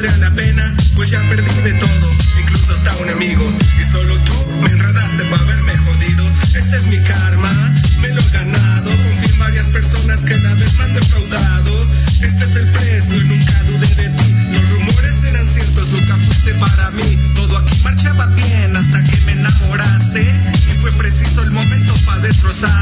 valdrá 0.00 0.16
la 0.28 0.34
pena, 0.34 0.74
pues 0.94 1.10
ya 1.10 1.20
perdí 1.28 1.60
de 1.62 1.72
todo, 1.74 2.10
incluso 2.40 2.72
hasta 2.72 2.96
un 2.96 3.10
amigo. 3.10 3.44
Y 3.78 3.92
solo 3.92 4.18
tú 4.20 4.34
me 4.62 4.70
enredaste 4.70 5.24
para 5.24 5.42
haberme 5.42 5.76
jodido. 5.76 6.24
Este 6.54 6.76
es 6.76 6.86
mi 6.86 6.98
karma, 7.02 7.52
me 8.00 8.08
lo 8.08 8.20
he 8.20 8.30
ganado. 8.30 8.90
Confío 8.90 9.34
en 9.34 9.38
varias 9.38 9.66
personas 9.66 10.20
que 10.20 10.38
la 10.38 10.54
vez 10.54 10.72
me 10.78 10.84
han 10.84 10.94
defraudado. 10.94 11.72
Este 12.22 12.44
es 12.44 12.56
el 12.56 12.66
precio 12.72 13.16
y 13.16 13.24
nunca 13.24 13.62
dudé 13.64 13.94
de 13.94 14.08
ti. 14.08 14.34
Los 14.52 14.70
rumores 14.70 15.22
eran 15.24 15.46
ciertos, 15.46 15.88
nunca 15.90 16.16
fuiste 16.16 16.54
para 16.54 16.90
mí. 16.92 17.18
Todo 17.34 17.58
aquí 17.58 17.78
marchaba 17.84 18.26
bien 18.26 18.76
hasta 18.76 19.04
que 19.04 19.20
me 19.26 19.32
enamoraste. 19.32 20.22
Y 20.22 20.78
fue 20.78 20.92
preciso 20.92 21.42
el 21.42 21.50
momento 21.50 21.94
para 22.06 22.20
destrozar. 22.22 22.79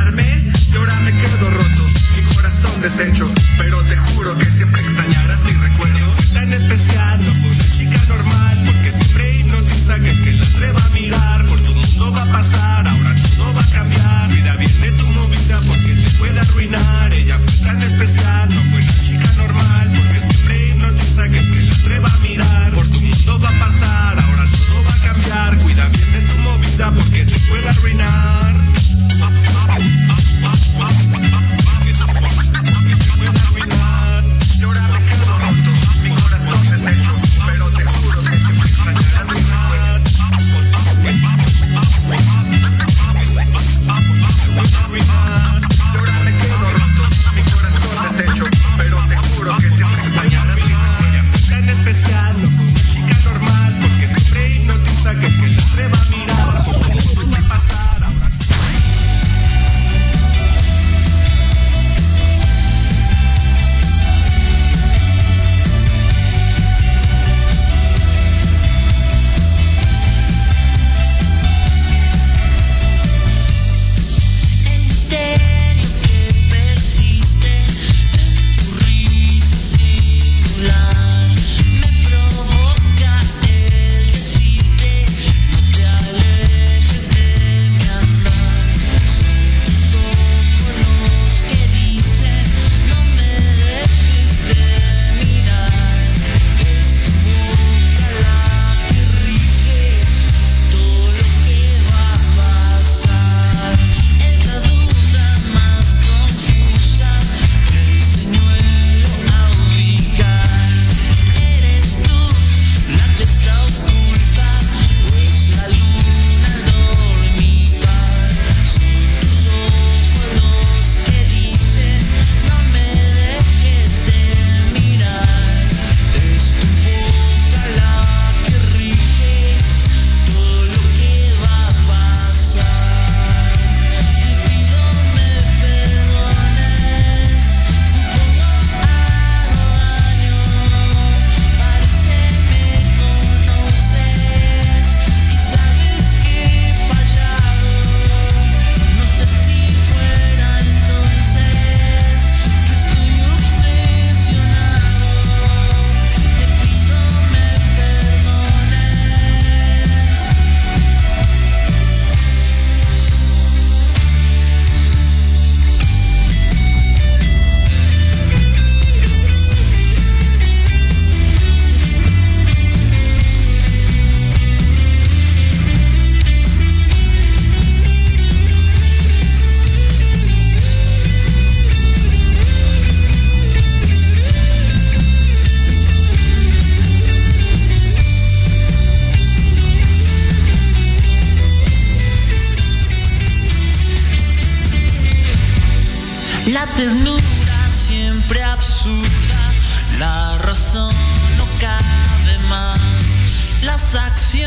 sucks 203.88 204.37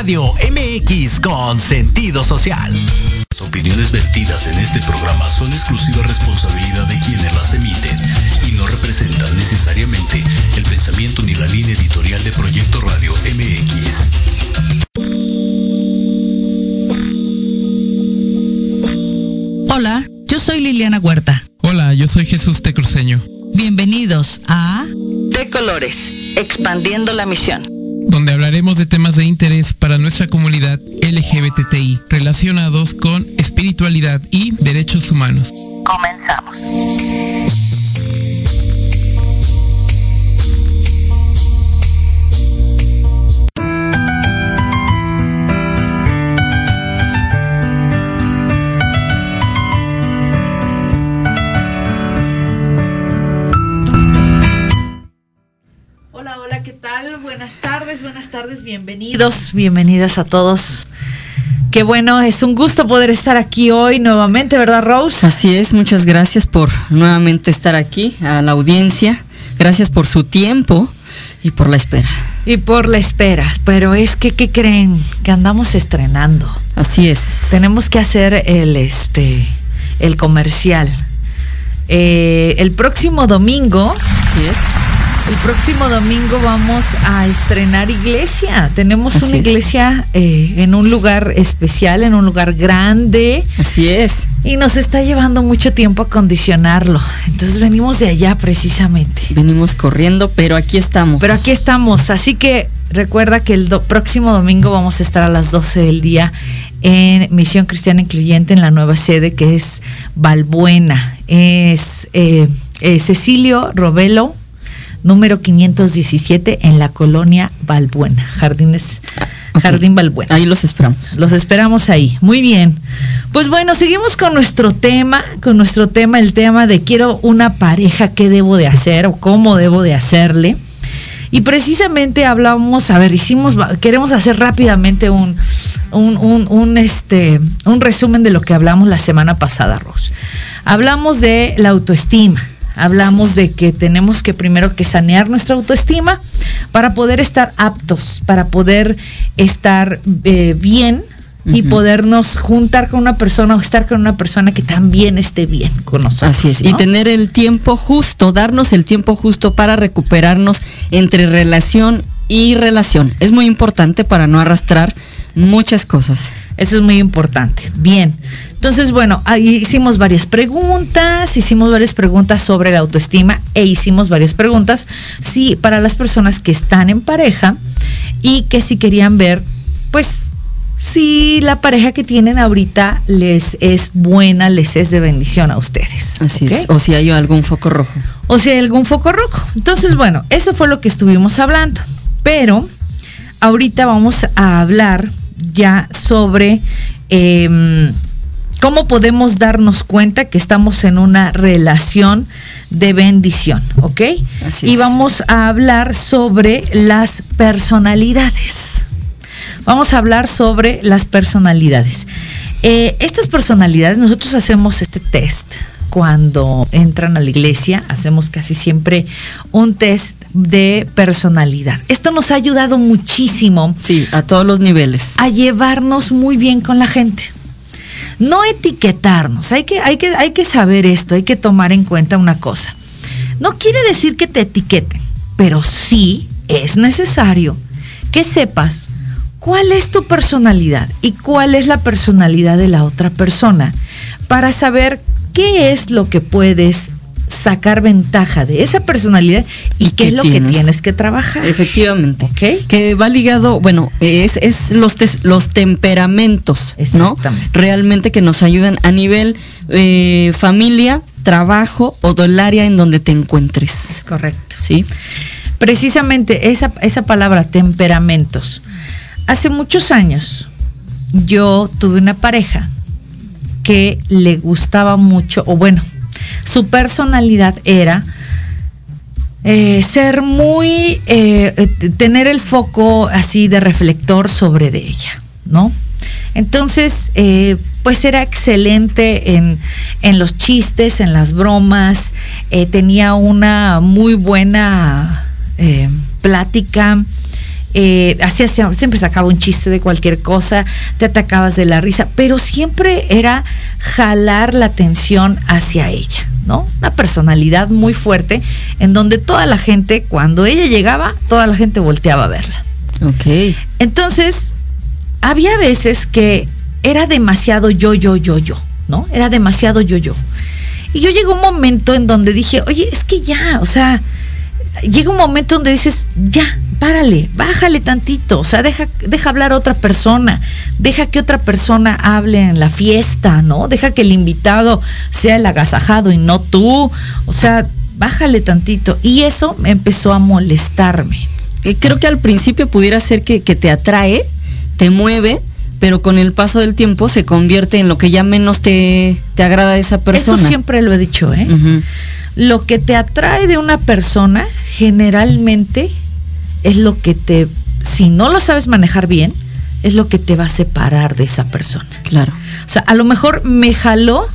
Radio 0.00 0.32
MX 0.32 1.20
con 1.20 1.58
sentido 1.58 2.24
social. 2.24 2.72
Las 3.30 3.42
opiniones 3.42 3.92
vertidas 3.92 4.46
en 4.46 4.58
este 4.58 4.80
programa 4.80 5.28
son 5.28 5.52
exclusiva 5.52 6.02
responsabilidad 6.04 6.86
de 6.88 6.98
quienes 7.00 7.34
las 7.34 7.52
emiten 7.52 8.00
y 8.48 8.52
no 8.52 8.66
representan 8.66 9.36
necesariamente 9.36 10.24
el 10.56 10.62
pensamiento 10.62 11.20
ni 11.20 11.34
la 11.34 11.44
línea 11.48 11.74
editorial 11.74 12.24
de 12.24 12.32
Proyecto 12.32 12.80
Radio 12.80 13.12
MX. 13.12 14.10
Hola, 19.68 20.02
yo 20.24 20.40
soy 20.40 20.60
Liliana 20.60 20.98
Huerta. 20.98 21.42
Hola, 21.60 21.92
yo 21.92 22.08
soy 22.08 22.24
Jesús 22.24 22.62
Tecruceño. 22.62 23.20
Bienvenidos 23.52 24.40
a 24.48 24.86
De 24.86 25.50
Colores, 25.50 25.94
expandiendo 26.38 27.12
la 27.12 27.26
misión. 27.26 27.79
Donde 28.08 28.32
hablaremos 28.32 28.76
de 28.76 28.86
temas 28.86 29.16
de 29.16 29.24
interés 29.24 29.72
para 29.72 29.98
nuestra 29.98 30.26
comunidad 30.26 30.78
LGBTI 31.02 32.00
relacionados 32.08 32.94
con 32.94 33.26
espiritualidad 33.38 34.20
y 34.30 34.52
derechos 34.62 35.10
humanos. 35.10 35.52
Comenzamos. 35.84 37.09
Buenas 57.40 57.60
tardes, 57.60 58.02
buenas 58.02 58.28
tardes, 58.28 58.62
bienvenidos, 58.62 59.54
bienvenidas 59.54 60.18
a 60.18 60.24
todos. 60.24 60.86
Qué 61.70 61.84
bueno, 61.84 62.20
es 62.20 62.42
un 62.42 62.54
gusto 62.54 62.86
poder 62.86 63.08
estar 63.08 63.38
aquí 63.38 63.70
hoy 63.70 63.98
nuevamente, 63.98 64.58
¿verdad, 64.58 64.82
Rose? 64.82 65.26
Así 65.26 65.56
es, 65.56 65.72
muchas 65.72 66.04
gracias 66.04 66.46
por 66.46 66.68
nuevamente 66.90 67.50
estar 67.50 67.74
aquí, 67.76 68.14
a 68.20 68.42
la 68.42 68.52
audiencia. 68.52 69.24
Gracias 69.58 69.88
por 69.88 70.06
su 70.06 70.24
tiempo 70.24 70.92
y 71.42 71.52
por 71.52 71.70
la 71.70 71.78
espera. 71.78 72.10
Y 72.44 72.58
por 72.58 72.90
la 72.90 72.98
espera, 72.98 73.50
pero 73.64 73.94
es 73.94 74.16
que, 74.16 74.32
¿qué 74.32 74.50
creen? 74.50 75.02
Que 75.22 75.30
andamos 75.30 75.74
estrenando. 75.74 76.46
Así 76.74 77.08
es. 77.08 77.46
Tenemos 77.50 77.88
que 77.88 78.00
hacer 78.00 78.42
el, 78.44 78.76
este, 78.76 79.48
el 79.98 80.18
comercial. 80.18 80.90
Eh, 81.88 82.56
el 82.58 82.72
próximo 82.72 83.26
domingo, 83.26 83.96
Así 83.98 84.42
es. 84.46 84.58
El 85.28 85.36
próximo 85.36 85.88
domingo 85.88 86.38
vamos 86.44 86.84
a 87.06 87.26
estrenar 87.26 87.88
iglesia. 87.90 88.68
Tenemos 88.74 89.14
Así 89.16 89.26
una 89.26 89.36
es. 89.36 89.46
iglesia 89.46 90.04
eh, 90.12 90.54
en 90.56 90.74
un 90.74 90.90
lugar 90.90 91.32
especial, 91.36 92.02
en 92.02 92.14
un 92.14 92.24
lugar 92.24 92.54
grande. 92.54 93.44
Así 93.58 93.88
es. 93.88 94.26
Y 94.42 94.56
nos 94.56 94.76
está 94.76 95.02
llevando 95.02 95.42
mucho 95.42 95.72
tiempo 95.72 96.02
acondicionarlo. 96.02 97.00
Entonces 97.28 97.60
venimos 97.60 97.98
de 98.00 98.08
allá 98.08 98.34
precisamente. 98.36 99.22
Venimos 99.30 99.74
corriendo, 99.74 100.30
pero 100.32 100.56
aquí 100.56 100.78
estamos. 100.78 101.20
Pero 101.20 101.34
aquí 101.34 101.50
estamos. 101.52 102.10
Así 102.10 102.34
que 102.34 102.68
recuerda 102.90 103.40
que 103.40 103.54
el 103.54 103.68
do- 103.68 103.82
próximo 103.82 104.32
domingo 104.32 104.70
vamos 104.72 104.98
a 105.00 105.02
estar 105.02 105.22
a 105.22 105.28
las 105.28 105.50
12 105.52 105.80
del 105.80 106.00
día 106.00 106.32
en 106.82 107.28
Misión 107.34 107.66
Cristiana 107.66 108.00
Incluyente 108.00 108.54
en 108.54 108.62
la 108.62 108.70
nueva 108.70 108.96
sede 108.96 109.34
que 109.34 109.54
es 109.54 109.82
Balbuena. 110.16 111.16
Es 111.28 112.08
eh, 112.14 112.48
eh, 112.80 112.98
Cecilio 112.98 113.70
Robelo, 113.74 114.34
número 115.02 115.40
517 115.40 116.60
en 116.62 116.78
la 116.78 116.88
colonia 116.88 117.50
Balbuena. 117.66 118.22
Jardines, 118.24 119.02
Ok. 119.52 119.62
Jardín 119.62 119.94
Balbuena. 119.94 120.34
Ahí 120.34 120.46
los 120.46 120.64
esperamos. 120.64 121.16
Los 121.16 121.32
esperamos 121.32 121.90
ahí. 121.90 122.16
Muy 122.20 122.40
bien. 122.40 122.78
Pues 123.32 123.48
bueno, 123.48 123.74
seguimos 123.74 124.16
con 124.16 124.34
nuestro 124.34 124.72
tema, 124.72 125.24
con 125.42 125.56
nuestro 125.56 125.88
tema, 125.88 126.18
el 126.20 126.32
tema 126.32 126.66
de 126.66 126.82
quiero 126.82 127.18
una 127.22 127.54
pareja, 127.54 128.08
qué 128.08 128.28
debo 128.28 128.56
de 128.56 128.66
hacer 128.66 129.06
o 129.06 129.16
cómo 129.16 129.56
debo 129.56 129.82
de 129.82 129.94
hacerle. 129.94 130.56
Y 131.32 131.42
precisamente 131.42 132.26
hablamos, 132.26 132.90
a 132.90 132.98
ver, 132.98 133.12
hicimos, 133.14 133.56
queremos 133.80 134.10
hacer 134.12 134.38
rápidamente 134.38 135.10
un, 135.10 135.36
un, 135.92 136.16
un, 136.16 136.46
un, 136.48 136.76
este, 136.78 137.40
un 137.64 137.80
resumen 137.80 138.24
de 138.24 138.30
lo 138.30 138.40
que 138.40 138.52
hablamos 138.54 138.88
la 138.88 138.98
semana 138.98 139.38
pasada, 139.38 139.78
Ros. 139.78 140.12
Hablamos 140.64 141.20
de 141.20 141.54
la 141.56 141.68
autoestima. 141.68 142.42
Hablamos 142.76 143.34
de 143.34 143.52
que 143.52 143.72
tenemos 143.72 144.22
que 144.22 144.34
primero 144.34 144.74
que 144.74 144.84
sanear 144.84 145.28
nuestra 145.28 145.54
autoestima 145.54 146.20
para 146.72 146.94
poder 146.94 147.20
estar 147.20 147.50
aptos, 147.56 148.22
para 148.26 148.48
poder 148.48 148.96
estar 149.36 150.00
eh, 150.24 150.56
bien 150.58 151.02
y 151.44 151.62
podernos 151.62 152.36
juntar 152.36 152.88
con 152.88 153.00
una 153.00 153.16
persona 153.16 153.56
o 153.56 153.60
estar 153.60 153.86
con 153.86 154.00
una 154.00 154.16
persona 154.16 154.52
que 154.52 154.62
también 154.62 155.18
esté 155.18 155.46
bien 155.46 155.72
con 155.84 156.02
nosotros. 156.02 156.36
Así 156.36 156.50
es. 156.50 156.60
Y 156.60 156.74
tener 156.74 157.08
el 157.08 157.30
tiempo 157.30 157.76
justo, 157.76 158.32
darnos 158.32 158.72
el 158.72 158.84
tiempo 158.84 159.16
justo 159.16 159.54
para 159.54 159.76
recuperarnos 159.76 160.60
entre 160.90 161.26
relación 161.26 162.02
y 162.28 162.54
relación. 162.54 163.12
Es 163.20 163.32
muy 163.32 163.46
importante 163.46 164.04
para 164.04 164.26
no 164.26 164.38
arrastrar 164.38 164.94
muchas 165.34 165.84
cosas. 165.84 166.28
Eso 166.56 166.76
es 166.76 166.82
muy 166.82 166.98
importante. 166.98 167.72
Bien. 167.76 168.14
Entonces, 168.60 168.92
bueno, 168.92 169.22
ahí 169.24 169.56
hicimos 169.56 169.96
varias 169.96 170.26
preguntas, 170.26 171.34
hicimos 171.34 171.70
varias 171.70 171.94
preguntas 171.94 172.42
sobre 172.42 172.70
la 172.70 172.80
autoestima 172.80 173.40
e 173.54 173.64
hicimos 173.64 174.10
varias 174.10 174.34
preguntas, 174.34 174.86
sí, 175.22 175.56
para 175.56 175.80
las 175.80 175.94
personas 175.94 176.40
que 176.40 176.52
están 176.52 176.90
en 176.90 177.00
pareja 177.00 177.56
y 178.20 178.42
que 178.42 178.60
si 178.60 178.76
querían 178.76 179.16
ver, 179.16 179.42
pues, 179.90 180.20
si 180.76 181.40
la 181.40 181.62
pareja 181.62 181.92
que 181.92 182.04
tienen 182.04 182.38
ahorita 182.38 183.00
les 183.06 183.56
es 183.60 183.92
buena, 183.94 184.50
les 184.50 184.76
es 184.76 184.90
de 184.90 185.00
bendición 185.00 185.50
a 185.50 185.56
ustedes. 185.56 186.20
Así 186.20 186.46
es. 186.46 186.66
O 186.68 186.78
si 186.78 186.94
hay 186.94 187.08
algún 187.08 187.42
foco 187.42 187.70
rojo. 187.70 187.98
o 188.26 188.38
si 188.38 188.50
hay 188.50 188.58
algún 188.58 188.84
foco 188.84 189.10
rojo. 189.10 189.42
Entonces, 189.56 189.94
bueno, 189.94 190.20
eso 190.28 190.52
fue 190.52 190.68
lo 190.68 190.82
que 190.82 190.88
estuvimos 190.88 191.38
hablando. 191.38 191.80
Pero 192.22 192.62
ahorita 193.40 193.86
vamos 193.86 194.26
a 194.36 194.60
hablar 194.60 195.08
ya 195.54 195.88
sobre 195.92 196.60
em, 197.08 197.90
cómo 198.60 198.86
podemos 198.86 199.38
darnos 199.38 199.82
cuenta 199.84 200.26
que 200.26 200.38
estamos 200.38 200.84
en 200.84 200.98
una 200.98 201.32
relación 201.32 202.26
de 202.70 202.92
bendición, 202.92 203.62
¿ok? 203.80 204.00
Así 204.46 204.66
y 204.68 204.74
es. 204.74 204.78
vamos 204.78 205.22
a 205.28 205.48
hablar 205.48 205.94
sobre 205.94 206.64
las 206.72 207.22
personalidades. 207.36 208.84
Vamos 209.64 209.92
a 209.92 209.98
hablar 209.98 210.26
sobre 210.28 210.80
las 210.82 211.04
personalidades. 211.04 212.06
Eh, 212.62 212.96
estas 213.00 213.26
personalidades, 213.28 213.98
nosotros 213.98 214.34
hacemos 214.34 214.82
este 214.82 215.00
test 215.00 215.54
cuando 215.88 216.68
entran 216.72 217.16
a 217.16 217.20
la 217.20 217.28
iglesia, 217.28 217.82
hacemos 217.88 218.30
casi 218.30 218.54
siempre 218.54 219.06
un 219.50 219.74
test 219.74 220.22
de 220.32 220.86
personalidad. 220.94 221.80
Esto 221.88 222.12
nos 222.12 222.30
ha 222.30 222.36
ayudado 222.36 222.78
muchísimo 222.78 223.74
Sí, 223.80 224.06
a 224.12 224.22
todos 224.22 224.46
los 224.46 224.60
niveles. 224.60 225.14
a 225.18 225.28
llevarnos 225.28 226.12
muy 226.12 226.36
bien 226.36 226.60
con 226.60 226.78
la 226.78 226.86
gente. 226.86 227.24
No 228.18 228.44
etiquetarnos, 228.44 229.52
hay 229.52 229.64
que, 229.64 229.80
hay, 229.80 229.96
que, 229.96 230.08
hay 230.08 230.30
que 230.32 230.44
saber 230.44 230.86
esto, 230.86 231.14
hay 231.14 231.22
que 231.22 231.36
tomar 231.36 231.72
en 231.72 231.84
cuenta 231.84 232.18
una 232.18 232.38
cosa. 232.38 232.74
No 233.38 233.58
quiere 233.58 233.82
decir 233.84 234.16
que 234.16 234.26
te 234.26 234.40
etiqueten, 234.40 235.00
pero 235.36 235.62
sí 235.62 236.28
es 236.48 236.76
necesario 236.76 237.56
que 238.12 238.24
sepas 238.24 238.88
cuál 239.38 239.72
es 239.72 239.90
tu 239.90 240.04
personalidad 240.04 240.88
y 241.00 241.12
cuál 241.12 241.54
es 241.54 241.66
la 241.66 241.78
personalidad 241.78 242.58
de 242.58 242.68
la 242.68 242.84
otra 242.84 243.10
persona 243.10 243.72
para 244.28 244.52
saber 244.52 245.00
qué 245.32 245.72
es 245.72 245.90
lo 245.90 246.08
que 246.08 246.20
puedes 246.20 246.90
sacar 247.30 247.80
ventaja 247.80 248.44
de 248.44 248.62
esa 248.62 248.80
personalidad 248.80 249.44
y, 249.78 249.86
¿Y 249.86 249.90
qué 249.92 250.08
es 250.08 250.12
lo 250.14 250.22
tienes? 250.22 250.50
que 250.50 250.58
tienes 250.58 250.82
que 250.82 250.92
trabajar. 250.92 251.46
Efectivamente. 251.46 252.28
Que 252.68 252.94
va 252.94 253.08
ligado, 253.08 253.60
bueno, 253.60 253.90
es, 254.00 254.36
es 254.36 254.72
los, 254.72 254.96
tes- 254.96 255.22
los 255.22 255.48
temperamentos, 255.48 256.76
¿no? 256.94 257.16
Realmente 257.52 258.10
que 258.10 258.20
nos 258.20 258.42
ayudan 258.42 258.78
a 258.82 258.90
nivel 258.92 259.36
eh, 259.68 260.32
familia, 260.36 261.02
trabajo 261.22 261.96
o 262.02 262.14
del 262.14 262.38
área 262.40 262.64
en 262.64 262.76
donde 262.76 262.98
te 263.00 263.12
encuentres. 263.12 263.90
Es 263.98 264.04
correcto. 264.04 264.56
¿Sí? 264.60 264.84
Precisamente 265.58 266.50
esa, 266.50 266.72
esa 266.82 267.02
palabra, 267.02 267.44
temperamentos. 267.44 268.62
Hace 269.26 269.50
muchos 269.50 269.90
años 269.92 270.48
yo 271.26 271.70
tuve 271.78 271.98
una 271.98 272.14
pareja 272.14 272.68
que 273.62 273.98
le 274.08 274.36
gustaba 274.38 274.96
mucho, 274.96 275.44
o 275.46 275.56
bueno, 275.56 275.82
su 276.44 276.66
personalidad 276.66 277.54
era 277.64 278.02
eh, 279.42 279.82
ser 279.82 280.20
muy, 280.20 281.00
eh, 281.06 281.54
eh, 281.56 281.66
tener 281.96 282.26
el 282.26 282.40
foco 282.40 283.08
así 283.08 283.48
de 283.48 283.58
reflector 283.58 284.28
sobre 284.28 284.70
de 284.70 284.78
ella, 284.78 285.22
¿no? 285.46 285.72
Entonces, 286.34 287.10
pues 287.82 288.04
era 288.04 288.22
excelente 288.22 289.36
en, 289.36 289.58
en 290.02 290.18
los 290.18 290.38
chistes, 290.38 291.00
en 291.00 291.12
las 291.12 291.32
bromas, 291.32 292.14
tenía 292.70 293.14
una 293.14 293.80
muy 293.80 294.14
buena 294.14 295.26
plática 296.22 297.02
eh, 297.74 298.16
hacías, 298.22 298.50
siempre 298.50 298.98
sacaba 298.98 299.28
un 299.28 299.38
chiste 299.38 299.70
de 299.70 299.80
cualquier 299.80 300.20
cosa, 300.20 300.64
te 300.98 301.04
atacabas 301.06 301.56
de 301.56 301.64
la 301.64 301.80
risa, 301.80 302.08
pero 302.16 302.38
siempre 302.38 303.06
era 303.10 303.44
jalar 303.78 304.54
la 304.54 304.66
atención 304.66 305.38
hacia 305.46 305.90
ella, 305.90 306.28
¿no? 306.46 306.66
Una 306.78 306.90
personalidad 306.90 307.68
muy 307.68 307.92
fuerte 307.92 308.42
en 308.78 308.92
donde 308.92 309.18
toda 309.18 309.46
la 309.46 309.56
gente, 309.56 310.04
cuando 310.08 310.46
ella 310.46 310.66
llegaba, 310.66 311.14
toda 311.28 311.46
la 311.46 311.54
gente 311.54 311.80
volteaba 311.80 312.24
a 312.24 312.28
verla. 312.28 312.64
Ok. 313.02 313.56
Entonces, 313.78 314.50
había 315.20 315.56
veces 315.56 316.06
que 316.06 316.48
era 316.82 317.06
demasiado 317.06 317.70
yo, 317.70 317.94
yo, 317.94 318.16
yo, 318.16 318.38
yo, 318.38 318.56
¿no? 318.88 319.06
Era 319.12 319.28
demasiado 319.28 319.80
yo, 319.80 319.96
yo. 319.96 320.14
Y 320.92 321.00
yo 321.00 321.10
llegó 321.10 321.34
un 321.34 321.40
momento 321.40 321.94
en 321.94 322.06
donde 322.06 322.32
dije, 322.32 322.62
oye, 322.66 322.88
es 322.90 323.04
que 323.04 323.20
ya, 323.20 323.60
o 323.62 323.66
sea, 323.66 324.02
llega 324.82 325.10
un 325.10 325.16
momento 325.16 325.54
donde 325.56 325.72
dices, 325.72 325.98
ya, 326.30 326.58
párale, 326.80 327.28
bájale 327.34 327.78
tantito, 327.78 328.40
o 328.40 328.44
sea, 328.44 328.62
deja, 328.62 328.88
deja 329.06 329.30
hablar 329.30 329.52
a 329.52 329.56
otra 329.56 329.74
persona, 329.74 330.40
deja 330.78 331.06
que 331.06 331.20
otra 331.20 331.38
persona 331.38 331.94
hable 331.94 332.40
en 332.40 332.58
la 332.58 332.70
fiesta, 332.70 333.42
¿no? 333.42 333.68
Deja 333.68 333.92
que 333.92 334.00
el 334.00 334.10
invitado 334.10 334.80
sea 335.10 335.36
el 335.36 335.44
agasajado 335.46 336.10
y 336.10 336.16
no 336.16 336.40
tú, 336.40 336.90
o 337.26 337.32
sea, 337.32 337.66
bájale 337.98 338.40
tantito. 338.40 338.98
Y 339.02 339.22
eso 339.22 339.54
me 339.58 339.70
empezó 339.70 340.14
a 340.14 340.18
molestarme. 340.18 341.18
Eh, 341.64 341.76
creo 341.78 342.00
que 342.00 342.06
al 342.06 342.18
principio 342.18 342.66
pudiera 342.66 342.98
ser 342.98 343.22
que, 343.24 343.42
que 343.42 343.54
te 343.54 343.70
atrae, 343.70 344.24
te 344.78 344.88
mueve, 344.88 345.38
pero 345.80 346.00
con 346.00 346.18
el 346.18 346.32
paso 346.32 346.60
del 346.60 346.74
tiempo 346.74 347.10
se 347.10 347.26
convierte 347.26 347.78
en 347.78 347.88
lo 347.88 347.98
que 347.98 348.10
ya 348.10 348.22
menos 348.22 348.60
te, 348.60 349.18
te 349.34 349.42
agrada 349.42 349.72
de 349.72 349.80
esa 349.80 350.00
persona. 350.00 350.38
Eso 350.38 350.48
siempre 350.48 350.80
lo 350.80 350.94
he 350.94 350.98
dicho, 350.98 351.34
¿eh? 351.34 351.46
Lo 352.36 352.64
que 352.64 352.78
te 352.78 352.96
atrae 352.96 353.46
de 353.46 353.58
una 353.58 353.76
persona 353.76 354.46
generalmente 354.76 355.90
es 356.62 356.76
lo 356.76 357.00
que 357.00 357.14
te, 357.14 357.48
si 357.84 358.08
no 358.08 358.30
lo 358.30 358.40
sabes 358.40 358.68
manejar 358.68 359.06
bien, 359.06 359.32
es 359.82 359.94
lo 359.94 360.08
que 360.08 360.18
te 360.18 360.36
va 360.36 360.44
a 360.44 360.48
separar 360.48 361.16
de 361.16 361.24
esa 361.24 361.44
persona. 361.44 361.88
Claro. 362.04 362.32
O 362.66 362.68
sea, 362.68 362.82
a 362.82 362.94
lo 362.94 363.04
mejor 363.04 363.44
me 363.44 363.72
jaló 363.72 364.26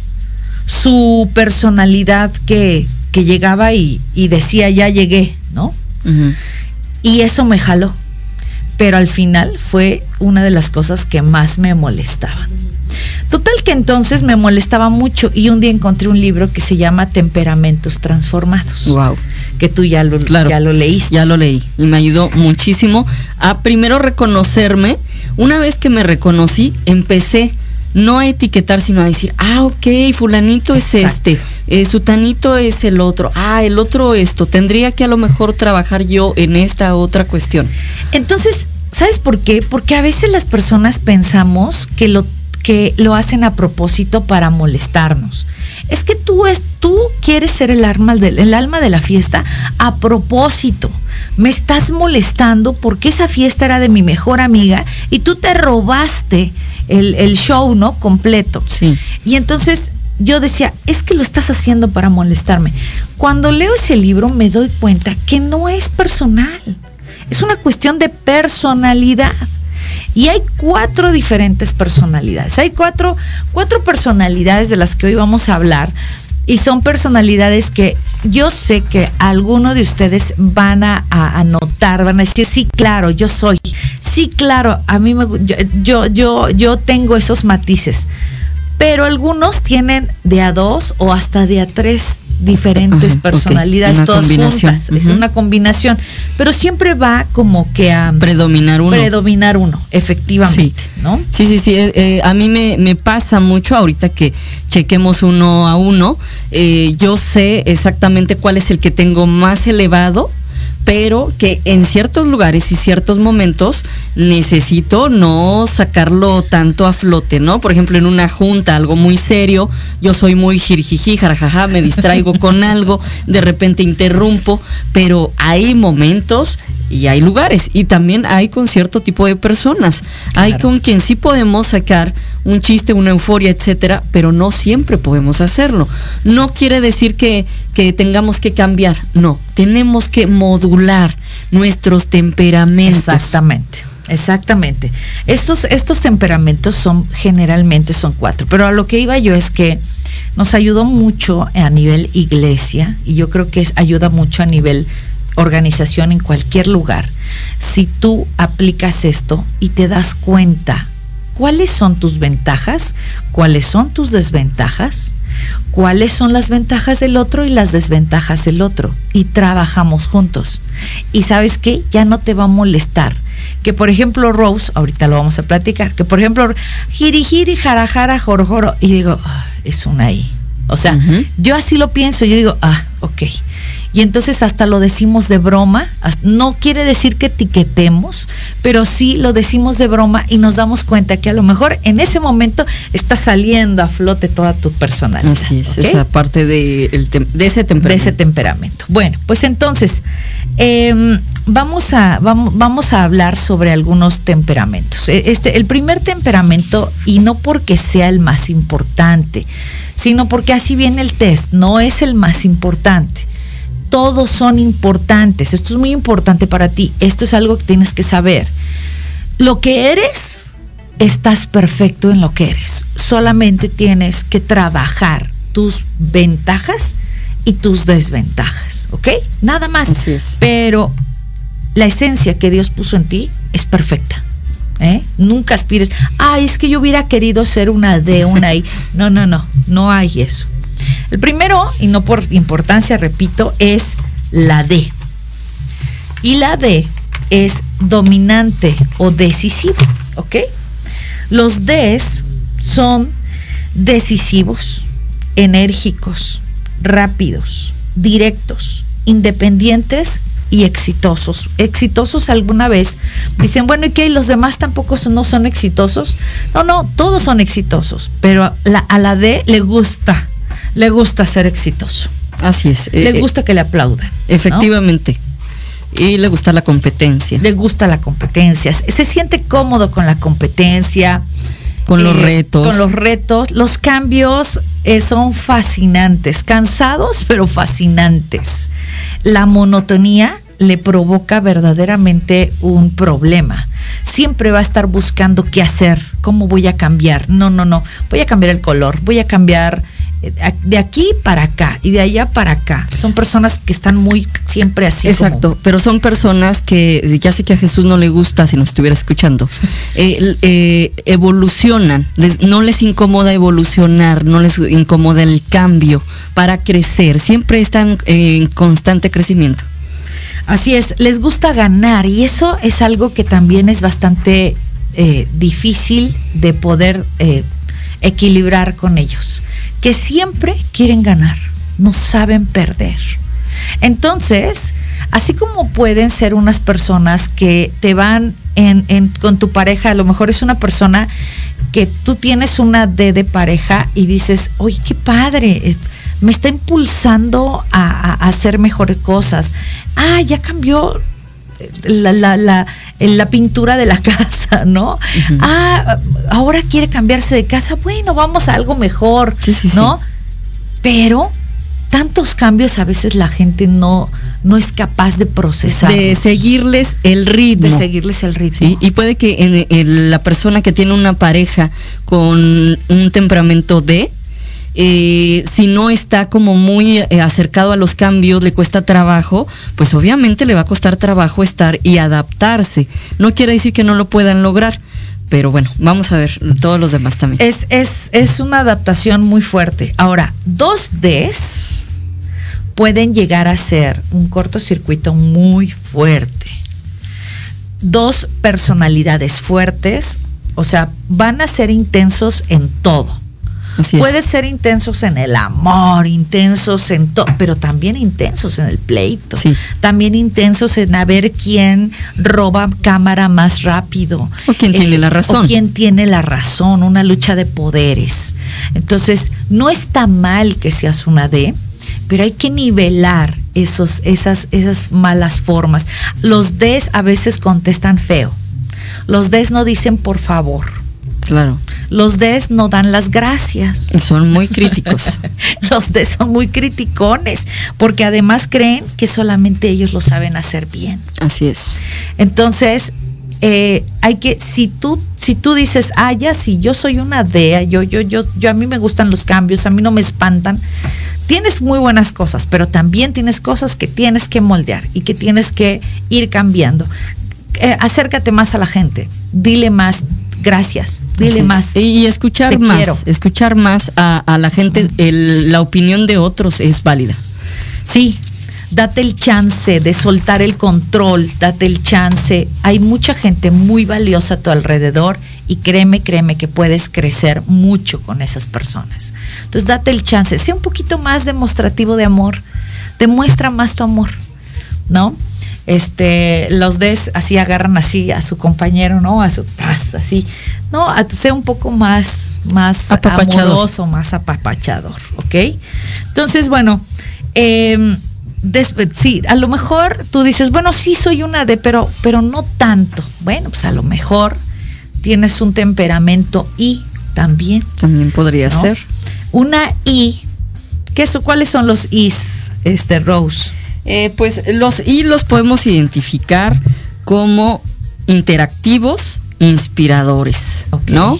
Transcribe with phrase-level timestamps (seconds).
[0.65, 5.73] su personalidad que, que llegaba y, y, decía, ya llegué, ¿no?
[7.01, 7.93] Y eso me jaló.
[8.77, 12.49] Pero al final fue una de las cosas que más me molestaban.
[13.29, 17.07] Total que entonces me molestaba mucho y un día encontré un libro que se llama
[17.07, 18.87] Temperamentos Transformados.
[18.87, 19.15] Wow.
[19.67, 21.15] Que tú ya lo, ya lo leíste.
[21.15, 23.05] Ya lo leí y me ayudó muchísimo
[23.37, 24.97] a primero reconocerme.
[25.37, 27.51] Una vez que me reconocí, empecé
[27.95, 32.99] no a etiquetar, sino a decir, ah, ok, fulanito es este, eh, sutanito es el
[32.99, 37.23] otro, ah, el otro esto, tendría que a lo mejor trabajar yo en esta otra
[37.23, 37.67] cuestión.
[38.11, 39.61] Entonces, ¿sabes por qué?
[39.61, 42.25] Porque a veces las personas pensamos que lo
[42.63, 45.45] que lo hacen a propósito para molestarnos.
[45.89, 49.43] Es que tú, es, tú quieres ser el alma, del, el alma de la fiesta
[49.77, 50.89] a propósito.
[51.37, 56.51] Me estás molestando porque esa fiesta era de mi mejor amiga y tú te robaste
[56.87, 57.93] el, el show, ¿no?
[57.99, 58.63] Completo.
[58.67, 58.97] Sí.
[59.25, 62.71] Y entonces yo decía, es que lo estás haciendo para molestarme.
[63.17, 66.61] Cuando leo ese libro me doy cuenta que no es personal.
[67.29, 69.33] Es una cuestión de personalidad.
[70.15, 72.57] Y hay cuatro diferentes personalidades.
[72.57, 73.17] Hay cuatro,
[73.51, 75.91] cuatro personalidades de las que hoy vamos a hablar.
[76.47, 81.03] Y son personalidades que yo sé que algunos de ustedes van a,
[81.45, 83.59] notar, van a decir, sí, claro, yo soy.
[83.99, 85.25] Sí, claro, a mí me,
[85.81, 88.07] yo, yo, yo tengo esos matices.
[88.77, 94.89] Pero algunos tienen de a dos o hasta de a tres diferentes personalidades, todas juntas.
[94.89, 95.97] Es una combinación.
[96.37, 98.91] Pero siempre va como que a predominar uno.
[98.91, 100.81] Predominar uno, efectivamente.
[100.81, 101.19] Sí, ¿no?
[101.31, 101.75] Sí, sí, sí.
[101.75, 104.33] Eh, eh, a mí me, me, pasa mucho ahorita que
[104.69, 106.17] chequemos uno a uno.
[106.51, 110.29] Eh, yo sé exactamente cuál es el que tengo más elevado
[110.85, 113.83] pero que en ciertos lugares y ciertos momentos
[114.15, 117.59] necesito no sacarlo tanto a flote, ¿no?
[117.59, 119.69] Por ejemplo, en una junta, algo muy serio,
[119.99, 124.61] yo soy muy jirjiji, jarajaja, me distraigo con algo, de repente interrumpo,
[124.93, 130.03] pero hay momentos y hay lugares y también hay con cierto tipo de personas.
[130.35, 135.41] Hay con quien sí podemos sacar un chiste, una euforia, etcétera, pero no siempre podemos
[135.41, 135.87] hacerlo.
[136.23, 141.15] No quiere decir que, que tengamos que cambiar, no, tenemos que modular
[141.51, 143.07] nuestros temperamentos.
[143.13, 143.79] Exactamente.
[144.07, 144.91] Exactamente.
[145.25, 149.79] Estos, estos temperamentos son generalmente son cuatro, pero a lo que iba yo es que
[150.35, 154.85] nos ayudó mucho a nivel iglesia y yo creo que ayuda mucho a nivel
[155.35, 157.07] organización en cualquier lugar.
[157.59, 160.87] Si tú aplicas esto y te das cuenta
[161.35, 162.95] cuáles son tus ventajas,
[163.31, 165.13] cuáles son tus desventajas,
[165.71, 168.91] cuáles son las ventajas del otro y las desventajas del otro.
[169.13, 170.61] Y trabajamos juntos.
[171.11, 173.15] Y sabes qué, ya no te va a molestar.
[173.63, 176.53] Que por ejemplo Rose, ahorita lo vamos a platicar, que por ejemplo
[176.91, 180.29] jiri jiri jara jara joro joro, y digo, ah, es una I.
[180.67, 180.99] O sea,
[181.37, 183.23] yo así lo pienso, yo digo, ah, ok
[183.95, 185.87] y entonces hasta lo decimos de broma.
[186.21, 188.27] No quiere decir que etiquetemos,
[188.61, 192.01] pero sí lo decimos de broma y nos damos cuenta que a lo mejor en
[192.01, 195.31] ese momento está saliendo a flote toda tu personalidad.
[195.31, 196.89] Así es, esa parte de,
[197.39, 197.87] ese temperamento.
[197.87, 198.83] De ese temperamento.
[198.89, 200.03] Bueno, pues entonces,
[200.57, 205.07] em, vamos, a, vamos, vamos a hablar sobre algunos temperamentos.
[205.07, 209.45] E, este, el primer temperamento, y no porque sea el más importante,
[209.93, 213.25] sino porque así viene el test, no es el más importante
[213.95, 215.53] todos son importantes.
[215.53, 216.91] Esto es muy importante para ti.
[216.99, 218.45] Esto es algo que tienes que saber.
[219.37, 220.47] Lo que eres,
[220.99, 222.83] estás perfecto en lo que eres.
[222.97, 226.95] Solamente tienes que trabajar tus ventajas
[227.45, 229.07] y tus desventajas, ¿ok?
[229.41, 229.87] Nada más.
[229.87, 230.35] Así es.
[230.41, 230.91] Pero
[231.73, 234.21] la esencia que Dios puso en ti es perfecta.
[234.85, 235.03] ¿Eh?
[235.17, 238.63] Nunca aspires, ay, es que yo hubiera querido ser una D, una I.
[238.93, 240.47] No, no, no, no hay eso.
[241.11, 243.95] El primero, y no por importancia, repito, es
[244.31, 244.89] la D.
[246.21, 246.87] Y la D
[247.29, 249.75] es dominante o decisivo,
[250.15, 250.35] ¿ok?
[251.29, 252.23] Los Ds
[252.61, 253.09] son
[253.73, 254.85] decisivos,
[255.35, 256.41] enérgicos,
[256.81, 261.49] rápidos, directos, independientes y exitosos.
[261.57, 262.97] Exitosos alguna vez.
[263.39, 264.09] Dicen, bueno, ¿y qué?
[264.09, 266.15] ¿Los demás tampoco son, no son exitosos?
[266.53, 270.27] No, no, todos son exitosos, pero a la D le gusta,
[270.75, 272.09] le gusta ser exitoso.
[272.41, 272.89] Así es.
[272.93, 274.09] Le eh, gusta que le aplaudan.
[274.27, 275.17] Efectivamente.
[275.97, 277.39] Y le gusta la competencia.
[277.41, 278.73] Le gusta la competencia.
[278.73, 281.21] Se siente cómodo con la competencia.
[281.85, 282.65] Con los retos.
[282.65, 283.51] Con los retos.
[283.51, 286.43] Los cambios eh, son fascinantes.
[286.43, 288.69] Cansados, pero fascinantes.
[289.23, 293.67] La monotonía le provoca verdaderamente un problema.
[294.03, 297.29] Siempre va a estar buscando qué hacer, cómo voy a cambiar.
[297.29, 297.83] No, no, no.
[298.09, 299.83] Voy a cambiar el color, voy a cambiar
[300.63, 302.87] de aquí para acá y de allá para acá.
[302.95, 305.07] Son personas que están muy siempre así.
[305.07, 308.69] Exacto, pero son personas que ya sé que a Jesús no le gusta si nos
[308.69, 309.47] estuviera escuchando.
[309.97, 312.05] Eh, eh, evolucionan,
[312.41, 319.09] no les incomoda evolucionar, no les incomoda el cambio para crecer, siempre están en constante
[319.09, 319.63] crecimiento.
[320.47, 324.57] Así es, les gusta ganar y eso es algo que también es bastante
[324.95, 327.05] eh, difícil de poder
[328.01, 329.43] equilibrar con ellos
[329.85, 331.37] que siempre quieren ganar,
[331.77, 332.97] no saben perder.
[333.81, 334.73] Entonces,
[335.11, 340.03] así como pueden ser unas personas que te van en, con tu pareja, a lo
[340.03, 341.07] mejor es una persona
[341.71, 345.75] que tú tienes una D de pareja y dices, oye, qué padre,
[346.19, 349.53] me está impulsando a, hacer mejores cosas.
[349.95, 350.99] Ah, ya cambió
[351.83, 352.65] la, la, la,
[352.99, 354.99] la, pintura de la casa, ¿no?
[355.39, 355.97] Ah,
[356.29, 359.35] ahora quiere cambiarse de casa, bueno, vamos a algo mejor,
[359.73, 359.99] ¿no?
[360.81, 361.31] Pero
[361.89, 364.09] tantos cambios a veces la gente no,
[364.43, 365.89] no es capaz de procesar.
[365.91, 367.67] De seguirles el ritmo.
[367.67, 368.77] De seguirles el ritmo.
[368.81, 371.71] Y puede que la persona que tiene una pareja
[372.03, 374.11] con un temperamento D,
[374.75, 379.93] eh, si no está como muy eh, acercado a los cambios, le cuesta trabajo, pues
[379.93, 382.87] obviamente le va a costar trabajo estar y adaptarse.
[383.17, 384.79] No quiere decir que no lo puedan lograr.
[385.27, 387.41] Pero bueno, vamos a ver todos los demás también.
[387.41, 389.91] Es, es, es una adaptación muy fuerte.
[389.97, 391.79] Ahora, dos Ds
[392.75, 396.45] pueden llegar a ser un cortocircuito muy fuerte.
[397.81, 400.19] Dos personalidades fuertes,
[400.53, 403.24] o sea, van a ser intensos en todo
[403.97, 409.37] Puede ser intensos en el amor, intensos en todo, pero también intensos en el pleito.
[409.81, 414.29] También intensos en a ver quién roba cámara más rápido.
[414.47, 415.43] O quién tiene la razón.
[415.43, 418.35] O quién tiene la razón, una lucha de poderes.
[418.75, 421.53] Entonces, no está mal que seas una D,
[422.07, 425.87] pero hay que nivelar esos, esas, esas malas formas.
[426.21, 428.33] Los Ds a veces contestan feo.
[429.07, 430.84] Los Ds no dicen por favor
[431.25, 431.59] Claro.
[431.89, 433.87] Los Ds no dan las gracias.
[433.99, 435.19] Son muy críticos.
[435.71, 441.01] Los Ds son muy criticones, porque además creen que solamente ellos lo saben hacer bien.
[441.19, 441.77] Así es.
[442.17, 442.93] Entonces,
[443.41, 447.67] eh, hay que, si tú, si tú dices, ah, ya sí, yo soy una D,
[447.69, 450.59] yo, yo, yo, yo, a mí me gustan los cambios, a mí no me espantan.
[451.27, 455.51] Tienes muy buenas cosas, pero también tienes cosas que tienes que moldear y que tienes
[455.51, 456.85] que ir cambiando.
[457.55, 460.03] Eh, acércate más a la gente, dile más,
[460.41, 461.75] gracias, dile más.
[461.75, 467.15] Y escuchar más, escuchar más a, la gente, la opinión de otros es válida.
[467.83, 468.17] Sí,
[468.71, 472.47] date el chance de soltar el control, date el chance.
[472.63, 475.17] Hay mucha gente muy valiosa a tu alrededor
[475.47, 479.13] y créeme, créeme que puedes crecer mucho con esas personas.
[479.45, 482.41] Entonces date el chance, sea un poquito más demostrativo de amor,
[482.99, 484.09] demuestra más tu amor,
[484.89, 485.15] ¿no?
[485.67, 489.21] Este, los des así agarran así a su compañero, ¿no?
[489.21, 490.25] A su taza, así,
[490.71, 490.89] ¿no?
[490.89, 495.35] A ser un poco más, más amoroso, más apapachador, ¿ok?
[496.07, 496.81] Entonces, bueno,
[497.33, 497.97] eh,
[498.93, 503.03] sí, a lo mejor tú dices, bueno, sí soy una de, pero, pero no tanto.
[503.21, 504.35] Bueno, pues a lo mejor
[505.01, 507.63] tienes un temperamento I también.
[507.79, 508.77] También podría ser.
[509.31, 510.21] Una I,
[510.93, 513.51] ¿qué ¿cuáles son los Is, este Rose?
[513.85, 516.59] Eh, pues los y los podemos identificar
[517.03, 517.61] como
[518.07, 521.19] interactivos, inspiradores, ¿no?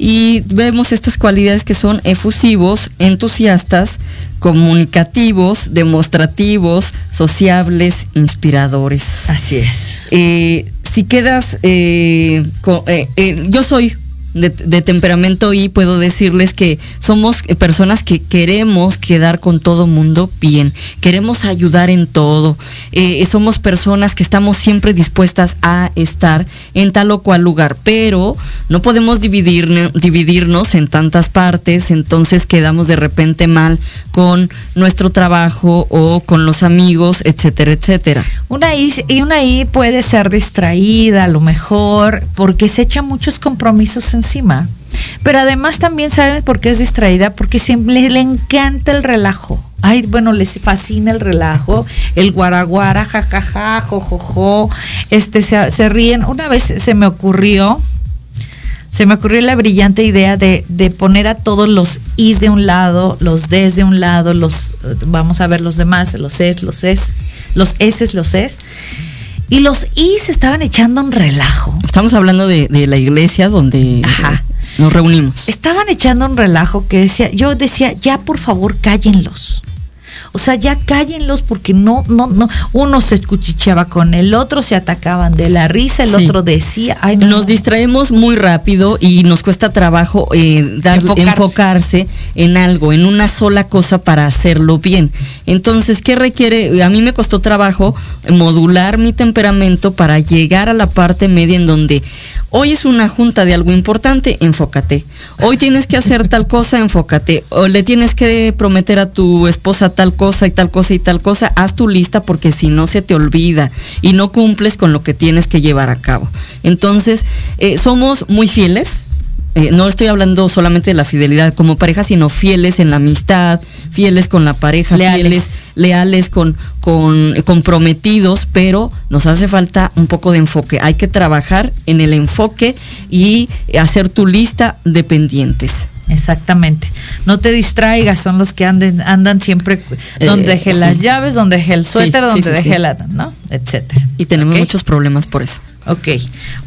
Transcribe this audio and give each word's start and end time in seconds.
y 0.00 0.40
vemos 0.46 0.92
estas 0.92 1.18
cualidades 1.18 1.62
que 1.62 1.74
son 1.74 2.00
efusivos, 2.04 2.90
entusiastas, 2.98 3.98
comunicativos, 4.38 5.74
demostrativos, 5.74 6.94
sociables, 7.12 8.06
inspiradores. 8.14 9.28
Así 9.28 9.56
es. 9.56 9.98
Eh, 10.10 10.72
si 10.90 11.04
quedas, 11.04 11.58
eh, 11.62 12.42
eh, 12.86 13.46
yo 13.50 13.62
soy 13.62 13.94
de, 14.34 14.82
temperamento 14.82 15.52
y 15.52 15.68
puedo 15.68 15.98
decirles 15.98 16.52
que 16.52 16.78
somos 16.98 17.42
personas 17.58 18.02
que 18.02 18.20
queremos 18.20 18.96
quedar 18.98 19.40
con 19.40 19.60
todo 19.60 19.86
mundo 19.86 20.30
bien, 20.40 20.72
queremos 21.00 21.44
ayudar 21.44 21.90
en 21.90 22.06
todo, 22.06 22.56
eh, 22.92 23.24
somos 23.26 23.58
personas 23.58 24.14
que 24.14 24.22
estamos 24.22 24.56
siempre 24.56 24.94
dispuestas 24.94 25.56
a 25.62 25.90
estar 25.96 26.46
en 26.74 26.92
tal 26.92 27.10
o 27.10 27.22
cual 27.22 27.42
lugar, 27.42 27.76
pero 27.82 28.36
no 28.68 28.82
podemos 28.82 29.20
dividir, 29.20 29.92
dividirnos 29.94 30.74
en 30.74 30.88
tantas 30.88 31.28
partes, 31.28 31.90
entonces 31.90 32.46
quedamos 32.46 32.86
de 32.86 32.96
repente 32.96 33.46
mal 33.46 33.78
con 34.10 34.50
nuestro 34.74 35.10
trabajo 35.10 35.86
o 35.90 36.20
con 36.20 36.46
los 36.46 36.62
amigos, 36.62 37.22
etcétera, 37.24 37.72
etcétera. 37.72 38.24
Una 38.48 38.74
y 38.74 39.22
una 39.22 39.42
I 39.42 39.64
puede 39.64 40.02
ser 40.02 40.30
distraída 40.30 41.24
a 41.24 41.28
lo 41.28 41.40
mejor 41.40 42.24
porque 42.34 42.68
se 42.68 42.82
echa 42.82 43.02
muchos 43.02 43.38
compromisos 43.38 44.14
en 44.14 44.19
encima. 44.20 44.68
Pero 45.22 45.38
además 45.38 45.78
también 45.78 46.10
saben 46.10 46.42
por 46.42 46.60
qué 46.60 46.70
es 46.70 46.78
distraída, 46.78 47.34
porque 47.34 47.58
siempre 47.58 48.08
le, 48.08 48.20
encanta 48.20 48.92
el 48.92 49.02
relajo. 49.02 49.62
Ay, 49.82 50.02
bueno, 50.02 50.32
les 50.32 50.58
fascina 50.58 51.10
el 51.10 51.20
relajo, 51.20 51.86
el 52.16 52.32
guaraguara, 52.32 53.04
jajaja, 53.04 53.80
jojojo, 53.80 54.70
este, 55.10 55.42
se, 55.42 55.88
ríen. 55.88 56.24
Una 56.24 56.48
vez 56.48 56.74
se 56.76 56.94
me 56.94 57.06
ocurrió, 57.06 57.80
se 58.90 59.06
me 59.06 59.14
ocurrió 59.14 59.40
la 59.40 59.54
brillante 59.54 60.02
idea 60.02 60.36
de, 60.36 60.64
de, 60.68 60.90
poner 60.90 61.26
a 61.26 61.36
todos 61.36 61.68
los 61.68 62.00
is 62.16 62.40
de 62.40 62.50
un 62.50 62.66
lado, 62.66 63.16
los 63.20 63.48
des 63.48 63.76
de 63.76 63.84
un 63.84 64.00
lado, 64.00 64.34
los, 64.34 64.76
vamos 65.06 65.40
a 65.40 65.46
ver 65.46 65.60
los 65.60 65.76
demás, 65.76 66.14
los 66.14 66.40
es, 66.40 66.62
los 66.62 66.84
es, 66.84 67.14
los 67.54 67.76
eses, 67.78 68.14
los 68.14 68.34
es 68.34 68.58
y 69.50 69.60
los 69.60 69.88
I 69.96 70.16
se 70.24 70.30
estaban 70.32 70.62
echando 70.62 71.02
un 71.02 71.12
relajo. 71.12 71.76
Estamos 71.84 72.14
hablando 72.14 72.46
de, 72.46 72.68
la 72.70 72.96
iglesia 72.96 73.48
donde 73.48 74.02
nos 74.78 74.92
reunimos. 74.92 75.48
Estaban 75.48 75.88
echando 75.88 76.26
un 76.26 76.36
relajo 76.36 76.86
que 76.88 77.00
decía, 77.00 77.30
yo 77.32 77.54
decía, 77.56 77.92
ya 77.92 78.18
por 78.18 78.38
favor 78.38 78.78
cállenlos. 78.80 79.62
O 80.32 80.38
sea, 80.38 80.54
ya 80.54 80.76
cállenlos 80.76 81.42
porque 81.42 81.74
no, 81.74 82.04
no, 82.08 82.28
no, 82.28 82.48
uno 82.72 83.00
se 83.00 83.16
escuchicheaba 83.16 83.86
con 83.86 84.14
el 84.14 84.34
otro, 84.34 84.62
se 84.62 84.76
atacaban 84.76 85.34
de 85.34 85.50
la 85.50 85.66
risa, 85.66 86.04
el 86.04 86.14
otro 86.14 86.42
decía, 86.42 86.96
Ay, 87.00 87.16
nos 87.16 87.46
distraemos 87.46 88.12
muy 88.12 88.36
rápido 88.36 88.96
y 89.00 89.24
nos 89.24 89.42
cuesta 89.42 89.70
trabajo 89.70 90.28
eh, 90.32 90.78
dar, 90.82 91.02
enfocarse. 91.16 92.06
en 92.36 92.56
algo, 92.56 92.92
en 92.92 93.06
una 93.06 93.26
sola 93.26 93.64
cosa 93.64 93.98
para 93.98 94.26
hacerlo 94.26 94.78
bien. 94.78 95.10
Entonces, 95.46 96.00
¿qué 96.00 96.14
requiere? 96.14 96.82
A 96.84 96.90
mí 96.90 97.02
me 97.02 97.12
costó 97.12 97.40
trabajo 97.40 97.96
modular 98.28 98.98
mi 98.98 99.12
temperamento 99.12 99.92
para 99.92 100.20
llegar 100.20 100.68
a 100.68 100.74
la 100.74 100.86
parte 100.86 101.26
media 101.26 101.56
en 101.56 101.66
donde 101.66 102.02
Hoy 102.52 102.72
es 102.72 102.84
una 102.84 103.08
junta 103.08 103.44
de 103.44 103.54
algo 103.54 103.70
importante, 103.70 104.36
enfócate. 104.40 105.04
Hoy 105.40 105.56
tienes 105.56 105.86
que 105.86 105.96
hacer 105.96 106.26
tal 106.26 106.48
cosa, 106.48 106.78
enfócate. 106.80 107.44
O 107.50 107.68
le 107.68 107.84
tienes 107.84 108.16
que 108.16 108.52
prometer 108.56 108.98
a 108.98 109.12
tu 109.12 109.46
esposa 109.46 109.90
tal 109.90 110.14
cosa 110.14 110.19
y 110.46 110.50
tal 110.50 110.70
cosa 110.70 110.92
y 110.94 110.98
tal 110.98 111.22
cosa, 111.22 111.50
haz 111.56 111.74
tu 111.74 111.88
lista 111.88 112.20
porque 112.20 112.52
si 112.52 112.68
no 112.68 112.86
se 112.86 113.00
te 113.00 113.14
olvida 113.14 113.70
y 114.02 114.12
no 114.12 114.30
cumples 114.30 114.76
con 114.76 114.92
lo 114.92 115.02
que 115.02 115.14
tienes 115.14 115.46
que 115.46 115.62
llevar 115.62 115.88
a 115.88 115.96
cabo. 115.96 116.28
Entonces, 116.62 117.24
eh, 117.56 117.78
somos 117.78 118.26
muy 118.28 118.46
fieles, 118.46 119.06
eh, 119.54 119.70
no 119.72 119.88
estoy 119.88 120.08
hablando 120.08 120.50
solamente 120.50 120.90
de 120.90 120.94
la 120.94 121.06
fidelidad 121.06 121.54
como 121.54 121.76
pareja, 121.76 122.04
sino 122.04 122.28
fieles 122.28 122.80
en 122.80 122.90
la 122.90 122.96
amistad, 122.96 123.60
fieles 123.90 124.28
con 124.28 124.44
la 124.44 124.52
pareja, 124.52 124.96
fieles, 124.96 125.62
leales 125.74 126.28
con, 126.28 126.54
con 126.80 127.34
comprometidos, 127.42 128.46
pero 128.52 128.92
nos 129.08 129.26
hace 129.26 129.48
falta 129.48 129.90
un 129.96 130.06
poco 130.06 130.32
de 130.32 130.38
enfoque. 130.38 130.80
Hay 130.82 130.94
que 130.94 131.08
trabajar 131.08 131.72
en 131.86 132.02
el 132.02 132.12
enfoque 132.12 132.76
y 133.08 133.48
hacer 133.78 134.10
tu 134.10 134.26
lista 134.26 134.76
de 134.84 135.02
pendientes. 135.02 135.88
Exactamente. 136.10 136.90
No 137.24 137.38
te 137.38 137.52
distraigas, 137.52 138.20
son 138.20 138.38
los 138.38 138.52
que 138.52 138.66
anden, 138.66 139.00
andan 139.00 139.40
siempre 139.40 139.82
eh, 140.18 140.26
donde 140.26 140.48
dejé 140.48 140.74
las 140.74 141.00
llaves, 141.00 141.34
donde 141.34 141.56
dejé 141.56 141.74
el 141.74 141.86
suéter, 141.86 142.22
donde 142.22 142.50
dejé 142.50 142.78
la, 142.78 142.96
¿no? 143.08 143.32
Etcétera. 143.48 144.06
Y 144.18 144.26
tenemos 144.26 144.58
muchos 144.58 144.82
problemas 144.82 145.26
por 145.26 145.42
eso. 145.42 145.60
Ok. 145.86 146.08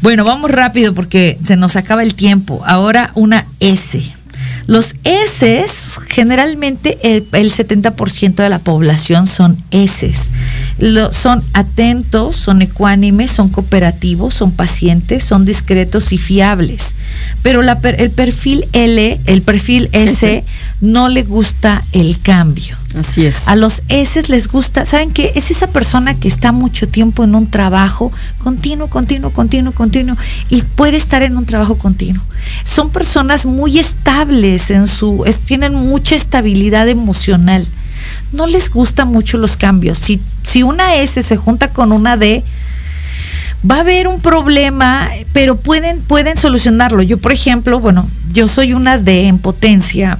Bueno, 0.00 0.24
vamos 0.24 0.50
rápido 0.50 0.94
porque 0.94 1.38
se 1.44 1.56
nos 1.56 1.76
acaba 1.76 2.02
el 2.02 2.14
tiempo. 2.14 2.62
Ahora 2.66 3.10
una 3.14 3.46
S. 3.60 4.02
Los 4.66 4.94
S, 5.04 5.64
generalmente 6.08 6.98
el, 7.02 7.30
70% 7.30 8.34
de 8.36 8.48
la 8.48 8.58
población 8.58 9.26
son 9.26 9.62
S. 9.70 10.10
son 11.12 11.42
atentos, 11.52 12.36
son 12.36 12.62
ecuánimes, 12.62 13.30
son 13.30 13.50
cooperativos, 13.50 14.34
son 14.34 14.52
pacientes, 14.52 15.22
son 15.24 15.44
discretos 15.44 16.12
y 16.12 16.18
fiables. 16.18 16.96
Pero 17.42 17.60
el 17.62 18.10
perfil 18.10 18.64
L, 18.72 19.20
el 19.26 19.42
perfil 19.42 19.88
S, 19.92 20.44
no 20.80 21.08
le 21.08 21.22
gusta 21.22 21.82
el 21.92 22.20
cambio. 22.20 22.76
Así 22.98 23.24
es. 23.26 23.48
A 23.48 23.56
los 23.56 23.82
S 23.88 24.22
les 24.28 24.48
gusta, 24.48 24.84
¿saben 24.84 25.12
qué? 25.12 25.32
Es 25.34 25.50
esa 25.50 25.66
persona 25.66 26.14
que 26.14 26.28
está 26.28 26.52
mucho 26.52 26.88
tiempo 26.88 27.24
en 27.24 27.34
un 27.34 27.50
trabajo 27.50 28.12
continuo, 28.42 28.88
continuo, 28.88 29.30
continuo, 29.30 29.72
continuo 29.72 30.16
y 30.50 30.62
puede 30.62 30.96
estar 30.96 31.22
en 31.22 31.36
un 31.36 31.46
trabajo 31.46 31.76
continuo. 31.76 32.22
Son 32.64 32.90
personas 32.90 33.46
muy 33.46 33.78
estables 33.78 34.70
en 34.70 34.86
su, 34.86 35.24
tienen 35.46 35.74
mucha 35.74 36.14
estabilidad 36.14 36.88
emocional. 36.88 37.66
No 38.32 38.46
les 38.46 38.70
gustan 38.70 39.08
mucho 39.08 39.38
los 39.38 39.56
cambios. 39.56 39.98
Si, 39.98 40.20
si 40.42 40.62
una 40.62 40.96
S 40.96 41.22
se 41.22 41.36
junta 41.36 41.68
con 41.68 41.92
una 41.92 42.16
D, 42.16 42.44
va 43.68 43.76
a 43.76 43.80
haber 43.80 44.08
un 44.08 44.20
problema, 44.20 45.08
pero 45.32 45.56
pueden, 45.56 46.00
pueden 46.00 46.36
solucionarlo. 46.36 47.02
Yo, 47.02 47.18
por 47.18 47.32
ejemplo, 47.32 47.80
bueno, 47.80 48.06
yo 48.32 48.48
soy 48.48 48.74
una 48.74 48.98
D 48.98 49.26
en 49.28 49.38
potencia 49.38 50.18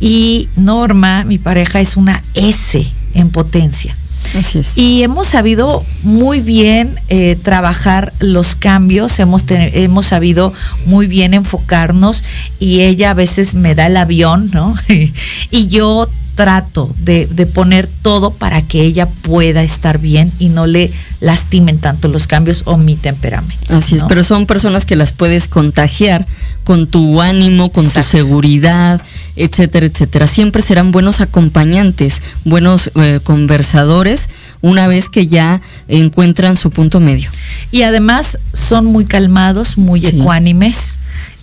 y 0.00 0.48
Norma, 0.56 1.24
mi 1.24 1.38
pareja, 1.38 1.80
es 1.80 1.96
una 1.96 2.22
S 2.34 2.86
en 3.14 3.30
potencia. 3.30 3.94
Así 4.34 4.58
es. 4.58 4.78
Y 4.78 5.02
hemos 5.02 5.26
sabido 5.28 5.84
muy 6.02 6.40
bien 6.40 6.94
eh, 7.08 7.36
trabajar 7.42 8.12
los 8.20 8.54
cambios, 8.54 9.18
hemos, 9.18 9.44
hemos 9.48 10.06
sabido 10.06 10.52
muy 10.86 11.06
bien 11.06 11.34
enfocarnos 11.34 12.24
y 12.58 12.80
ella 12.80 13.10
a 13.10 13.14
veces 13.14 13.54
me 13.54 13.74
da 13.74 13.86
el 13.86 13.96
avión, 13.96 14.50
¿no? 14.52 14.74
y 15.50 15.66
yo 15.66 16.08
trato 16.36 16.94
de, 17.00 17.26
de, 17.26 17.44
poner 17.46 17.86
todo 18.02 18.30
para 18.32 18.62
que 18.62 18.82
ella 18.82 19.06
pueda 19.06 19.62
estar 19.62 19.98
bien 19.98 20.32
y 20.38 20.48
no 20.48 20.66
le 20.66 20.90
lastimen 21.20 21.78
tanto 21.78 22.08
los 22.08 22.26
cambios 22.26 22.62
o 22.64 22.78
mi 22.78 22.96
temperamento. 22.96 23.76
Así 23.76 23.96
es, 23.96 24.04
pero 24.04 24.24
son 24.24 24.46
personas 24.46 24.86
que 24.86 24.96
las 24.96 25.12
puedes 25.12 25.48
contagiar 25.48 26.24
con 26.64 26.86
tu 26.86 27.20
ánimo, 27.20 27.70
con 27.72 27.90
tu 27.90 28.02
seguridad, 28.02 29.02
etcétera, 29.36 29.86
etcétera. 29.86 30.26
Siempre 30.26 30.62
serán 30.62 30.92
buenos 30.92 31.20
acompañantes, 31.20 32.20
buenos 32.44 32.90
eh, 32.94 33.20
conversadores 33.22 34.28
una 34.60 34.88
vez 34.88 35.08
que 35.08 35.26
ya 35.26 35.60
encuentran 35.88 36.56
su 36.56 36.70
punto 36.70 37.00
medio. 37.00 37.30
Y 37.70 37.82
además 37.82 38.38
son 38.52 38.86
muy 38.86 39.04
calmados, 39.04 39.78
muy 39.78 40.06
ecuánimes 40.06 40.98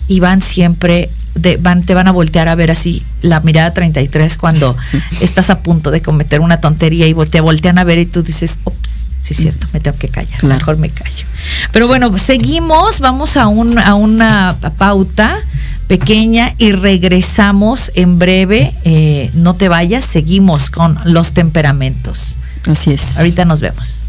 y 0.08 0.20
van 0.20 0.42
siempre 0.42 1.08
de, 1.34 1.56
van, 1.58 1.82
te 1.82 1.94
van 1.94 2.08
a 2.08 2.12
voltear 2.12 2.48
a 2.48 2.54
ver 2.54 2.70
así 2.70 3.02
la 3.22 3.40
mirada 3.40 3.72
33 3.72 4.36
cuando 4.36 4.76
estás 5.20 5.50
a 5.50 5.62
punto 5.62 5.90
de 5.90 6.02
cometer 6.02 6.40
una 6.40 6.60
tontería 6.60 7.06
y 7.06 7.14
te 7.30 7.40
voltean 7.40 7.78
a 7.78 7.84
ver 7.84 7.98
y 7.98 8.06
tú 8.06 8.22
dices, 8.22 8.58
ops, 8.64 9.02
sí 9.20 9.34
es 9.34 9.36
cierto, 9.36 9.66
me 9.72 9.80
tengo 9.80 9.96
que 9.98 10.08
callar, 10.08 10.42
mejor 10.44 10.78
me 10.78 10.90
callo. 10.90 11.24
Pero 11.72 11.86
bueno, 11.86 12.16
seguimos, 12.18 13.00
vamos 13.00 13.36
a, 13.36 13.46
un, 13.46 13.78
a 13.78 13.94
una 13.94 14.54
pauta 14.76 15.38
pequeña 15.88 16.54
y 16.58 16.72
regresamos 16.72 17.90
en 17.94 18.18
breve. 18.18 18.74
Eh, 18.84 19.30
no 19.34 19.54
te 19.54 19.68
vayas, 19.68 20.04
seguimos 20.04 20.70
con 20.70 20.98
los 21.04 21.32
temperamentos. 21.32 22.36
Así 22.66 22.92
es. 22.92 23.18
Ahorita 23.18 23.44
nos 23.44 23.60
vemos. 23.60 24.04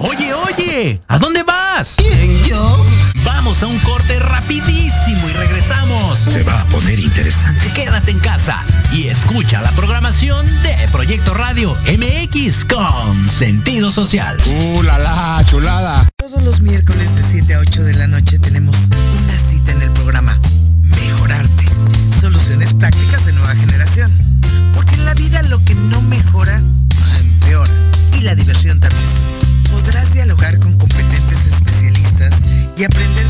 Oye, 0.00 0.34
oye, 0.34 1.00
¿a 1.08 1.18
dónde 1.18 1.42
vas? 1.44 1.94
¿Quién, 1.96 2.42
yo? 2.44 2.84
Vamos 3.24 3.62
a 3.62 3.66
un 3.66 3.78
corte 3.78 4.18
rapidísimo 4.18 4.79
y 4.79 4.79
regresamos. 5.40 6.18
Se 6.18 6.42
va 6.42 6.60
a 6.60 6.64
poner 6.66 7.00
interesante. 7.00 7.72
Quédate 7.72 8.10
en 8.10 8.18
casa 8.18 8.62
y 8.92 9.08
escucha 9.08 9.60
la 9.62 9.70
programación 9.72 10.46
de 10.62 10.76
Proyecto 10.92 11.32
Radio 11.34 11.74
MX 11.86 12.64
con 12.66 13.28
sentido 13.28 13.90
social. 13.90 14.36
¡Uh, 14.46 14.82
la, 14.82 15.42
chulada! 15.46 16.06
Todos 16.18 16.42
los 16.42 16.60
miércoles 16.60 17.16
de 17.16 17.22
7 17.22 17.54
a 17.54 17.58
8 17.60 17.82
de 17.84 17.94
la 17.94 18.06
noche 18.06 18.38
tenemos 18.38 18.76
una 19.22 19.38
cita 19.38 19.72
en 19.72 19.82
el 19.82 19.90
programa 19.92 20.38
Mejorarte. 20.82 21.64
Soluciones 22.20 22.74
prácticas 22.74 23.24
de 23.24 23.32
nueva 23.32 23.54
generación. 23.54 24.12
Porque 24.74 24.94
en 24.94 25.06
la 25.06 25.14
vida 25.14 25.42
lo 25.44 25.64
que 25.64 25.74
no 25.74 26.02
mejora, 26.02 26.60
empeora. 27.18 27.72
Y 28.18 28.22
la 28.22 28.34
diversión 28.34 28.78
también. 28.78 29.08
Podrás 29.70 30.12
dialogar 30.12 30.58
con 30.58 30.76
competentes 30.76 31.46
especialistas 31.46 32.34
y 32.76 32.84
aprender 32.84 33.29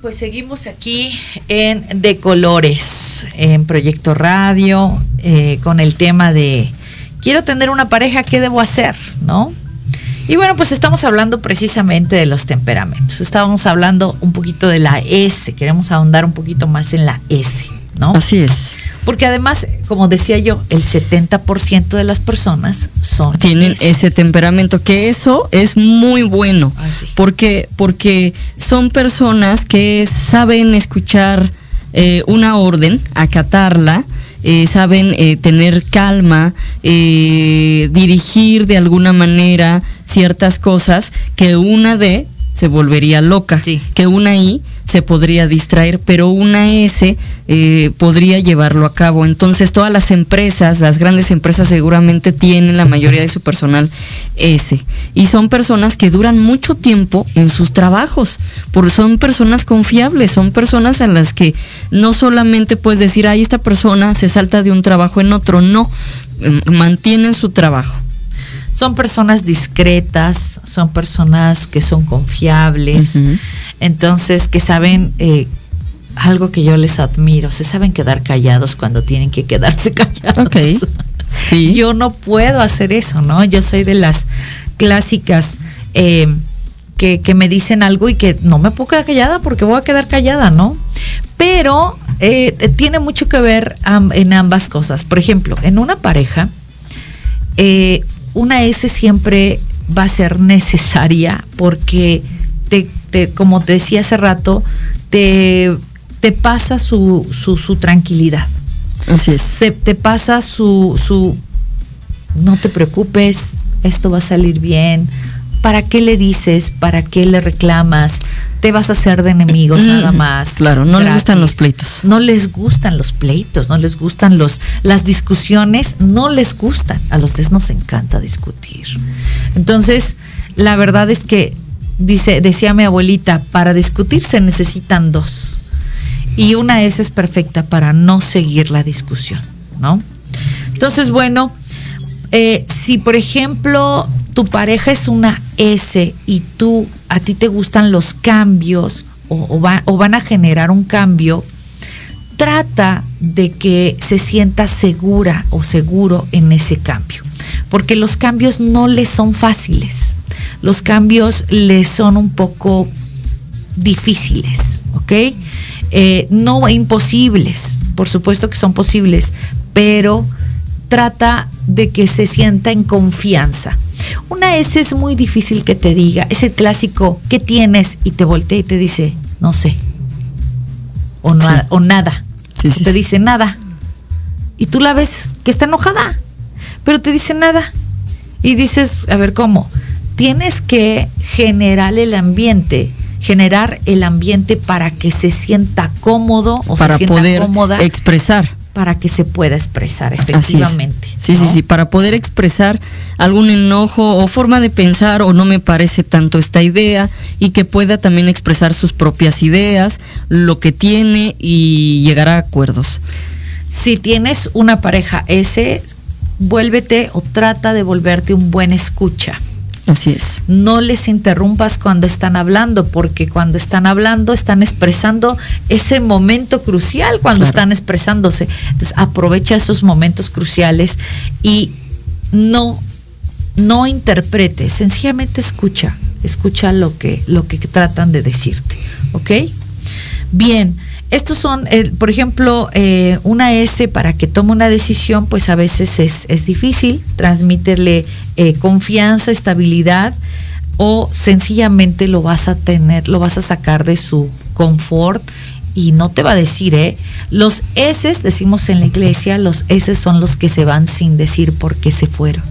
Pues 0.00 0.16
seguimos 0.16 0.66
aquí 0.66 1.12
en 1.48 2.00
De 2.00 2.16
Colores, 2.16 3.26
en 3.34 3.66
Proyecto 3.66 4.14
Radio, 4.14 4.98
eh, 5.18 5.58
con 5.62 5.78
el 5.78 5.94
tema 5.94 6.32
de 6.32 6.70
quiero 7.20 7.44
tener 7.44 7.68
una 7.68 7.88
pareja, 7.88 8.22
¿qué 8.22 8.40
debo 8.40 8.60
hacer? 8.60 8.96
¿No? 9.22 9.52
Y 10.26 10.36
bueno, 10.36 10.56
pues 10.56 10.72
estamos 10.72 11.04
hablando 11.04 11.40
precisamente 11.42 12.16
de 12.16 12.24
los 12.24 12.46
temperamentos. 12.46 13.20
Estábamos 13.20 13.66
hablando 13.66 14.16
un 14.20 14.32
poquito 14.32 14.68
de 14.68 14.78
la 14.78 15.00
S, 15.00 15.52
queremos 15.52 15.90
ahondar 15.92 16.24
un 16.24 16.32
poquito 16.32 16.66
más 16.66 16.94
en 16.94 17.04
la 17.04 17.20
S, 17.28 17.66
¿no? 17.98 18.12
Así 18.14 18.38
es. 18.38 18.78
Porque 19.04 19.26
además, 19.26 19.66
como 19.88 20.08
decía 20.08 20.38
yo, 20.38 20.60
el 20.70 20.82
70% 20.82 21.96
de 21.96 22.04
las 22.04 22.20
personas 22.20 22.90
son 23.02 23.38
tienen 23.38 23.74
ese 23.80 24.10
temperamento, 24.10 24.82
que 24.82 25.08
eso 25.08 25.48
es 25.52 25.76
muy 25.76 26.22
bueno, 26.22 26.72
Ah, 26.76 26.88
sí. 26.92 27.06
porque 27.14 27.68
porque 27.76 28.34
son 28.56 28.90
personas 28.90 29.64
que 29.64 30.06
saben 30.06 30.74
escuchar 30.74 31.50
eh, 31.92 32.22
una 32.26 32.56
orden, 32.56 33.00
acatarla, 33.14 34.04
eh, 34.42 34.66
saben 34.66 35.12
eh, 35.16 35.36
tener 35.36 35.82
calma, 35.84 36.54
eh, 36.82 37.88
dirigir 37.92 38.66
de 38.66 38.76
alguna 38.76 39.12
manera 39.12 39.82
ciertas 40.04 40.58
cosas 40.58 41.12
que 41.36 41.56
una 41.56 41.96
D 41.96 42.26
se 42.54 42.68
volvería 42.68 43.20
loca, 43.22 43.58
Sí. 43.62 43.80
que 43.94 44.06
una 44.06 44.36
I 44.36 44.60
se 44.90 45.02
podría 45.02 45.46
distraer, 45.46 46.00
pero 46.00 46.28
una 46.28 46.68
S 46.68 47.16
eh, 47.46 47.90
podría 47.96 48.40
llevarlo 48.40 48.84
a 48.86 48.92
cabo. 48.92 49.24
Entonces 49.24 49.72
todas 49.72 49.92
las 49.92 50.10
empresas, 50.10 50.80
las 50.80 50.98
grandes 50.98 51.30
empresas 51.30 51.68
seguramente 51.68 52.32
tienen 52.32 52.76
la 52.76 52.84
mayoría 52.84 53.20
de 53.20 53.28
su 53.28 53.40
personal 53.40 53.88
S. 54.36 54.84
Y 55.14 55.26
son 55.26 55.48
personas 55.48 55.96
que 55.96 56.10
duran 56.10 56.38
mucho 56.38 56.74
tiempo 56.74 57.24
en 57.36 57.50
sus 57.50 57.72
trabajos, 57.72 58.38
porque 58.72 58.90
son 58.90 59.18
personas 59.18 59.64
confiables, 59.64 60.32
son 60.32 60.50
personas 60.50 61.00
a 61.00 61.06
las 61.06 61.32
que 61.32 61.54
no 61.92 62.12
solamente 62.12 62.76
puedes 62.76 62.98
decir, 62.98 63.28
ay, 63.28 63.42
esta 63.42 63.58
persona 63.58 64.14
se 64.14 64.28
salta 64.28 64.62
de 64.62 64.72
un 64.72 64.82
trabajo 64.82 65.20
en 65.20 65.32
otro, 65.32 65.60
no, 65.60 65.88
mm, 66.40 66.72
mantienen 66.72 67.34
su 67.34 67.50
trabajo. 67.50 67.94
Son 68.72 68.94
personas 68.94 69.44
discretas, 69.44 70.60
son 70.64 70.92
personas 70.92 71.66
que 71.66 71.82
son 71.82 72.04
confiables. 72.04 73.18
Entonces 73.80 74.48
que 74.48 74.60
saben 74.60 75.12
eh, 75.18 75.46
algo 76.16 76.50
que 76.50 76.62
yo 76.62 76.76
les 76.76 76.98
admiro, 76.98 77.50
se 77.50 77.64
saben 77.64 77.92
quedar 77.92 78.22
callados 78.22 78.76
cuando 78.76 79.02
tienen 79.02 79.30
que 79.30 79.44
quedarse 79.44 79.92
callados. 79.94 80.46
Ok. 80.46 80.56
Sí. 81.26 81.74
Yo 81.74 81.94
no 81.94 82.10
puedo 82.10 82.60
hacer 82.60 82.92
eso, 82.92 83.22
¿no? 83.22 83.44
Yo 83.44 83.62
soy 83.62 83.84
de 83.84 83.94
las 83.94 84.26
clásicas 84.76 85.58
eh, 85.94 86.26
que, 86.96 87.20
que 87.20 87.34
me 87.34 87.48
dicen 87.48 87.82
algo 87.82 88.08
y 88.08 88.14
que 88.14 88.36
no 88.42 88.58
me 88.58 88.70
puedo 88.70 88.88
quedar 88.88 89.04
callada 89.04 89.38
porque 89.38 89.64
voy 89.64 89.78
a 89.78 89.82
quedar 89.82 90.08
callada, 90.08 90.50
¿no? 90.50 90.76
Pero 91.36 91.98
eh, 92.20 92.70
tiene 92.76 92.98
mucho 92.98 93.28
que 93.28 93.40
ver 93.40 93.76
en 94.12 94.32
ambas 94.34 94.68
cosas. 94.68 95.04
Por 95.04 95.18
ejemplo, 95.18 95.56
en 95.62 95.78
una 95.78 95.96
pareja, 95.96 96.46
eh, 97.56 98.02
una 98.34 98.62
S 98.62 98.88
siempre 98.90 99.58
va 99.96 100.02
a 100.02 100.08
ser 100.08 100.38
necesaria 100.38 101.44
porque, 101.56 102.22
te, 102.70 102.88
te- 103.10 103.30
como 103.34 103.60
te 103.60 103.74
decía 103.74 104.00
hace 104.00 104.16
rato, 104.16 104.62
te, 105.10 105.76
te 106.20 106.32
pasa 106.32 106.78
su, 106.78 107.28
su, 107.30 107.56
su 107.58 107.76
tranquilidad 107.76 108.46
Así 109.08 109.32
es. 109.32 109.42
se 109.42 109.70
te 109.72 109.94
pasa 109.94 110.40
su, 110.40 110.98
su 111.02 111.36
no 112.42 112.56
te 112.56 112.68
preocupes, 112.70 113.54
esto 113.82 114.08
va 114.10 114.18
a 114.18 114.22
salir 114.22 114.60
bien. 114.60 115.08
¿Para 115.62 115.82
qué 115.82 116.00
le 116.00 116.16
dices? 116.16 116.70
¿Para 116.70 117.02
qué 117.02 117.26
le 117.26 117.38
reclamas? 117.40 118.20
Te 118.60 118.72
vas 118.72 118.88
a 118.88 118.92
hacer 118.92 119.22
de 119.22 119.30
enemigos 119.30 119.82
Mm, 119.82 119.86
nada 119.88 120.12
más. 120.12 120.54
claro, 120.54 120.86
no 120.86 121.00
les 121.00 121.12
gustan 121.12 121.38
los 121.40 121.52
pleitos. 121.52 122.04
No 122.04 122.18
les 122.18 122.50
gustan 122.52 122.96
los 122.96 123.12
pleitos, 123.12 123.68
no 123.68 123.76
les 123.76 123.98
gustan 123.98 124.38
los 124.38 124.58
las 124.84 125.04
discusiones, 125.04 125.96
no 125.98 126.30
les 126.30 126.56
gustan. 126.56 126.98
A 127.10 127.18
los 127.18 127.32
tres 127.34 127.50
nos 127.50 127.68
encanta 127.68 128.20
discutir. 128.20 128.86
Entonces, 129.54 130.16
la 130.56 130.76
verdad 130.76 131.10
es 131.10 131.24
que 131.24 131.54
dice 132.00 132.40
decía 132.40 132.74
mi 132.74 132.84
abuelita, 132.84 133.40
para 133.52 133.72
discutir 133.74 134.24
se 134.24 134.40
necesitan 134.40 135.12
dos. 135.12 135.56
Y 136.36 136.54
una 136.54 136.82
S 136.82 137.00
es 137.02 137.10
perfecta 137.10 137.64
para 137.64 137.92
no 137.92 138.20
seguir 138.20 138.70
la 138.70 138.82
discusión, 138.82 139.40
¿no? 139.78 140.00
Entonces, 140.72 141.10
bueno, 141.10 141.52
eh, 142.32 142.64
si 142.68 142.98
por 142.98 143.16
ejemplo 143.16 144.08
tu 144.34 144.44
pareja 144.46 144.92
es 144.92 145.08
una 145.08 145.42
S 145.56 146.14
y 146.26 146.40
tú, 146.56 146.86
a 147.08 147.20
ti 147.20 147.34
te 147.34 147.48
gustan 147.48 147.92
los 147.92 148.14
cambios 148.14 149.04
o, 149.28 149.60
o 149.84 149.96
van 149.96 150.14
a 150.14 150.20
generar 150.20 150.70
un 150.70 150.84
cambio, 150.84 151.44
trata 152.40 153.04
de 153.20 153.52
que 153.52 153.98
se 154.00 154.16
sienta 154.16 154.66
segura 154.66 155.44
o 155.50 155.62
seguro 155.62 156.26
en 156.32 156.52
ese 156.52 156.78
cambio, 156.78 157.22
porque 157.70 157.96
los 157.96 158.16
cambios 158.18 158.60
no 158.60 158.86
les 158.88 159.08
son 159.08 159.32
fáciles, 159.32 160.14
los 160.60 160.82
cambios 160.82 161.44
les 161.48 161.88
son 161.88 162.16
un 162.18 162.28
poco 162.30 162.86
difíciles, 163.76 164.80
¿ok? 164.94 165.12
Eh, 165.92 166.26
no 166.30 166.68
imposibles, 166.68 167.78
por 167.94 168.08
supuesto 168.08 168.50
que 168.50 168.56
son 168.58 168.72
posibles, 168.74 169.32
pero 169.72 170.26
trata 170.88 171.48
de 171.66 171.90
que 171.90 172.06
se 172.06 172.26
sienta 172.26 172.70
en 172.72 172.82
confianza. 172.84 173.76
Una 174.28 174.56
S 174.56 174.78
es 174.80 174.92
muy 174.94 175.14
difícil 175.14 175.62
que 175.64 175.74
te 175.74 175.94
diga, 175.94 176.26
es 176.30 176.42
el 176.42 176.52
clásico, 176.52 177.20
¿qué 177.28 177.38
tienes? 177.38 177.98
Y 178.04 178.12
te 178.12 178.24
voltea 178.24 178.58
y 178.58 178.62
te 178.62 178.76
dice, 178.78 179.14
no 179.40 179.52
sé, 179.52 179.76
o, 181.22 181.34
no- 181.34 181.46
Sí. 181.46 181.52
o 181.68 181.80
nada, 181.80 182.24
Sí, 182.60 182.68
o 182.68 182.72
sí, 182.72 182.84
te 182.84 182.92
dice 182.92 183.18
nada. 183.18 183.56
Y 184.58 184.66
tú 184.66 184.80
la 184.80 184.92
ves 184.92 185.30
que 185.44 185.50
está 185.50 185.64
enojada, 185.66 186.18
pero 186.84 187.00
te 187.00 187.12
dice 187.12 187.34
nada. 187.34 187.72
Y 188.42 188.54
dices, 188.54 189.00
a 189.08 189.16
ver, 189.16 189.34
¿cómo? 189.34 189.68
Tienes 190.16 190.60
que 190.60 191.08
generar 191.18 191.98
el 191.98 192.14
ambiente, 192.14 192.90
generar 193.20 193.80
el 193.86 194.02
ambiente 194.02 194.56
para 194.56 194.90
que 194.90 195.10
se 195.10 195.30
sienta 195.30 195.90
cómodo 196.00 196.60
o 196.66 196.76
para 196.76 196.94
se 196.94 196.98
sienta 196.98 197.16
poder 197.16 197.42
cómoda 197.42 197.82
expresar. 197.82 198.50
para 198.72 198.98
que 198.98 199.08
se 199.08 199.24
pueda 199.24 199.56
expresar 199.56 200.14
efectivamente. 200.14 201.08
Sí, 201.18 201.36
sí, 201.36 201.46
sí, 201.52 201.62
para 201.62 201.90
poder 201.90 202.14
expresar 202.14 202.80
algún 203.18 203.50
enojo 203.50 204.16
o 204.16 204.26
forma 204.26 204.60
de 204.60 204.70
pensar 204.70 205.22
o 205.22 205.32
no 205.32 205.44
me 205.44 205.60
parece 205.60 206.02
tanto 206.02 206.38
esta 206.38 206.62
idea 206.62 207.10
y 207.38 207.50
que 207.50 207.64
pueda 207.64 207.98
también 207.98 208.28
expresar 208.28 208.72
sus 208.72 208.92
propias 208.92 209.42
ideas, 209.42 210.00
lo 210.28 210.60
que 210.60 210.72
tiene 210.72 211.36
y 211.38 212.02
llegar 212.04 212.28
a 212.28 212.38
acuerdos. 212.38 213.00
Si 213.66 213.96
tienes 213.96 214.50
una 214.54 214.80
pareja 214.80 215.24
ese, 215.28 215.82
vuélvete 216.40 217.10
o 217.12 217.20
trata 217.20 217.72
de 217.72 217.84
volverte 217.84 218.34
un 218.34 218.50
buen 218.50 218.72
escucha. 218.72 219.38
Así 219.86 220.10
es. 220.10 220.42
No 220.46 220.80
les 220.80 221.08
interrumpas 221.08 221.76
cuando 221.76 222.06
están 222.06 222.36
hablando, 222.36 222.86
porque 222.86 223.28
cuando 223.28 223.58
están 223.58 223.86
hablando 223.86 224.32
están 224.32 224.62
expresando 224.62 225.36
ese 225.68 226.00
momento 226.00 226.62
crucial 226.62 227.20
cuando 227.20 227.44
están 227.44 227.72
expresándose. 227.72 228.48
Entonces 228.70 228.94
aprovecha 228.96 229.56
esos 229.56 229.82
momentos 229.82 230.30
cruciales 230.30 230.98
y 231.42 231.72
no, 232.32 232.80
no 233.56 233.86
interprete, 233.86 234.70
sencillamente 234.70 235.40
escucha, 235.40 235.96
escucha 236.22 236.72
lo 236.72 236.96
que, 236.96 237.22
lo 237.26 237.46
que 237.46 237.58
tratan 237.58 238.12
de 238.12 238.22
decirte. 238.22 238.76
¿Ok? 239.12 239.30
Bien. 240.32 240.76
Estos 241.10 241.38
son, 241.38 241.66
eh, 241.70 241.90
por 241.98 242.08
ejemplo, 242.08 242.70
eh, 242.72 243.18
una 243.24 243.52
S 243.52 243.88
para 243.88 244.12
que 244.12 244.28
tome 244.28 244.52
una 244.52 244.68
decisión, 244.68 245.26
pues 245.26 245.48
a 245.48 245.56
veces 245.56 245.98
es, 245.98 246.24
es 246.28 246.46
difícil 246.46 247.02
transmitirle 247.16 248.04
eh, 248.36 248.54
confianza, 248.54 249.32
estabilidad 249.32 250.14
o 250.76 251.08
sencillamente 251.12 252.06
lo 252.06 252.22
vas 252.22 252.46
a 252.46 252.54
tener, 252.54 253.08
lo 253.08 253.18
vas 253.18 253.38
a 253.38 253.42
sacar 253.42 253.84
de 253.84 253.96
su 253.96 254.30
confort 254.54 255.22
y 255.74 255.92
no 255.92 256.10
te 256.10 256.22
va 256.22 256.32
a 256.32 256.36
decir, 256.36 256.74
¿eh? 256.74 256.96
Los 257.30 257.62
S, 257.74 258.12
decimos 258.22 258.68
en 258.68 258.80
la 258.80 258.86
iglesia, 258.86 259.36
los 259.36 259.64
S 259.68 259.94
son 259.94 260.20
los 260.20 260.36
que 260.36 260.48
se 260.48 260.64
van 260.64 260.86
sin 260.86 261.16
decir 261.16 261.52
por 261.52 261.76
qué 261.76 261.90
se 261.90 262.06
fueron. 262.06 262.44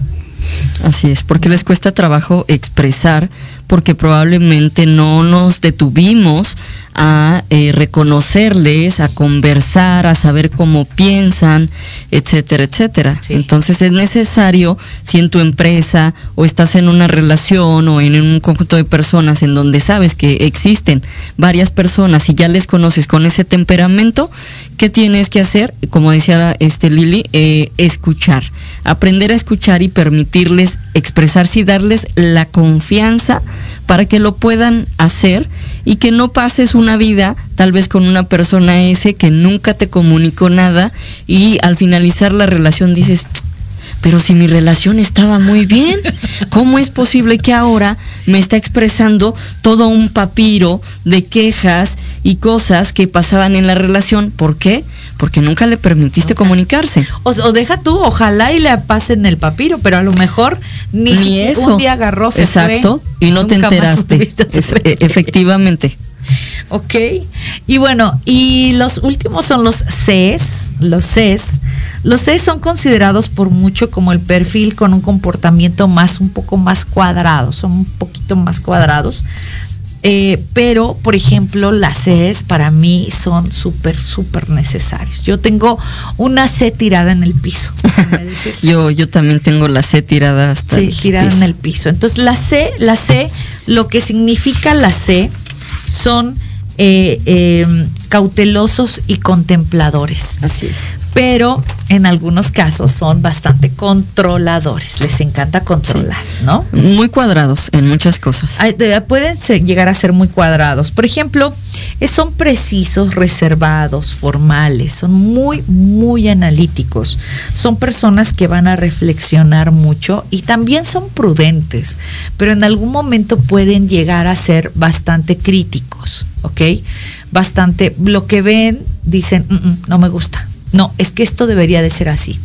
Así 0.82 1.10
es, 1.10 1.22
porque 1.22 1.48
les 1.48 1.64
cuesta 1.64 1.92
trabajo 1.92 2.44
expresar, 2.48 3.30
porque 3.66 3.94
probablemente 3.94 4.86
no 4.86 5.22
nos 5.22 5.60
detuvimos 5.60 6.56
a 6.94 7.44
eh, 7.50 7.72
reconocerles, 7.72 9.00
a 9.00 9.08
conversar, 9.08 10.06
a 10.06 10.14
saber 10.14 10.50
cómo 10.50 10.84
piensan, 10.84 11.68
etcétera, 12.10 12.64
etcétera. 12.64 13.20
Entonces 13.28 13.80
es 13.82 13.92
necesario, 13.92 14.76
si 15.02 15.18
en 15.18 15.30
tu 15.30 15.38
empresa 15.38 16.14
o 16.34 16.44
estás 16.44 16.74
en 16.74 16.88
una 16.88 17.06
relación 17.06 17.88
o 17.88 18.00
en 18.00 18.20
un 18.20 18.40
conjunto 18.40 18.76
de 18.76 18.84
personas 18.84 19.42
en 19.42 19.54
donde 19.54 19.80
sabes 19.80 20.14
que 20.14 20.38
existen 20.46 21.02
varias 21.36 21.70
personas 21.70 22.28
y 22.28 22.34
ya 22.34 22.48
les 22.48 22.66
conoces 22.66 23.06
con 23.06 23.26
ese 23.26 23.44
temperamento, 23.44 24.30
¿qué 24.76 24.90
tienes 24.90 25.28
que 25.28 25.40
hacer? 25.40 25.74
Como 25.90 26.10
decía 26.10 26.56
este 26.58 26.90
Lili, 26.90 27.24
eh, 27.32 27.70
escuchar, 27.76 28.42
aprender 28.84 29.32
a 29.32 29.34
escuchar 29.34 29.82
y 29.82 29.88
permitirles 29.88 30.78
expresarse 30.94 31.60
y 31.60 31.64
darles 31.64 32.06
la 32.14 32.46
confianza 32.46 33.42
para 33.90 34.04
que 34.04 34.20
lo 34.20 34.36
puedan 34.36 34.86
hacer 34.98 35.48
y 35.84 35.96
que 35.96 36.12
no 36.12 36.32
pases 36.32 36.76
una 36.76 36.96
vida 36.96 37.34
tal 37.56 37.72
vez 37.72 37.88
con 37.88 38.06
una 38.06 38.22
persona 38.22 38.84
ese 38.84 39.14
que 39.14 39.32
nunca 39.32 39.74
te 39.74 39.90
comunicó 39.90 40.48
nada 40.48 40.92
y 41.26 41.58
al 41.62 41.74
finalizar 41.74 42.32
la 42.32 42.46
relación 42.46 42.94
dices, 42.94 43.26
pero 44.00 44.20
si 44.20 44.32
mi 44.32 44.46
relación 44.46 45.00
estaba 45.00 45.40
muy 45.40 45.66
bien, 45.66 45.98
¿cómo 46.50 46.78
es 46.78 46.88
posible 46.88 47.38
que 47.38 47.52
ahora 47.52 47.98
me 48.26 48.38
está 48.38 48.56
expresando 48.56 49.34
todo 49.60 49.88
un 49.88 50.08
papiro 50.08 50.80
de 51.04 51.24
quejas 51.24 51.98
y 52.22 52.36
cosas 52.36 52.92
que 52.92 53.08
pasaban 53.08 53.56
en 53.56 53.66
la 53.66 53.74
relación? 53.74 54.30
¿Por 54.30 54.56
qué? 54.56 54.84
Porque 55.16 55.40
nunca 55.40 55.66
le 55.66 55.76
permitiste 55.76 56.34
comunicarse. 56.34 57.06
O, 57.22 57.32
deja 57.52 57.78
tú, 57.78 57.98
ojalá 57.98 58.52
y 58.52 58.60
le 58.60 58.76
pasen 58.78 59.26
el 59.26 59.36
papiro, 59.36 59.78
pero 59.78 59.98
a 59.98 60.02
lo 60.02 60.12
mejor 60.12 60.58
ni, 60.92 61.12
ni 61.14 61.40
eso. 61.40 61.74
un 61.74 61.78
día 61.78 61.92
agarró, 61.92 62.30
se 62.30 62.42
Exacto, 62.42 63.02
y 63.20 63.30
no 63.30 63.46
te 63.46 63.56
enteraste. 63.56 64.30
E, 64.84 64.96
efectivamente. 65.00 65.96
Ok. 66.68 66.94
Y 67.66 67.78
bueno, 67.78 68.18
y 68.24 68.72
los 68.72 68.98
últimos 68.98 69.44
son 69.44 69.64
los 69.64 69.82
Cs. 69.82 70.70
Los 70.80 71.04
Cs. 71.04 71.60
Los 72.04 72.22
Cs 72.22 72.42
son 72.42 72.60
considerados 72.60 73.28
por 73.28 73.50
mucho 73.50 73.90
como 73.90 74.12
el 74.12 74.20
perfil 74.20 74.76
con 74.76 74.94
un 74.94 75.00
comportamiento 75.00 75.88
más, 75.88 76.20
un 76.20 76.30
poco 76.30 76.56
más 76.56 76.84
cuadrado. 76.84 77.52
Son 77.52 77.72
un 77.72 77.84
poquito 77.84 78.36
más 78.36 78.60
cuadrados. 78.60 79.24
Eh, 80.02 80.42
pero, 80.54 80.96
por 81.02 81.14
ejemplo, 81.14 81.72
las 81.72 82.04
Cs 82.04 82.42
para 82.42 82.70
mí 82.70 83.08
son 83.10 83.52
súper, 83.52 84.00
súper 84.00 84.48
necesarios. 84.48 85.24
Yo 85.24 85.38
tengo 85.38 85.78
una 86.16 86.48
C 86.48 86.70
tirada 86.70 87.12
en 87.12 87.22
el 87.22 87.34
piso. 87.34 87.72
yo, 88.62 88.90
yo 88.90 89.08
también 89.08 89.40
tengo 89.40 89.68
la 89.68 89.82
C 89.82 90.00
tirada 90.00 90.52
hasta 90.52 90.76
sí, 90.76 90.88
tirada 90.88 91.30
en 91.30 91.42
el 91.42 91.54
piso. 91.54 91.90
Entonces, 91.90 92.18
la 92.18 92.34
C, 92.34 92.70
la 92.78 92.96
C, 92.96 93.30
lo 93.66 93.88
que 93.88 94.00
significa 94.00 94.72
la 94.72 94.90
C 94.90 95.30
son 95.90 96.34
eh, 96.78 97.20
eh, 97.26 97.66
cautelosos 98.10 99.00
y 99.06 99.16
contempladores. 99.18 100.40
Así 100.42 100.66
es. 100.66 100.90
Pero 101.14 101.62
en 101.88 102.06
algunos 102.06 102.50
casos 102.50 102.92
son 102.92 103.22
bastante 103.22 103.70
controladores. 103.70 105.00
Les 105.00 105.20
encanta 105.20 105.60
controlar, 105.60 106.22
¿no? 106.44 106.64
Muy 106.72 107.08
cuadrados 107.08 107.68
en 107.72 107.88
muchas 107.88 108.18
cosas. 108.18 108.58
pueden 109.06 109.36
llegar 109.64 109.88
a 109.88 109.94
ser 109.94 110.12
muy 110.12 110.28
cuadrados. 110.28 110.90
Por 110.90 111.04
ejemplo, 111.04 111.52
son 112.08 112.32
precisos, 112.32 113.14
reservados, 113.14 114.12
formales, 114.12 114.92
son 114.92 115.12
muy, 115.12 115.62
muy 115.66 116.28
analíticos. 116.28 117.18
Son 117.54 117.76
personas 117.76 118.32
que 118.32 118.48
van 118.48 118.66
a 118.66 118.76
reflexionar 118.76 119.70
mucho 119.70 120.24
y 120.30 120.42
también 120.42 120.84
son 120.84 121.08
prudentes, 121.10 121.96
pero 122.36 122.52
en 122.52 122.64
algún 122.64 122.90
momento 122.90 123.36
pueden 123.36 123.88
llegar 123.88 124.26
a 124.26 124.34
ser 124.34 124.72
bastante 124.74 125.36
críticos, 125.36 126.26
¿ok? 126.42 126.60
Bastante, 127.32 127.94
lo 128.02 128.26
que 128.26 128.42
ven, 128.42 128.80
dicen, 129.02 129.46
mm, 129.48 129.54
mm, 129.54 129.78
no 129.88 129.98
me 129.98 130.08
gusta. 130.08 130.46
No, 130.72 130.92
es 130.98 131.12
que 131.12 131.22
esto 131.22 131.46
debería 131.46 131.82
de 131.82 131.90
ser 131.90 132.08
así. 132.08 132.38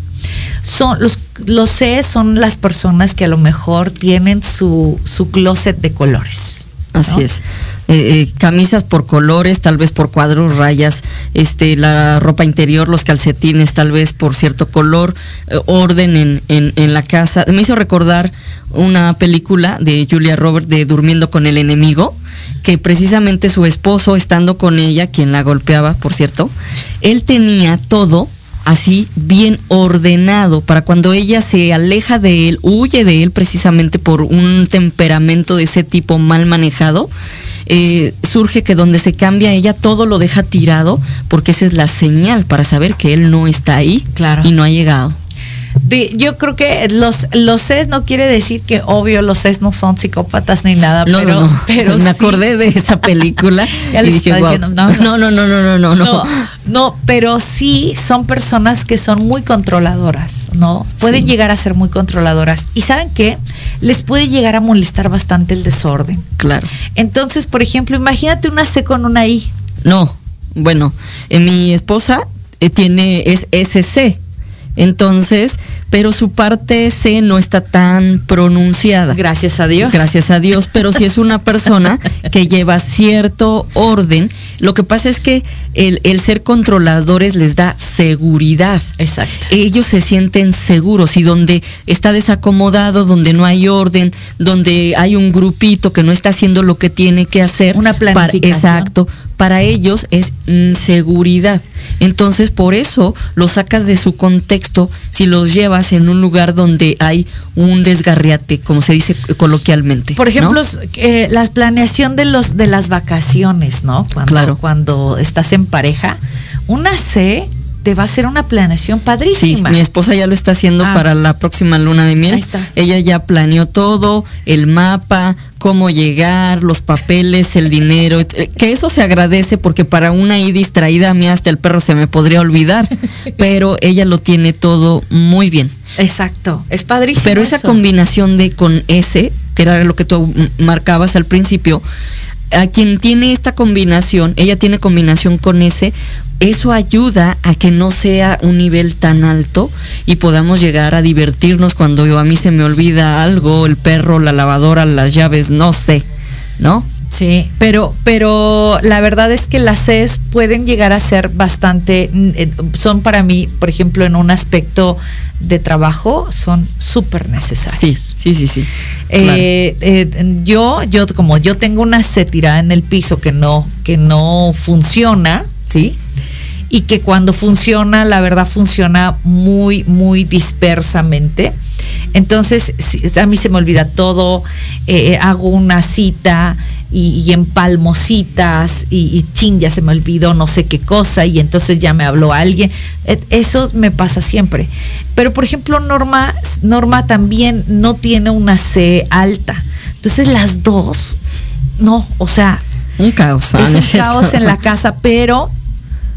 Son, 0.62 1.00
los, 1.00 1.20
los 1.46 1.70
C 1.70 2.02
son 2.02 2.40
las 2.40 2.56
personas 2.56 3.14
que 3.14 3.26
a 3.26 3.28
lo 3.28 3.38
mejor 3.38 3.92
tienen 3.92 4.42
su, 4.42 5.00
su 5.04 5.30
closet 5.30 5.78
de 5.80 5.92
colores. 5.92 6.66
Así 6.94 7.22
es. 7.22 7.42
Eh, 7.88 8.22
eh, 8.22 8.32
camisas 8.40 8.84
por 8.84 9.06
colores, 9.06 9.60
tal 9.62 9.78
vez 9.78 9.92
por 9.92 10.10
cuadros, 10.10 10.58
rayas, 10.58 11.04
este, 11.34 11.76
la 11.76 12.20
ropa 12.20 12.44
interior, 12.44 12.90
los 12.90 13.04
calcetines, 13.04 13.74
tal 13.74 13.92
vez 13.92 14.14
por 14.14 14.34
cierto 14.34 14.66
color, 14.66 15.14
eh, 15.48 15.60
orden 15.66 16.16
en, 16.16 16.42
en, 16.48 16.74
en, 16.78 16.94
la 16.94 17.04
casa. 17.04 17.46
Me 17.48 17.62
hizo 17.62 17.76
recordar 17.76 18.32
una 18.72 19.14
película 19.14 19.78
de 19.80 20.08
Julia 20.10 20.36
Roberts 20.36 20.70
de 20.70 20.86
Durmiendo 20.86 21.30
con 21.30 21.46
el 21.46 21.58
enemigo, 21.58 22.16
que 22.66 22.80
precisamente 22.80 23.50
su 23.50 23.68
esposo, 23.68 24.16
estando 24.16 24.58
con 24.58 24.80
ella, 24.80 25.06
quien 25.06 25.32
la 25.32 25.44
golpeaba, 25.44 25.94
por 25.94 26.14
cierto, 26.14 26.50
él 27.02 27.22
tenía 27.22 27.78
todo 27.78 28.28
así 28.66 29.08
bien 29.16 29.60
ordenado 29.68 30.62
para 30.62 30.82
cuando 30.82 31.14
ella 31.14 31.42
se 31.42 31.72
aleja 31.74 32.18
de 32.18 32.50
él, 32.50 32.58
huye 32.64 33.06
de 33.06 33.22
él 33.22 33.30
precisamente 33.30 34.00
por 34.00 34.24
un 34.24 34.66
temperamento 34.68 35.56
de 35.56 35.66
ese 35.66 35.84
tipo 35.84 36.18
mal 36.18 36.48
manejado, 36.48 37.08
eh, 37.68 38.16
surge 38.24 38.64
que 38.64 38.74
donde 38.74 38.98
se 38.98 39.14
cambia 39.14 39.54
ella 39.54 39.74
todo 39.74 40.08
lo 40.08 40.18
deja 40.18 40.42
tirado 40.42 41.00
porque 41.28 41.52
esa 41.52 41.68
es 41.68 41.74
la 41.74 41.88
señal 41.88 42.46
para 42.46 42.64
saber 42.64 42.96
que 42.96 43.14
él 43.14 43.30
no 43.30 43.46
está 43.46 43.76
ahí 43.76 44.04
y 44.44 44.52
no 44.54 44.64
ha 44.64 44.70
llegado 44.70 45.14
yo 46.16 46.38
creo 46.38 46.56
que 46.56 46.88
los, 46.90 47.28
los 47.34 47.62
CES 47.62 47.88
no 47.90 48.06
quiere 48.06 48.28
decir 48.28 48.62
que 48.62 48.82
obvio 48.86 49.22
los 49.22 49.40
CES 49.40 49.62
no 49.62 49.72
son 49.72 49.98
psicópatas 49.98 50.64
ni 50.64 50.76
nada, 50.76 51.06
no, 51.06 51.20
pero, 51.20 51.42
no, 51.42 51.62
pero 51.68 51.98
me 51.98 52.10
acordé 52.10 52.58
de 52.58 52.68
esa 52.68 53.00
película 53.02 53.68
ya 53.94 54.02
dije, 54.02 54.34
diciendo, 54.34 54.70
no, 54.70 54.88
no, 54.88 55.18
no, 55.18 55.32
no, 55.32 55.48
no, 55.48 55.78
no, 55.78 55.96
no, 55.96 56.24
no, 56.66 57.00
pero 57.06 57.40
sí 57.40 57.94
son 57.96 58.26
personas 58.26 58.86
que 58.86 58.98
son 58.98 59.28
muy 59.28 59.44
controladoras, 59.44 60.50
¿no? 60.54 60.86
Pueden 61.00 61.28
llegar 61.28 61.52
a 61.52 61.56
ser 61.56 61.76
muy 61.76 61.90
controladoras 61.90 62.68
y 62.74 62.82
saben 62.82 63.10
qué, 63.14 63.38
les 63.82 64.02
puede 64.02 64.30
llegar 64.30 64.56
a 64.56 64.62
molestar 64.62 65.10
bastante 65.10 65.54
el 65.54 65.64
desorden. 65.64 66.22
Claro. 66.38 66.66
Entonces, 66.96 67.46
por 67.46 67.62
ejemplo, 67.62 67.96
imagínate 67.96 68.50
una 68.50 68.66
C 68.66 68.84
con 68.84 69.06
una 69.06 69.28
I. 69.28 69.48
No, 69.84 70.12
bueno, 70.56 70.94
mi 71.30 71.74
esposa 71.74 72.28
eh, 72.60 72.70
tiene 72.70 73.24
es 73.26 73.48
SC 73.52 74.18
entonces, 74.76 75.60
pero 75.96 76.12
su 76.12 76.30
parte 76.32 76.92
C 76.92 77.22
no 77.22 77.38
está 77.38 77.62
tan 77.62 78.22
pronunciada. 78.28 79.14
Gracias 79.14 79.62
a 79.62 79.68
Dios. 79.70 79.94
Gracias 79.94 80.30
a 80.30 80.42
Dios, 80.42 80.68
pero 80.70 80.92
si 80.92 81.06
es 81.06 81.18
una 81.18 81.40
persona 81.40 81.98
que 82.34 82.50
lleva 82.50 82.80
cierto 82.80 83.66
orden, 83.76 84.30
lo 84.60 84.74
que 84.74 84.84
pasa 84.84 85.08
es 85.08 85.22
que 85.22 85.46
el, 85.74 86.02
el 86.04 86.20
ser 86.20 86.44
controladores 86.44 87.36
les 87.36 87.56
da 87.56 87.78
seguridad. 87.80 88.82
Exacto. 88.98 89.48
Ellos 89.52 89.86
se 89.86 90.02
sienten 90.02 90.52
seguros 90.52 91.16
y 91.16 91.24
donde 91.24 91.64
está 91.88 92.12
desacomodado, 92.12 93.06
donde 93.06 93.32
no 93.32 93.46
hay 93.46 93.70
orden, 93.70 94.12
donde 94.38 94.96
hay 94.98 95.16
un 95.16 95.32
grupito 95.32 95.94
que 95.94 96.04
no 96.04 96.12
está 96.12 96.30
haciendo 96.30 96.62
lo 96.62 96.78
que 96.78 96.90
tiene 96.90 97.26
que 97.26 97.42
hacer. 97.42 97.78
Una 97.78 97.94
para- 97.94 98.12
planificación. 98.14 98.54
exacto. 98.54 99.08
Para 99.38 99.62
ellos 99.62 100.08
es 100.12 100.32
inseguridad. 100.48 101.62
Entonces, 102.00 102.52
por 102.52 102.74
eso 102.74 103.14
los 103.36 103.52
sacas 103.54 103.86
de 103.86 103.98
su 103.98 104.16
contexto 104.16 104.90
si 105.12 105.26
los 105.26 105.54
llevas 105.54 105.85
en 105.94 106.10
un 106.10 106.22
lugar 106.22 106.54
donde 106.54 106.98
hay 107.00 107.26
un 107.56 107.84
desgarriate, 107.84 108.60
como 108.60 108.82
se 108.82 108.94
dice 108.94 109.16
coloquialmente. 109.38 110.16
Por 110.16 110.28
ejemplo, 110.28 110.62
eh, 110.96 111.28
la 111.32 111.46
planeación 111.46 112.16
de 112.16 112.26
los 112.26 112.58
de 112.58 112.68
las 112.68 112.90
vacaciones, 112.90 113.84
¿no? 113.84 114.06
Cuando, 114.14 114.30
Claro. 114.32 114.58
cuando 114.58 115.18
estás 115.18 115.54
en 115.54 115.66
pareja, 115.66 116.18
una 116.68 116.96
C 116.98 117.48
te 117.86 117.94
va 117.94 118.02
a 118.02 118.06
hacer 118.08 118.26
una 118.26 118.42
planeación 118.48 118.98
Sí, 119.00 119.06
padrísima. 119.06 119.70
mi 119.70 119.80
esposa 119.80 120.16
ya 120.16 120.26
lo 120.26 120.34
está 120.34 120.52
haciendo 120.52 120.84
Ah. 120.84 120.94
para 120.96 121.14
la 121.14 121.38
próxima 121.38 121.78
luna 121.78 122.06
de 122.06 122.16
miel. 122.16 122.34
Ahí 122.34 122.40
está. 122.40 122.60
Ella 122.76 122.98
ya 123.00 123.20
planeó 123.20 123.68
todo, 123.68 124.26
el 124.48 124.66
mapa, 124.66 125.36
cómo 125.60 125.92
llegar, 125.92 126.64
los 126.64 126.82
papeles, 126.82 127.56
el 127.56 127.70
dinero, 127.70 128.20
eh, 128.20 128.50
que 128.58 128.72
eso 128.72 128.90
se 128.90 129.04
agradece 129.04 129.60
porque 129.60 129.86
para 129.86 130.12
una 130.12 130.34
ahí 130.34 130.52
distraída 130.52 131.12
a 131.12 131.14
mí 131.14 131.28
hasta 131.28 131.52
el 131.52 131.60
perro 131.60 131.80
se 131.80 131.94
me 131.94 132.08
podría 132.08 132.42
olvidar, 132.42 132.90
pero 133.38 133.78
ella 133.82 134.04
lo 134.06 134.18
tiene 134.18 134.52
todo 134.52 135.04
muy 135.12 135.52
bien. 135.52 135.70
Exacto, 136.00 136.66
es 136.72 136.84
padrísimo. 136.84 137.24
Pero 137.26 137.42
esa 137.44 137.58
eso. 137.58 137.68
combinación 137.68 138.36
de 138.38 138.50
con 138.52 138.84
ese, 138.88 139.32
que 139.54 139.62
era 139.62 139.84
lo 139.84 139.94
que 139.96 140.06
tú 140.06 140.34
marcabas 140.58 141.16
al 141.16 141.26
principio, 141.26 141.84
a 142.52 142.68
quien 142.68 143.00
tiene 143.00 143.32
esta 143.32 143.52
combinación, 143.54 144.34
ella 144.36 144.56
tiene 144.56 144.80
combinación 144.80 145.38
con 145.38 145.62
ese, 145.62 145.94
eso 146.40 146.72
ayuda 146.72 147.38
a 147.44 147.54
que 147.54 147.72
no 147.72 147.92
sea 147.92 148.38
un 148.42 148.58
nivel 148.58 148.94
tan 148.96 149.24
alto 149.24 149.70
y 150.06 150.18
podamos 150.18 150.60
llegar 150.62 150.94
a 150.94 151.02
divertirnos 151.02 151.74
cuando 151.76 152.06
yo, 152.06 152.20
a 152.20 152.24
mí 152.24 152.36
se 152.36 152.52
me 152.52 152.64
olvida 152.64 153.24
algo, 153.24 153.66
el 153.66 153.78
perro, 153.78 154.20
la 154.20 154.32
lavadora, 154.32 154.86
las 154.86 155.14
llaves, 155.14 155.50
no 155.50 155.72
sé, 155.74 156.04
¿no? 156.60 156.84
Sí, 157.12 157.50
pero, 157.60 157.94
pero 158.04 158.80
la 158.82 159.00
verdad 159.00 159.32
es 159.32 159.48
que 159.48 159.60
las 159.60 159.86
Cs 159.86 160.20
pueden 160.32 160.66
llegar 160.66 160.92
a 160.92 161.00
ser 161.00 161.30
bastante, 161.30 162.10
eh, 162.14 162.52
son 162.74 163.02
para 163.02 163.24
mí, 163.24 163.48
por 163.60 163.70
ejemplo, 163.70 164.06
en 164.06 164.16
un 164.16 164.32
aspecto 164.32 164.98
de 165.40 165.60
trabajo, 165.60 166.32
son 166.32 166.66
súper 166.66 167.30
necesarias. 167.30 167.80
Sí, 167.80 167.96
sí, 167.96 168.34
sí, 168.34 168.48
sí. 168.48 168.66
Eh, 169.10 169.76
eh, 169.82 170.42
yo, 170.44 170.84
yo, 170.84 171.08
como 171.08 171.38
yo 171.38 171.56
tengo 171.56 171.82
una 171.82 172.04
C 172.04 172.26
tirada 172.26 172.60
en 172.60 172.72
el 172.72 172.84
piso 172.84 173.18
que 173.18 173.32
no, 173.32 173.66
que 173.84 173.98
no 173.98 174.54
funciona, 174.54 175.46
¿sí? 175.66 175.98
Y 176.76 176.82
que 176.82 177.00
cuando 177.00 177.32
funciona, 177.32 178.04
la 178.04 178.20
verdad 178.20 178.46
funciona 178.46 179.16
muy, 179.24 179.86
muy 179.86 180.26
dispersamente. 180.26 181.54
Entonces, 182.14 182.74
a 183.18 183.26
mí 183.26 183.38
se 183.38 183.48
me 183.48 183.58
olvida 183.60 183.88
todo, 183.88 184.44
eh, 184.86 185.18
hago 185.22 185.48
una 185.48 185.82
cita 185.82 186.58
y, 186.92 187.24
y 187.26 187.32
empalmo 187.32 187.96
citas 187.96 188.88
y, 188.90 189.18
y 189.18 189.26
chin, 189.34 189.60
ya 189.60 189.70
se 189.70 189.82
me 189.82 189.92
olvidó 189.94 190.34
no 190.34 190.48
sé 190.48 190.66
qué 190.66 190.80
cosa 190.80 191.26
y 191.26 191.40
entonces 191.40 191.80
ya 191.80 191.94
me 191.94 192.06
habló 192.06 192.34
alguien. 192.34 192.70
Eso 193.30 193.70
me 193.74 193.92
pasa 193.92 194.20
siempre. 194.20 194.68
Pero, 195.16 195.32
por 195.32 195.46
ejemplo, 195.46 195.80
Norma, 195.80 196.34
Norma 196.62 197.08
también 197.08 197.64
no 197.68 197.94
tiene 197.94 198.32
una 198.32 198.58
C 198.58 199.08
alta. 199.10 199.56
Entonces, 199.96 200.28
las 200.28 200.62
dos, 200.62 201.16
no, 201.80 202.06
o 202.18 202.28
sea, 202.28 202.60
Un 202.98 203.12
caos. 203.12 203.56
ah, 203.56 203.64
es 203.64 203.72
¿no 203.72 203.80
un 203.80 204.04
caos 204.04 204.34
en 204.34 204.44
la 204.46 204.58
casa, 204.58 204.98
pero, 205.02 205.50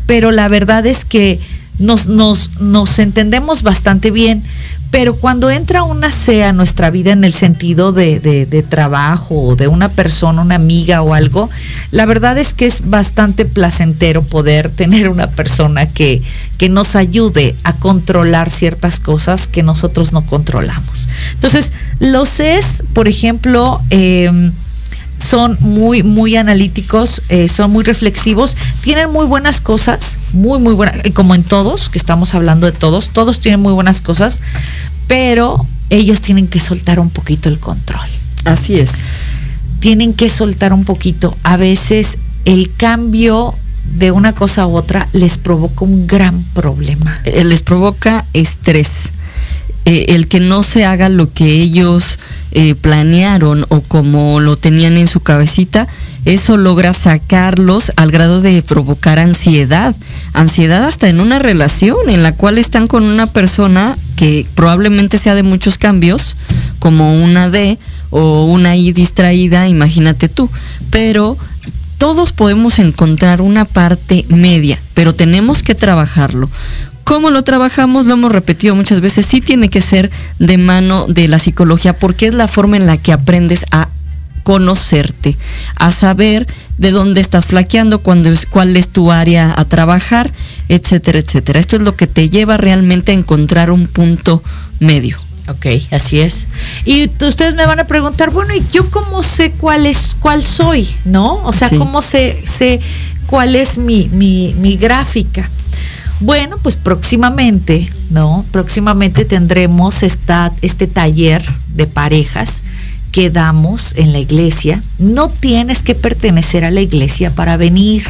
pero 0.09 0.33
la 0.33 0.49
verdad 0.49 0.87
es 0.87 1.05
que 1.05 1.39
nos, 1.79 2.09
nos, 2.09 2.63
nos 2.63 2.99
entendemos 2.99 3.63
bastante 3.63 4.11
bien. 4.11 4.43
Pero 4.91 5.15
cuando 5.17 5.51
entra 5.51 5.83
una 5.83 6.11
C 6.11 6.45
a 6.45 6.55
nuestra 6.55 6.89
vida 6.89 7.13
en 7.13 7.23
el 7.23 7.35
sentido 7.35 7.93
de, 7.93 8.21
de- 8.21 8.63
trabajo 8.63 9.39
o 9.39 9.55
de 9.55 9.69
una 9.69 9.91
persona, 9.91 10.41
una 10.41 10.55
amiga 10.55 11.03
o 11.03 11.13
algo, 11.13 11.51
la 11.91 12.07
verdad 12.07 12.39
es 12.39 12.55
que 12.55 12.65
es 12.65 12.89
bastante 12.89 13.45
placentero 13.45 14.23
poder 14.23 14.71
tener 14.75 15.11
una 15.11 15.27
persona 15.27 15.85
que, 15.85 16.23
que 16.57 16.71
nos 16.71 16.97
ayude 16.97 17.55
a 17.65 17.75
controlar 17.75 18.49
ciertas 18.49 18.99
cosas 18.99 19.47
que 19.47 19.63
nosotros 19.63 20.15
no 20.15 20.25
controlamos. 20.25 21.11
Entonces, 21.35 21.75
los 22.01 22.31
Cs, 22.31 22.83
por 22.95 23.09
ejemplo, 23.09 23.83
em, 23.91 24.53
son 25.19 25.57
muy, 25.61 26.03
muy 26.03 26.37
analíticos, 26.37 27.23
eh, 27.29 27.49
son 27.49 27.71
muy 27.71 27.85
reflexivos, 27.85 28.57
tienen 28.83 29.11
muy 29.11 29.27
buenas 29.27 29.61
cosas, 29.61 30.19
muy, 30.33 30.59
muy 30.59 30.75
buenas, 30.75 30.97
eh, 31.05 31.13
como 31.13 31.35
en 31.35 31.43
todos, 31.43 31.89
que 31.89 31.99
estamos 31.99 32.35
hablando 32.35 32.67
de 32.67 32.73
todos, 32.73 33.11
todos 33.11 33.41
tienen 33.41 33.61
muy 33.61 33.73
buenas 33.73 34.01
cosas, 34.01 34.41
pero 35.07 35.67
ellos 35.91 36.21
tienen 36.21 36.49
que 36.49 36.61
soltar 36.61 37.01
un 37.01 37.11
poquito 37.11 37.49
el 37.49 37.59
control. 37.59 38.07
Así 38.45 38.79
es. 38.79 38.93
Tienen 39.81 40.13
que 40.13 40.29
soltar 40.29 40.73
un 40.73 40.85
poquito. 40.85 41.37
A 41.43 41.57
veces 41.57 42.19
el 42.45 42.73
cambio 42.77 43.55
de 43.97 44.11
una 44.11 44.35
cosa 44.35 44.63
a 44.63 44.67
otra 44.67 45.09
les 45.13 45.39
provoca 45.39 45.85
un 45.85 46.07
gran 46.07 46.43
problema. 46.53 47.17
eh, 47.25 47.45
les 47.45 47.63
provoca 47.63 48.25
estrés. 48.33 49.11
Eh, 49.89 50.15
el 50.15 50.29
que 50.29 50.39
no 50.39 50.63
se 50.63 50.85
haga 50.85 51.09
lo 51.09 51.33
que 51.33 51.47
ellos 51.47 52.19
eh, 52.53 52.75
planearon 52.75 53.65
o 53.71 53.81
como 53.81 54.39
lo 54.39 54.59
tenían 54.59 54.99
en 54.99 55.07
su 55.07 55.21
cabecita, 55.21 55.89
eso 56.27 56.59
logra 56.59 56.93
sacarlos 56.93 57.91
al 57.97 58.11
grado 58.11 58.43
de 58.43 58.61
provocar 58.61 59.19
ansiedad. 59.19 59.97
Ansiedad 60.35 60.85
hasta 60.85 61.09
en 61.09 61.21
una 61.21 61.39
relación 61.39 62.11
en 62.11 62.23
la 62.23 62.33
cual 62.33 62.59
están 62.59 62.87
con 62.87 63.03
una 63.03 63.29
persona 63.29 63.97
que 64.17 64.47
probablemente 64.55 65.17
sea 65.17 65.35
de 65.35 65.43
muchos 65.43 65.79
cambios, 65.79 66.37
como 66.81 67.25
una 67.25 67.49
D 67.49 67.79
o 68.11 68.45
una 68.45 68.77
I 68.77 68.93
distraída, 68.93 69.69
imagínate 69.69 70.29
tú. 70.29 70.51
Pero 70.91 71.39
todos 71.97 72.33
podemos 72.33 72.79
encontrar 72.79 73.41
una 73.41 73.65
parte 73.65 74.27
media, 74.29 74.79
pero 74.93 75.15
tenemos 75.15 75.63
que 75.63 75.75
trabajarlo. 75.75 76.51
¿Cómo 77.09 77.31
lo 77.31 77.43
trabajamos? 77.43 78.05
Lo 78.05 78.13
hemos 78.13 78.31
repetido 78.31 78.75
muchas 78.75 79.01
veces. 79.01 79.25
Sí 79.25 79.41
tiene 79.41 79.71
que 79.71 79.81
ser 79.81 80.11
de 80.39 80.59
mano 80.59 81.07
de 81.07 81.27
la 81.27 81.39
psicología 81.39 81.99
porque 81.99 82.27
es 82.27 82.35
la 82.35 82.49
forma 82.49 82.77
en 82.77 82.85
la 82.87 82.99
que 82.99 83.15
aprendes 83.15 83.65
a 83.71 83.89
conocerte, 84.43 85.35
a 85.77 85.91
saber 85.91 86.47
de 86.77 86.91
dónde 86.91 87.23
estás 87.23 87.47
flaqueando, 87.47 88.01
cuándo 88.01 88.29
es, 88.31 88.45
cuál 88.45 88.77
es 88.77 88.89
tu 88.89 89.11
área 89.11 89.55
a 89.57 89.65
trabajar, 89.65 90.31
etcétera, 90.69 91.19
etcétera. 91.19 91.59
Esto 91.59 91.77
es 91.77 91.83
lo 91.83 91.95
que 91.95 92.07
te 92.07 92.29
lleva 92.29 92.59
realmente 92.59 93.13
a 93.13 93.15
encontrar 93.15 93.71
un 93.71 93.87
punto 93.87 94.43
medio. 94.79 95.17
Ok, 95.49 95.65
así 95.93 96.21
es. 96.21 96.49
Y 96.85 97.09
ustedes 97.27 97.55
me 97.55 97.65
van 97.65 97.81
a 97.81 97.85
preguntar, 97.85 98.31
bueno, 98.33 98.55
¿y 98.55 98.63
yo 98.71 98.91
cómo 98.91 99.23
sé 99.23 99.51
cuál 99.53 99.87
es, 99.87 100.15
cuál 100.21 100.45
soy? 100.45 100.87
¿No? 101.07 101.43
O 101.45 101.55
sea, 101.55 101.69
Sí. 101.71 101.79
¿cómo 101.79 102.03
sé, 102.03 102.43
sé 102.45 102.81
cuál 103.27 103.57
es 103.57 103.79
mi, 103.79 104.11
mi, 104.13 104.55
mi 104.61 104.77
gráfica? 104.77 105.49
Bueno, 106.21 106.57
pues 106.63 106.77
próximamente, 106.77 107.91
¿no? 108.11 108.45
Próximamente 108.51 109.25
tendremos 109.25 110.03
esta, 110.03 110.53
este 110.63 110.87
taller 110.87 111.45
de 111.69 111.87
parejas 111.87 112.65
que 113.13 113.31
damos 113.31 113.95
en 113.97 114.13
la 114.13 114.19
iglesia. 114.19 114.83
No 114.99 115.29
tienes 115.29 115.83
que 115.83 115.95
pertenecer 115.95 116.65
a 116.65 116.71
la 116.71 116.81
iglesia 116.81 117.31
para 117.31 117.57
venir. 117.57 118.05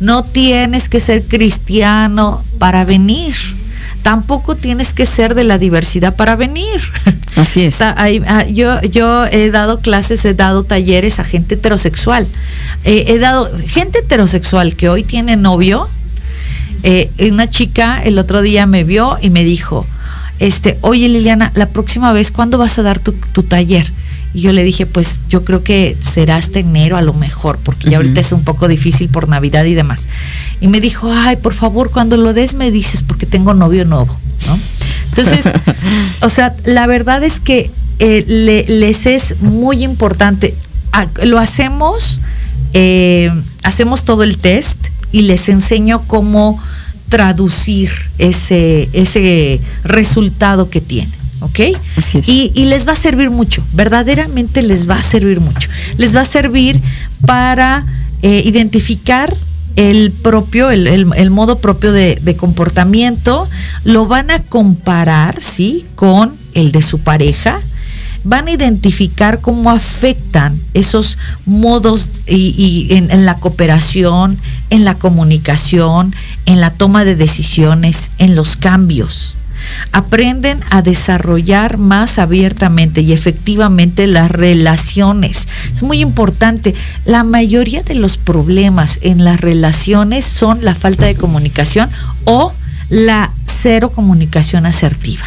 No 0.00 0.24
tienes 0.24 0.88
que 0.88 1.00
ser 1.00 1.22
cristiano 1.22 2.42
para 2.58 2.84
venir. 2.84 3.34
Tampoco 4.02 4.54
tienes 4.54 4.92
que 4.92 5.06
ser 5.06 5.34
de 5.34 5.44
la 5.44 5.56
diversidad 5.56 6.14
para 6.14 6.36
venir. 6.36 6.80
Así 7.36 7.62
es. 7.62 7.80
Ah, 7.80 8.46
yo, 8.46 8.80
yo 8.82 9.24
he 9.26 9.50
dado 9.50 9.78
clases, 9.78 10.24
he 10.24 10.34
dado 10.34 10.64
talleres 10.64 11.20
a 11.20 11.24
gente 11.24 11.54
heterosexual. 11.54 12.26
Eh, 12.84 13.04
he 13.08 13.18
dado 13.18 13.50
gente 13.66 14.00
heterosexual 14.00 14.76
que 14.76 14.88
hoy 14.88 15.04
tiene 15.04 15.36
novio. 15.36 15.88
Eh, 16.86 17.10
una 17.32 17.48
chica 17.48 17.98
el 18.04 18.18
otro 18.18 18.42
día 18.42 18.66
me 18.66 18.84
vio 18.84 19.16
y 19.20 19.30
me 19.30 19.42
dijo, 19.42 19.86
este, 20.38 20.76
oye 20.82 21.08
Liliana, 21.08 21.50
la 21.54 21.66
próxima 21.70 22.12
vez, 22.12 22.30
¿cuándo 22.30 22.58
vas 22.58 22.78
a 22.78 22.82
dar 22.82 22.98
tu, 22.98 23.12
tu 23.32 23.42
taller? 23.42 23.86
Y 24.34 24.40
yo 24.42 24.52
le 24.52 24.64
dije, 24.64 24.84
pues 24.84 25.18
yo 25.28 25.44
creo 25.44 25.62
que 25.62 25.96
será 26.02 26.36
hasta 26.36 26.58
enero 26.58 26.96
a 26.96 27.02
lo 27.02 27.14
mejor, 27.14 27.58
porque 27.62 27.88
ya 27.88 27.96
ahorita 27.98 28.20
es 28.20 28.32
un 28.32 28.42
poco 28.44 28.66
difícil 28.68 29.08
por 29.08 29.28
Navidad 29.28 29.64
y 29.64 29.74
demás. 29.74 30.08
Y 30.60 30.66
me 30.68 30.80
dijo, 30.80 31.10
ay, 31.12 31.36
por 31.36 31.54
favor, 31.54 31.90
cuando 31.90 32.16
lo 32.16 32.32
des 32.34 32.54
me 32.54 32.70
dices, 32.72 33.02
porque 33.02 33.26
tengo 33.26 33.54
novio 33.54 33.84
nuevo, 33.84 34.14
¿no? 34.48 34.58
Entonces, 35.10 35.46
o 36.20 36.28
sea, 36.28 36.52
la 36.64 36.86
verdad 36.88 37.22
es 37.22 37.38
que 37.40 37.70
eh, 38.00 38.24
le- 38.26 38.64
les 38.66 39.06
es 39.06 39.40
muy 39.40 39.84
importante. 39.84 40.52
Ah, 40.92 41.06
Lo 41.22 41.38
hacemos, 41.38 42.20
eh, 42.72 43.30
hacemos 43.62 44.04
todo 44.04 44.24
el 44.24 44.36
test 44.38 44.78
y 45.14 45.22
les 45.22 45.48
enseño 45.48 46.02
cómo 46.08 46.60
traducir 47.08 47.88
ese, 48.18 48.88
ese 48.92 49.60
resultado 49.84 50.68
que 50.70 50.80
tienen. 50.80 51.14
¿Ok? 51.38 51.60
Y, 52.26 52.50
y 52.54 52.64
les 52.64 52.88
va 52.88 52.92
a 52.92 52.96
servir 52.96 53.30
mucho, 53.30 53.62
verdaderamente 53.74 54.62
les 54.62 54.90
va 54.90 54.96
a 54.96 55.02
servir 55.02 55.40
mucho. 55.40 55.68
Les 55.98 56.16
va 56.16 56.22
a 56.22 56.24
servir 56.24 56.80
para 57.26 57.84
eh, 58.22 58.42
identificar 58.44 59.32
el 59.76 60.10
propio, 60.10 60.70
el, 60.70 60.86
el, 60.88 61.30
modo 61.30 61.58
propio 61.58 61.92
de, 61.92 62.18
de, 62.20 62.34
comportamiento, 62.34 63.48
lo 63.84 64.06
van 64.06 64.32
a 64.32 64.40
comparar, 64.40 65.40
¿sí? 65.40 65.84
Con 65.94 66.32
el 66.54 66.72
de 66.72 66.82
su 66.82 67.00
pareja, 67.00 67.60
van 68.24 68.48
a 68.48 68.52
identificar 68.52 69.40
cómo 69.40 69.70
afectan 69.70 70.58
esos 70.72 71.18
modos 71.46 72.08
y, 72.26 72.88
en, 72.90 73.10
en, 73.10 73.26
la 73.26 73.36
cooperación, 73.36 74.38
en 74.70 74.84
la 74.84 74.94
comunicación, 74.94 76.14
en 76.46 76.60
la 76.60 76.70
toma 76.70 77.04
de 77.04 77.16
decisiones, 77.16 78.10
en 78.18 78.34
los 78.34 78.56
cambios. 78.56 79.36
Aprenden 79.92 80.58
a 80.70 80.82
desarrollar 80.82 81.78
más 81.78 82.18
abiertamente 82.18 83.00
y 83.00 83.12
efectivamente 83.12 84.06
las 84.06 84.30
relaciones. 84.30 85.48
Es 85.72 85.82
muy 85.82 86.00
importante. 86.00 86.74
La 87.04 87.24
mayoría 87.24 87.82
de 87.82 87.94
los 87.94 88.18
problemas 88.18 88.98
en 89.02 89.24
las 89.24 89.40
relaciones 89.40 90.24
son 90.24 90.64
la 90.64 90.74
falta 90.74 91.06
de 91.06 91.14
comunicación 91.14 91.88
o 92.24 92.52
la 92.90 93.30
cero 93.46 93.90
comunicación 93.90 94.66
asertiva. 94.66 95.24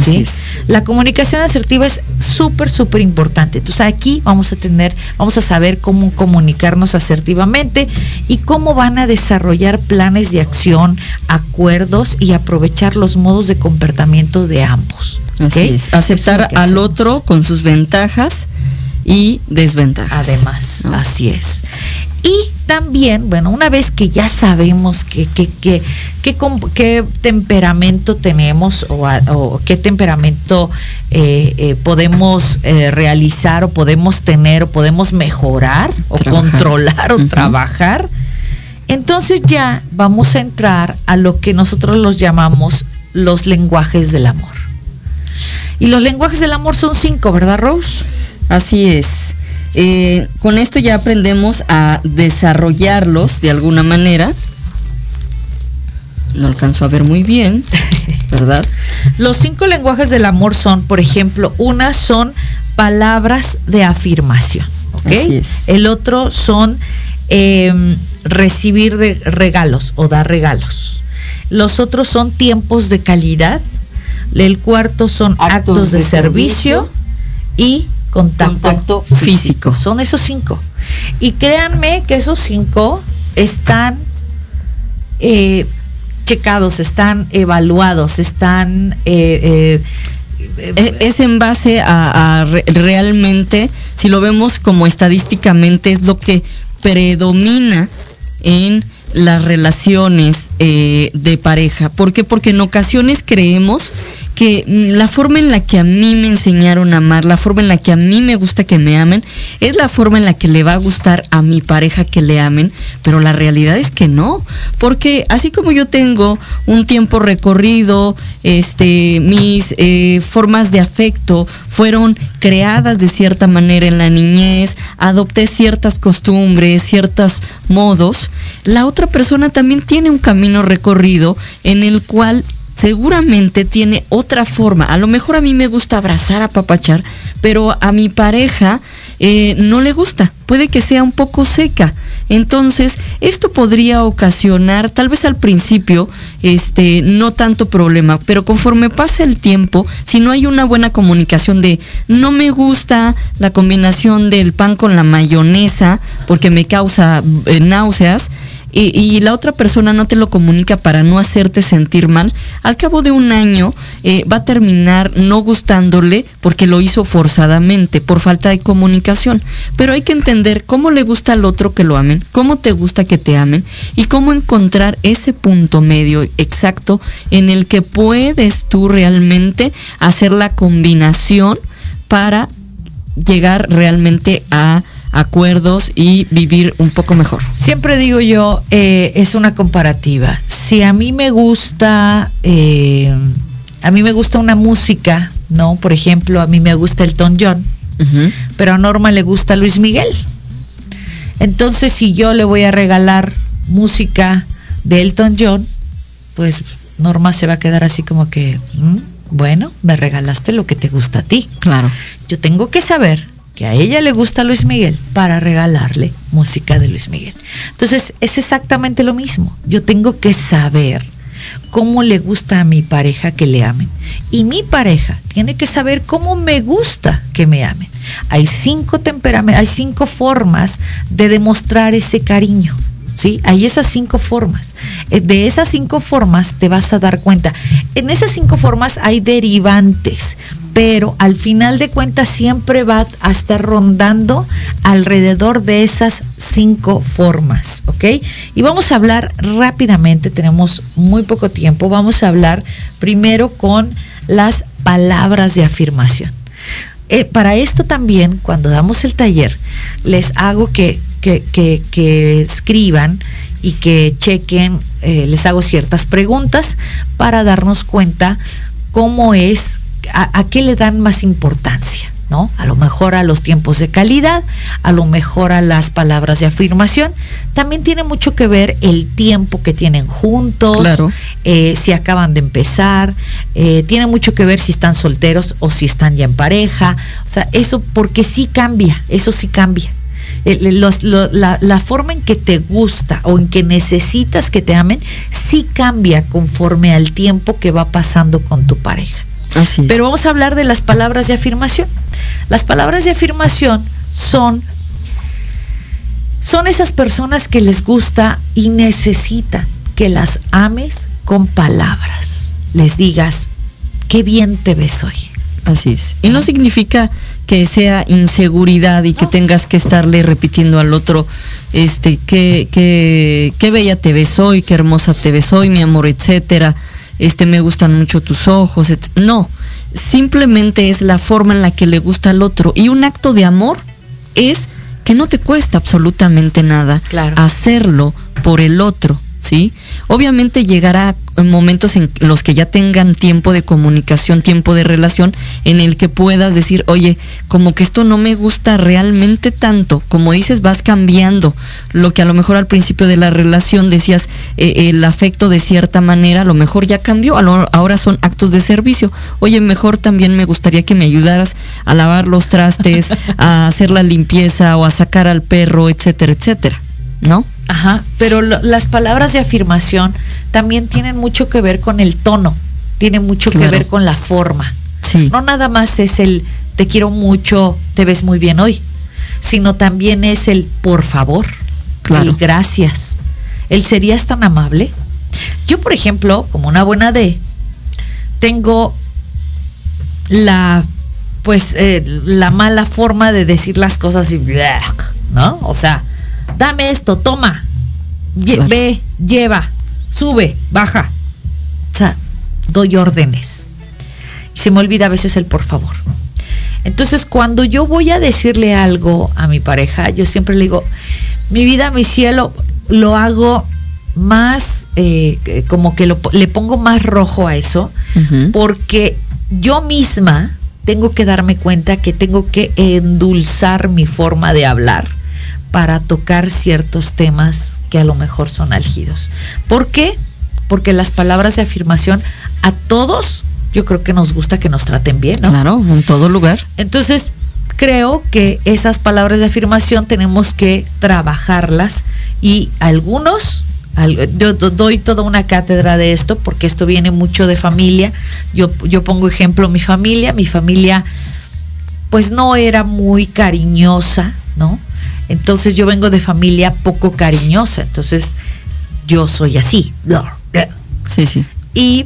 ¿Sí? 0.00 0.24
La 0.68 0.84
comunicación 0.84 1.42
asertiva 1.42 1.86
es 1.86 2.00
súper, 2.18 2.70
súper 2.70 3.00
importante. 3.00 3.58
Entonces 3.58 3.80
aquí 3.82 4.20
vamos 4.24 4.52
a 4.52 4.56
tener, 4.56 4.94
vamos 5.18 5.36
a 5.38 5.40
saber 5.40 5.78
cómo 5.78 6.12
comunicarnos 6.12 6.94
asertivamente 6.94 7.88
y 8.28 8.38
cómo 8.38 8.74
van 8.74 8.98
a 8.98 9.06
desarrollar 9.06 9.78
planes 9.78 10.32
de 10.32 10.40
acción, 10.40 10.98
acuerdos 11.28 12.16
y 12.20 12.32
aprovechar 12.32 12.96
los 12.96 13.16
modos 13.16 13.46
de 13.46 13.56
comportamiento 13.56 14.46
de 14.46 14.64
ambos. 14.64 15.20
Así 15.38 15.68
es. 15.68 15.92
Aceptar 15.92 16.48
al 16.54 16.78
otro 16.78 17.20
con 17.20 17.44
sus 17.44 17.62
ventajas 17.62 18.46
y 19.04 19.40
desventajas. 19.48 20.28
Además, 20.28 20.84
así 20.92 21.28
es. 21.28 21.64
Y 22.22 22.50
también, 22.66 23.28
bueno, 23.28 23.50
una 23.50 23.68
vez 23.68 23.90
que 23.90 24.08
ya 24.08 24.28
sabemos 24.28 25.04
qué 25.04 25.26
que, 25.26 25.48
que, 25.48 25.82
qué 26.22 27.04
temperamento 27.20 28.14
tenemos 28.14 28.86
o, 28.88 29.60
qué 29.64 29.76
temperamento 29.76 30.70
eh, 31.10 31.52
eh, 31.56 31.74
podemos 31.82 32.60
eh, 32.62 32.92
realizar 32.92 33.64
o 33.64 33.70
podemos 33.70 34.20
tener 34.20 34.62
o 34.62 34.70
podemos 34.70 35.12
mejorar 35.12 35.90
o 36.08 36.16
controlar 36.16 37.10
o 37.10 37.26
trabajar, 37.26 38.08
entonces 38.86 39.42
ya 39.44 39.82
vamos 39.90 40.36
a 40.36 40.40
entrar 40.40 40.94
a 41.06 41.16
lo 41.16 41.40
que 41.40 41.54
nosotros 41.54 41.96
los 41.96 42.20
llamamos 42.20 42.84
los 43.14 43.46
lenguajes 43.46 44.12
del 44.12 44.26
amor. 44.26 44.52
Y 45.80 45.86
los 45.86 46.02
lenguajes 46.02 46.38
del 46.38 46.52
amor 46.52 46.76
son 46.76 46.94
cinco, 46.94 47.32
¿verdad, 47.32 47.58
Rose? 47.58 48.04
Así 48.48 48.86
es. 48.86 49.34
Eh, 49.74 50.28
con 50.38 50.58
esto 50.58 50.78
ya 50.78 50.96
aprendemos 50.96 51.64
a 51.68 52.00
desarrollarlos 52.04 53.40
de 53.40 53.50
alguna 53.50 53.82
manera. 53.82 54.32
No 56.34 56.46
alcanzo 56.48 56.84
a 56.84 56.88
ver 56.88 57.04
muy 57.04 57.22
bien, 57.22 57.64
¿verdad? 58.30 58.64
Los 59.18 59.36
cinco 59.36 59.66
lenguajes 59.66 60.10
del 60.10 60.24
amor 60.24 60.54
son, 60.54 60.82
por 60.82 61.00
ejemplo, 61.00 61.54
una 61.58 61.92
son 61.92 62.32
palabras 62.76 63.58
de 63.66 63.84
afirmación. 63.84 64.66
Así 65.04 65.36
es. 65.36 65.64
El 65.66 65.86
otro 65.86 66.30
son 66.30 66.78
em, 67.28 67.96
recibir 68.24 68.96
regalos 69.24 69.92
o 69.96 70.08
dar 70.08 70.28
regalos. 70.28 71.02
Los 71.50 71.80
otros 71.80 72.08
son 72.08 72.30
tiempos 72.30 72.88
de 72.88 73.00
calidad. 73.00 73.60
El 74.34 74.58
cuarto 74.58 75.08
son 75.08 75.36
actos, 75.38 75.90
de, 75.90 76.00
servicio 76.00 76.88
y 77.58 77.86
contacto, 78.12 79.02
físico. 79.16 79.74
Son 79.74 79.98
esos 79.98 80.20
cinco. 80.20 80.58
Y 81.18 81.32
créanme 81.32 82.02
que 82.06 82.14
esos 82.14 82.38
cinco 82.38 83.02
están 83.36 83.96
eh, 85.18 85.66
checados, 86.26 86.78
están 86.78 87.26
evaluados, 87.30 88.18
están... 88.18 88.96
Eh, 89.06 89.80
eh, 90.58 90.96
es 91.00 91.20
en 91.20 91.38
base 91.38 91.80
a, 91.80 92.44
realmente, 92.66 93.70
si 93.96 94.08
lo 94.08 94.20
vemos 94.20 94.58
como 94.58 94.86
estadísticamente, 94.86 95.92
es 95.92 96.02
lo 96.02 96.18
que 96.18 96.42
predomina 96.82 97.88
en 98.42 98.84
las 99.14 99.44
relaciones 99.44 100.48
de 100.58 101.40
pareja. 101.42 101.88
¿Por 101.88 102.12
qué? 102.12 102.24
Porque 102.24 102.50
en 102.50 102.60
ocasiones 102.60 103.22
creemos 103.24 103.94
que 104.34 104.64
la 104.66 105.08
forma 105.08 105.38
en 105.38 105.50
la 105.50 105.60
que 105.60 105.78
a 105.78 105.84
mí 105.84 106.14
me 106.14 106.26
enseñaron 106.26 106.94
a 106.94 106.98
amar, 106.98 107.24
la 107.24 107.36
forma 107.36 107.60
en 107.60 107.68
la 107.68 107.76
que 107.76 107.92
a 107.92 107.96
mí 107.96 108.20
me 108.20 108.36
gusta 108.36 108.64
que 108.64 108.78
me 108.78 108.98
amen, 108.98 109.22
es 109.60 109.76
la 109.76 109.88
forma 109.88 110.18
en 110.18 110.24
la 110.24 110.34
que 110.34 110.48
le 110.48 110.62
va 110.62 110.74
a 110.74 110.78
gustar 110.78 111.24
a 111.30 111.42
mi 111.42 111.60
pareja 111.60 112.04
que 112.04 112.22
le 112.22 112.40
amen, 112.40 112.72
pero 113.02 113.20
la 113.20 113.32
realidad 113.32 113.76
es 113.76 113.90
que 113.90 114.08
no, 114.08 114.44
porque 114.78 115.26
así 115.28 115.50
como 115.50 115.72
yo 115.72 115.86
tengo 115.86 116.38
un 116.66 116.86
tiempo 116.86 117.18
recorrido, 117.18 118.16
este, 118.42 119.20
mis 119.20 119.74
eh, 119.78 120.20
formas 120.20 120.70
de 120.70 120.80
afecto 120.80 121.46
fueron 121.46 122.18
creadas 122.38 122.98
de 122.98 123.08
cierta 123.08 123.46
manera 123.46 123.86
en 123.86 123.98
la 123.98 124.10
niñez, 124.10 124.76
adopté 124.98 125.46
ciertas 125.46 125.98
costumbres, 125.98 126.82
ciertos 126.82 127.42
modos, 127.68 128.30
la 128.64 128.86
otra 128.86 129.06
persona 129.06 129.50
también 129.50 129.82
tiene 129.82 130.10
un 130.10 130.18
camino 130.18 130.62
recorrido 130.62 131.36
en 131.64 131.82
el 131.82 132.02
cual 132.02 132.44
seguramente 132.82 133.64
tiene 133.64 134.02
otra 134.08 134.44
forma. 134.44 134.86
A 134.86 134.96
lo 134.96 135.06
mejor 135.06 135.36
a 135.36 135.40
mí 135.40 135.54
me 135.54 135.68
gusta 135.68 135.98
abrazar, 135.98 136.42
a 136.42 136.48
papachar, 136.48 137.04
pero 137.40 137.76
a 137.80 137.92
mi 137.92 138.08
pareja 138.08 138.80
eh, 139.20 139.54
no 139.56 139.80
le 139.80 139.92
gusta. 139.92 140.32
Puede 140.46 140.66
que 140.66 140.80
sea 140.80 141.04
un 141.04 141.12
poco 141.12 141.44
seca. 141.44 141.94
Entonces, 142.28 142.98
esto 143.20 143.52
podría 143.52 144.02
ocasionar, 144.02 144.90
tal 144.90 145.08
vez 145.08 145.24
al 145.24 145.36
principio, 145.36 146.08
este, 146.42 147.02
no 147.02 147.32
tanto 147.32 147.66
problema, 147.66 148.18
pero 148.26 148.44
conforme 148.44 148.90
pasa 148.90 149.22
el 149.22 149.36
tiempo, 149.36 149.86
si 150.04 150.18
no 150.18 150.32
hay 150.32 150.46
una 150.46 150.64
buena 150.64 150.90
comunicación 150.90 151.60
de 151.60 151.78
no 152.08 152.32
me 152.32 152.50
gusta 152.50 153.14
la 153.38 153.50
combinación 153.50 154.28
del 154.28 154.54
pan 154.54 154.74
con 154.74 154.96
la 154.96 155.04
mayonesa 155.04 156.00
porque 156.26 156.50
me 156.50 156.64
causa 156.64 157.22
eh, 157.46 157.60
náuseas, 157.60 158.32
y, 158.72 159.20
la 159.20 159.34
otra 159.34 159.52
persona 159.52 159.92
no 159.92 160.06
te 160.06 160.16
lo 160.16 160.30
comunica 160.30 160.76
para 160.76 161.02
no 161.02 161.18
hacerte 161.18 161.62
sentir 161.62 162.08
mal, 162.08 162.32
al 162.62 162.76
cabo 162.76 163.02
de 163.02 163.10
un 163.10 163.30
año 163.30 163.72
eh, 164.02 164.24
va 164.30 164.36
a 164.36 164.44
terminar 164.44 165.12
no 165.16 165.40
gustándole 165.40 166.24
porque 166.40 166.66
lo 166.66 166.80
hizo 166.80 167.04
forzadamente, 167.04 168.00
por 168.00 168.20
falta 168.20 168.48
de 168.48 168.58
comunicación. 168.58 169.42
Pero 169.76 169.92
hay 169.92 170.02
que 170.02 170.12
entender 170.12 170.64
cómo 170.64 170.90
le 170.90 171.02
gusta 171.02 171.34
al 171.34 171.44
otro 171.44 171.74
que 171.74 171.84
lo 171.84 171.96
amen, 171.96 172.22
cómo 172.32 172.56
te 172.56 172.72
gusta 172.72 173.04
que 173.04 173.18
te 173.18 173.36
amen 173.36 173.64
y 173.94 174.04
cómo 174.04 174.32
encontrar 174.32 174.98
ese 175.02 175.32
punto 175.32 175.80
medio 175.80 176.22
exacto 176.38 177.00
en 177.30 177.50
el 177.50 177.66
que 177.66 177.82
puedes 177.82 178.64
tú 178.64 178.88
realmente 178.88 179.72
hacer 179.98 180.32
la 180.32 180.48
combinación 180.48 181.58
para 182.08 182.48
llegar 183.14 183.66
realmente 183.68 184.42
a 184.50 184.82
acuerdos 185.12 185.92
y 185.94 186.26
vivir 186.30 186.74
un 186.78 186.90
poco 186.90 187.14
mejor. 187.14 187.42
Siempre 187.54 187.98
digo 187.98 188.20
yo, 188.20 188.62
eh, 188.70 189.12
es 189.14 189.34
una 189.34 189.54
comparativa. 189.54 190.38
Si 190.46 190.82
a 190.82 190.92
mí 190.92 191.12
me 191.12 191.30
gusta, 191.30 192.28
eh, 192.42 193.14
a 193.82 193.90
mí 193.90 194.02
me 194.02 194.12
gusta 194.12 194.38
una 194.38 194.56
música, 194.56 195.30
¿no? 195.50 195.76
Por 195.76 195.92
ejemplo, 195.92 196.40
a 196.40 196.46
mí 196.46 196.60
me 196.60 196.74
gusta 196.74 197.04
Elton 197.04 197.36
John, 197.38 197.62
pero 198.56 198.74
a 198.74 198.78
Norma 198.78 199.12
le 199.12 199.22
gusta 199.22 199.54
Luis 199.54 199.78
Miguel. 199.78 200.08
Entonces, 201.38 201.92
si 201.92 202.14
yo 202.14 202.32
le 202.32 202.44
voy 202.44 202.62
a 202.64 202.70
regalar 202.70 203.32
música 203.68 204.46
de 204.84 205.02
Elton 205.02 205.36
John, 205.38 205.64
pues 206.34 206.64
Norma 206.98 207.32
se 207.32 207.46
va 207.46 207.54
a 207.54 207.58
quedar 207.58 207.84
así 207.84 208.02
como 208.02 208.30
que, 208.30 208.58
mm, 208.74 208.96
bueno, 209.30 209.72
me 209.82 209.96
regalaste 209.96 210.52
lo 210.52 210.66
que 210.66 210.74
te 210.74 210.88
gusta 210.88 211.20
a 211.20 211.22
ti. 211.22 211.48
Claro. 211.58 211.90
Yo 212.28 212.38
tengo 212.38 212.70
que 212.70 212.80
saber 212.80 213.26
que 213.62 213.68
a 213.68 213.74
ella 213.74 214.00
le 214.00 214.10
gusta 214.10 214.42
Luis 214.42 214.64
Miguel 214.64 214.98
para 215.12 215.38
regalarle 215.38 216.12
música 216.32 216.80
de 216.80 216.88
Luis 216.88 217.08
Miguel. 217.08 217.32
Entonces 217.70 218.12
es 218.20 218.36
exactamente 218.36 219.04
lo 219.04 219.14
mismo. 219.14 219.56
Yo 219.64 219.84
tengo 219.84 220.18
que 220.18 220.32
saber 220.32 221.04
cómo 221.70 222.02
le 222.02 222.18
gusta 222.18 222.58
a 222.58 222.64
mi 222.64 222.82
pareja 222.82 223.30
que 223.30 223.46
le 223.46 223.62
amen. 223.62 223.88
Y 224.32 224.42
mi 224.42 224.64
pareja 224.64 225.16
tiene 225.28 225.54
que 225.54 225.68
saber 225.68 226.02
cómo 226.02 226.34
me 226.34 226.60
gusta 226.60 227.22
que 227.32 227.46
me 227.46 227.64
amen. 227.64 227.86
Hay 228.30 228.48
cinco 228.48 228.98
temperamentos, 228.98 229.60
hay 229.60 229.66
cinco 229.66 230.06
formas 230.06 230.80
de 231.10 231.28
demostrar 231.28 231.94
ese 231.94 232.18
cariño. 232.18 232.74
¿Sí? 233.14 233.40
Hay 233.44 233.64
esas 233.64 233.86
cinco 233.86 234.18
formas. 234.18 234.74
Eh, 235.10 235.20
de 235.20 235.46
esas 235.46 235.68
cinco 235.68 236.00
formas 236.00 236.54
te 236.54 236.68
vas 236.68 236.92
a 236.92 236.98
dar 236.98 237.20
cuenta. 237.20 237.54
En 237.94 238.10
esas 238.10 238.32
cinco 238.32 238.56
formas 238.56 238.98
hay 239.00 239.20
derivantes 239.20 240.36
pero 240.72 241.14
al 241.18 241.34
final 241.36 241.78
de 241.78 241.90
cuentas 241.90 242.28
siempre 242.28 242.84
va 242.84 243.06
a 243.20 243.30
estar 243.30 243.60
rondando 243.60 244.46
alrededor 244.82 245.62
de 245.62 245.82
esas 245.82 246.22
cinco 246.38 247.00
formas, 247.00 247.82
¿ok? 247.86 248.04
Y 248.54 248.62
vamos 248.62 248.90
a 248.90 248.96
hablar 248.96 249.32
rápidamente, 249.36 250.30
tenemos 250.30 250.82
muy 250.96 251.22
poco 251.22 251.50
tiempo, 251.50 251.88
vamos 251.88 252.22
a 252.22 252.28
hablar 252.28 252.62
primero 252.98 253.50
con 253.50 253.90
las 254.28 254.64
palabras 254.82 255.54
de 255.54 255.64
afirmación. 255.64 256.32
Eh, 257.08 257.26
para 257.26 257.56
esto 257.56 257.84
también, 257.84 258.38
cuando 258.38 258.70
damos 258.70 259.04
el 259.04 259.14
taller, 259.14 259.54
les 260.04 260.32
hago 260.34 260.70
que, 260.72 260.98
escriban 262.40 263.20
y 263.60 263.72
que 263.72 264.14
chequen, 264.18 264.78
eh, 265.02 265.26
les 265.28 265.44
hago 265.44 265.60
ciertas 265.60 266.06
preguntas 266.06 266.78
para 267.18 267.44
darnos 267.44 267.84
cuenta 267.84 268.38
cómo 268.92 269.34
es 269.34 269.80
a, 270.12 270.44
qué 270.44 270.62
le 270.62 270.76
dan 270.76 271.00
más 271.00 271.22
importancia. 271.22 272.08
¿No? 272.30 272.50
A 272.56 272.64
lo 272.64 272.76
mejor 272.76 273.14
a 273.14 273.24
los 273.24 273.42
tiempos 273.42 273.78
de 273.78 273.88
calidad, 273.88 274.42
a 274.82 274.92
lo 274.92 275.04
mejor 275.04 275.52
a 275.52 275.60
las 275.60 275.90
palabras 275.90 276.40
de 276.40 276.46
afirmación. 276.46 277.12
También 277.52 277.84
tiene 277.84 278.04
mucho 278.04 278.34
que 278.34 278.46
ver 278.46 278.74
el 278.80 279.06
tiempo 279.06 279.62
que 279.62 279.74
tienen 279.74 280.06
juntos, 280.06 281.04
eh, 281.44 281.74
si 281.78 281.92
acaban 281.92 282.32
de 282.32 282.40
empezar, 282.40 283.12
eh, 283.54 283.84
tiene 283.86 284.06
mucho 284.06 284.32
que 284.32 284.46
ver 284.46 284.60
si 284.60 284.72
están 284.72 284.94
solteros 284.94 285.56
o 285.58 285.68
si 285.68 285.84
están 285.84 286.16
ya 286.16 286.24
en 286.24 286.34
pareja. 286.34 286.96
O 287.26 287.28
sea, 287.28 287.46
eso 287.52 287.82
porque 287.92 288.24
sí 288.24 288.48
cambia, 288.50 288.98
eso 289.10 289.30
sí 289.30 289.48
cambia. 289.48 289.90
la, 290.46 291.58
la, 291.60 291.80
forma 291.80 292.14
en 292.14 292.22
que 292.22 292.34
te 292.34 292.60
gusta 292.60 293.20
o 293.24 293.38
en 293.38 293.48
que 293.48 293.62
necesitas 293.62 294.48
que 294.48 294.62
te 294.62 294.74
amen, 294.74 294.98
sí 295.30 295.68
cambia 295.70 296.22
conforme 296.22 296.94
al 296.94 297.12
tiempo 297.12 297.58
que 297.58 297.72
va 297.72 297.92
pasando 297.92 298.40
con 298.40 298.66
tu 298.66 298.76
pareja. 298.78 299.22
Pero 299.88 300.04
vamos 300.04 300.26
a 300.26 300.30
hablar 300.30 300.54
de 300.54 300.64
las 300.64 300.80
palabras 300.80 301.28
de 301.28 301.34
afirmación. 301.34 301.88
Las 302.48 302.64
palabras 302.64 303.04
de 303.04 303.10
afirmación 303.10 303.82
son, 304.12 304.62
son 306.40 306.66
esas 306.66 306.92
personas 306.92 307.48
que 307.48 307.60
les 307.60 307.84
gusta 307.84 308.38
y 308.54 308.70
necesitan 308.70 309.66
que 309.94 310.08
las 310.08 310.40
ames 310.50 311.08
con 311.24 311.46
palabras. 311.46 312.48
Les 312.74 312.96
digas, 312.96 313.48
qué 314.08 314.22
bien 314.22 314.56
te 314.56 314.74
ves 314.74 315.04
hoy. 315.04 315.14
Así 315.64 315.92
es. 315.92 316.16
Y 316.22 316.30
no 316.30 316.42
significa 316.42 317.08
que 317.46 317.66
sea 317.66 318.04
inseguridad 318.08 319.04
y 319.04 319.12
que 319.12 319.26
tengas 319.26 319.66
que 319.66 319.76
estarle 319.76 320.22
repitiendo 320.22 320.80
al 320.80 320.92
otro, 320.92 321.26
este, 321.72 322.18
qué, 322.26 322.66
qué, 322.72 323.52
qué 323.58 323.70
bella 323.70 323.94
te 323.94 324.12
ves 324.12 324.40
hoy, 324.40 324.62
qué 324.62 324.74
hermosa 324.74 325.14
te 325.14 325.30
ves 325.30 325.52
hoy, 325.52 325.68
mi 325.68 325.82
amor, 325.82 326.06
etcétera 326.08 326.74
este, 327.22 327.46
me 327.46 327.60
gustan 327.60 327.96
mucho 327.96 328.20
tus 328.20 328.48
ojos. 328.48 328.92
No, 329.14 329.48
simplemente 329.94 330.90
es 330.90 331.00
la 331.00 331.18
forma 331.18 331.54
en 331.54 331.62
la 331.62 331.70
que 331.70 331.86
le 331.86 332.00
gusta 332.00 332.30
al 332.30 332.42
otro. 332.42 332.72
Y 332.74 332.88
un 332.88 333.04
acto 333.04 333.32
de 333.32 333.44
amor 333.44 333.78
es 334.34 334.66
que 335.04 335.14
no 335.14 335.28
te 335.28 335.38
cuesta 335.38 335.78
absolutamente 335.78 336.64
nada 336.64 337.00
hacerlo 337.36 338.12
por 338.42 338.60
el 338.60 338.80
otro. 338.80 339.16
¿sí? 339.38 339.72
Obviamente 340.12 340.66
llegará 340.66 341.14
momentos 341.42 341.96
en 341.96 342.10
los 342.20 342.42
que 342.42 342.52
ya 342.52 342.66
tengan 342.66 343.14
tiempo 343.14 343.50
de 343.54 343.62
comunicación, 343.62 344.42
tiempo 344.42 344.74
de 344.74 344.84
relación, 344.84 345.34
en 345.64 345.80
el 345.80 345.96
que 345.96 346.10
puedas 346.10 346.54
decir, 346.54 346.84
oye, 346.86 347.16
como 347.48 347.74
que 347.74 347.82
esto 347.82 348.04
no 348.04 348.18
me 348.18 348.34
gusta 348.34 348.76
realmente 348.76 349.52
tanto, 349.52 350.02
como 350.08 350.32
dices, 350.32 350.60
vas 350.60 350.82
cambiando 350.82 351.54
lo 351.92 352.10
que 352.10 352.20
a 352.20 352.26
lo 352.26 352.34
mejor 352.34 352.56
al 352.56 352.66
principio 352.66 353.06
de 353.06 353.16
la 353.16 353.30
relación 353.30 353.88
decías 353.88 354.28
eh, 354.58 354.90
el 354.90 355.02
afecto 355.02 355.48
de 355.48 355.60
cierta 355.60 356.02
manera, 356.02 356.42
a 356.42 356.44
lo 356.44 356.52
mejor 356.52 356.84
ya 356.84 356.98
cambió, 356.98 357.38
ahora 357.38 357.96
son 357.96 358.18
actos 358.20 358.50
de 358.50 358.60
servicio. 358.60 359.10
Oye, 359.38 359.62
mejor 359.62 359.96
también 359.96 360.36
me 360.36 360.44
gustaría 360.44 360.82
que 360.82 360.94
me 360.94 361.06
ayudaras 361.06 361.56
a 361.86 361.94
lavar 361.94 362.28
los 362.28 362.50
trastes, 362.50 363.08
a 363.38 363.66
hacer 363.66 363.90
la 363.90 364.02
limpieza 364.02 364.76
o 364.76 364.84
a 364.84 364.90
sacar 364.90 365.26
al 365.26 365.40
perro, 365.40 365.88
etcétera, 365.88 366.34
etcétera, 366.34 366.78
¿no? 367.22 367.46
Ajá, 367.72 368.04
pero 368.18 368.42
las 368.42 368.84
palabras 368.84 369.32
de 369.32 369.38
afirmación 369.38 370.12
también 370.50 370.88
tienen 370.88 371.16
mucho 371.16 371.48
que 371.48 371.62
ver 371.62 371.80
con 371.80 372.00
el 372.00 372.16
tono, 372.16 372.54
tienen 372.98 373.24
mucho 373.26 373.50
que 373.50 373.66
ver 373.66 373.86
con 373.86 374.04
la 374.04 374.14
forma. 374.14 374.70
Sí. 375.00 375.30
No 375.32 375.40
nada 375.40 375.70
más 375.70 375.98
es 375.98 376.20
el 376.20 376.44
te 376.76 376.86
quiero 376.86 377.08
mucho, 377.08 377.78
te 377.94 378.04
ves 378.04 378.24
muy 378.24 378.38
bien 378.38 378.60
hoy, 378.60 378.78
sino 379.40 379.74
también 379.74 380.22
es 380.22 380.48
el 380.48 380.68
por 380.82 381.02
favor, 381.02 381.46
el 382.10 382.34
gracias, 382.34 383.16
el 383.70 383.82
serías 383.82 384.26
tan 384.26 384.44
amable. 384.44 384.90
Yo, 385.66 385.80
por 385.80 385.94
ejemplo, 385.94 386.46
como 386.52 386.68
una 386.68 386.82
buena 386.82 387.10
D, 387.10 387.38
tengo 388.38 388.94
la 390.28 390.84
pues 391.42 391.74
eh, 391.74 392.04
la 392.26 392.50
mala 392.50 392.84
forma 392.84 393.32
de 393.32 393.46
decir 393.46 393.78
las 393.78 393.96
cosas 393.96 394.30
y 394.30 394.38
¿no? 395.32 395.58
O 395.62 395.74
sea, 395.74 396.04
dame 396.58 396.90
esto, 396.90 397.18
toma, 397.18 397.64
ve, 398.34 399.00
lleva, 399.24 399.68
sube, 400.10 400.56
baja. 400.70 401.08
O 401.92 401.96
sea, 401.96 402.16
doy 402.68 402.96
órdenes. 402.96 403.64
Y 404.54 404.58
se 404.58 404.70
me 404.70 404.80
olvida 404.80 405.06
a 405.06 405.08
veces 405.08 405.36
el 405.36 405.44
por 405.44 405.62
favor. 405.62 405.94
Entonces, 406.84 407.26
cuando 407.26 407.64
yo 407.64 407.86
voy 407.86 408.10
a 408.10 408.18
decirle 408.18 408.74
algo 408.74 409.30
a 409.36 409.46
mi 409.46 409.60
pareja, 409.60 410.10
yo 410.10 410.26
siempre 410.26 410.56
le 410.56 410.62
digo, 410.62 410.84
mi 411.50 411.64
vida, 411.64 411.90
mi 411.90 412.04
cielo, 412.04 412.52
lo 412.88 413.16
hago 413.16 413.66
más, 414.14 414.88
eh, 414.96 415.64
como 415.68 415.94
que 415.94 416.12
le 416.32 416.48
pongo 416.48 416.76
más 416.76 417.02
rojo 417.02 417.46
a 417.46 417.56
eso, 417.56 417.90
porque 418.52 419.16
yo 419.60 419.82
misma 419.82 420.56
tengo 420.84 421.12
que 421.12 421.24
darme 421.24 421.56
cuenta 421.56 421.96
que 421.96 422.12
tengo 422.12 422.50
que 422.50 422.72
endulzar 422.76 423.88
mi 423.88 424.06
forma 424.06 424.52
de 424.52 424.66
hablar 424.66 425.08
para 425.72 425.98
tocar 425.98 426.50
ciertos 426.50 427.12
temas 427.12 427.72
que 427.90 427.98
a 427.98 428.04
lo 428.04 428.14
mejor 428.14 428.48
son 428.48 428.72
álgidos. 428.72 429.30
¿Por 429.66 429.88
qué? 429.88 430.16
Porque 430.68 430.92
las 430.92 431.10
palabras 431.10 431.56
de 431.56 431.62
afirmación 431.62 432.22
a 432.62 432.70
todos 432.70 433.42
yo 433.72 433.84
creo 433.84 434.04
que 434.04 434.12
nos 434.12 434.34
gusta 434.34 434.60
que 434.60 434.68
nos 434.68 434.84
traten 434.84 435.20
bien, 435.20 435.38
¿no? 435.42 435.48
Claro, 435.48 435.82
en 435.88 436.02
todo 436.02 436.28
lugar. 436.28 436.64
Entonces, 436.76 437.32
creo 437.76 438.22
que 438.30 438.60
esas 438.64 438.98
palabras 438.98 439.38
de 439.38 439.46
afirmación 439.46 440.06
tenemos 440.06 440.52
que 440.52 440.86
trabajarlas 441.00 442.04
y 442.40 442.68
algunos 442.78 443.64
yo 444.38 444.54
doy 444.54 444.96
toda 444.98 445.22
una 445.22 445.46
cátedra 445.46 445.98
de 445.98 446.12
esto 446.14 446.38
porque 446.38 446.66
esto 446.66 446.86
viene 446.86 447.10
mucho 447.10 447.46
de 447.46 447.56
familia. 447.56 448.12
Yo, 448.54 448.70
yo 448.84 449.04
pongo 449.04 449.28
ejemplo 449.28 449.68
mi 449.68 449.80
familia. 449.80 450.32
Mi 450.32 450.46
familia 450.46 451.04
pues 452.08 452.30
no 452.30 452.56
era 452.56 452.84
muy 452.84 453.26
cariñosa, 453.26 454.32
¿no? 454.56 454.78
Entonces 455.32 455.76
yo 455.76 455.86
vengo 455.86 456.10
de 456.10 456.20
familia 456.20 456.70
poco 456.70 457.12
cariñosa, 457.12 457.80
entonces 457.80 458.36
yo 459.06 459.26
soy 459.26 459.56
así. 459.56 459.94
Sí, 461.08 461.26
sí. 461.26 461.46
Y 461.72 462.04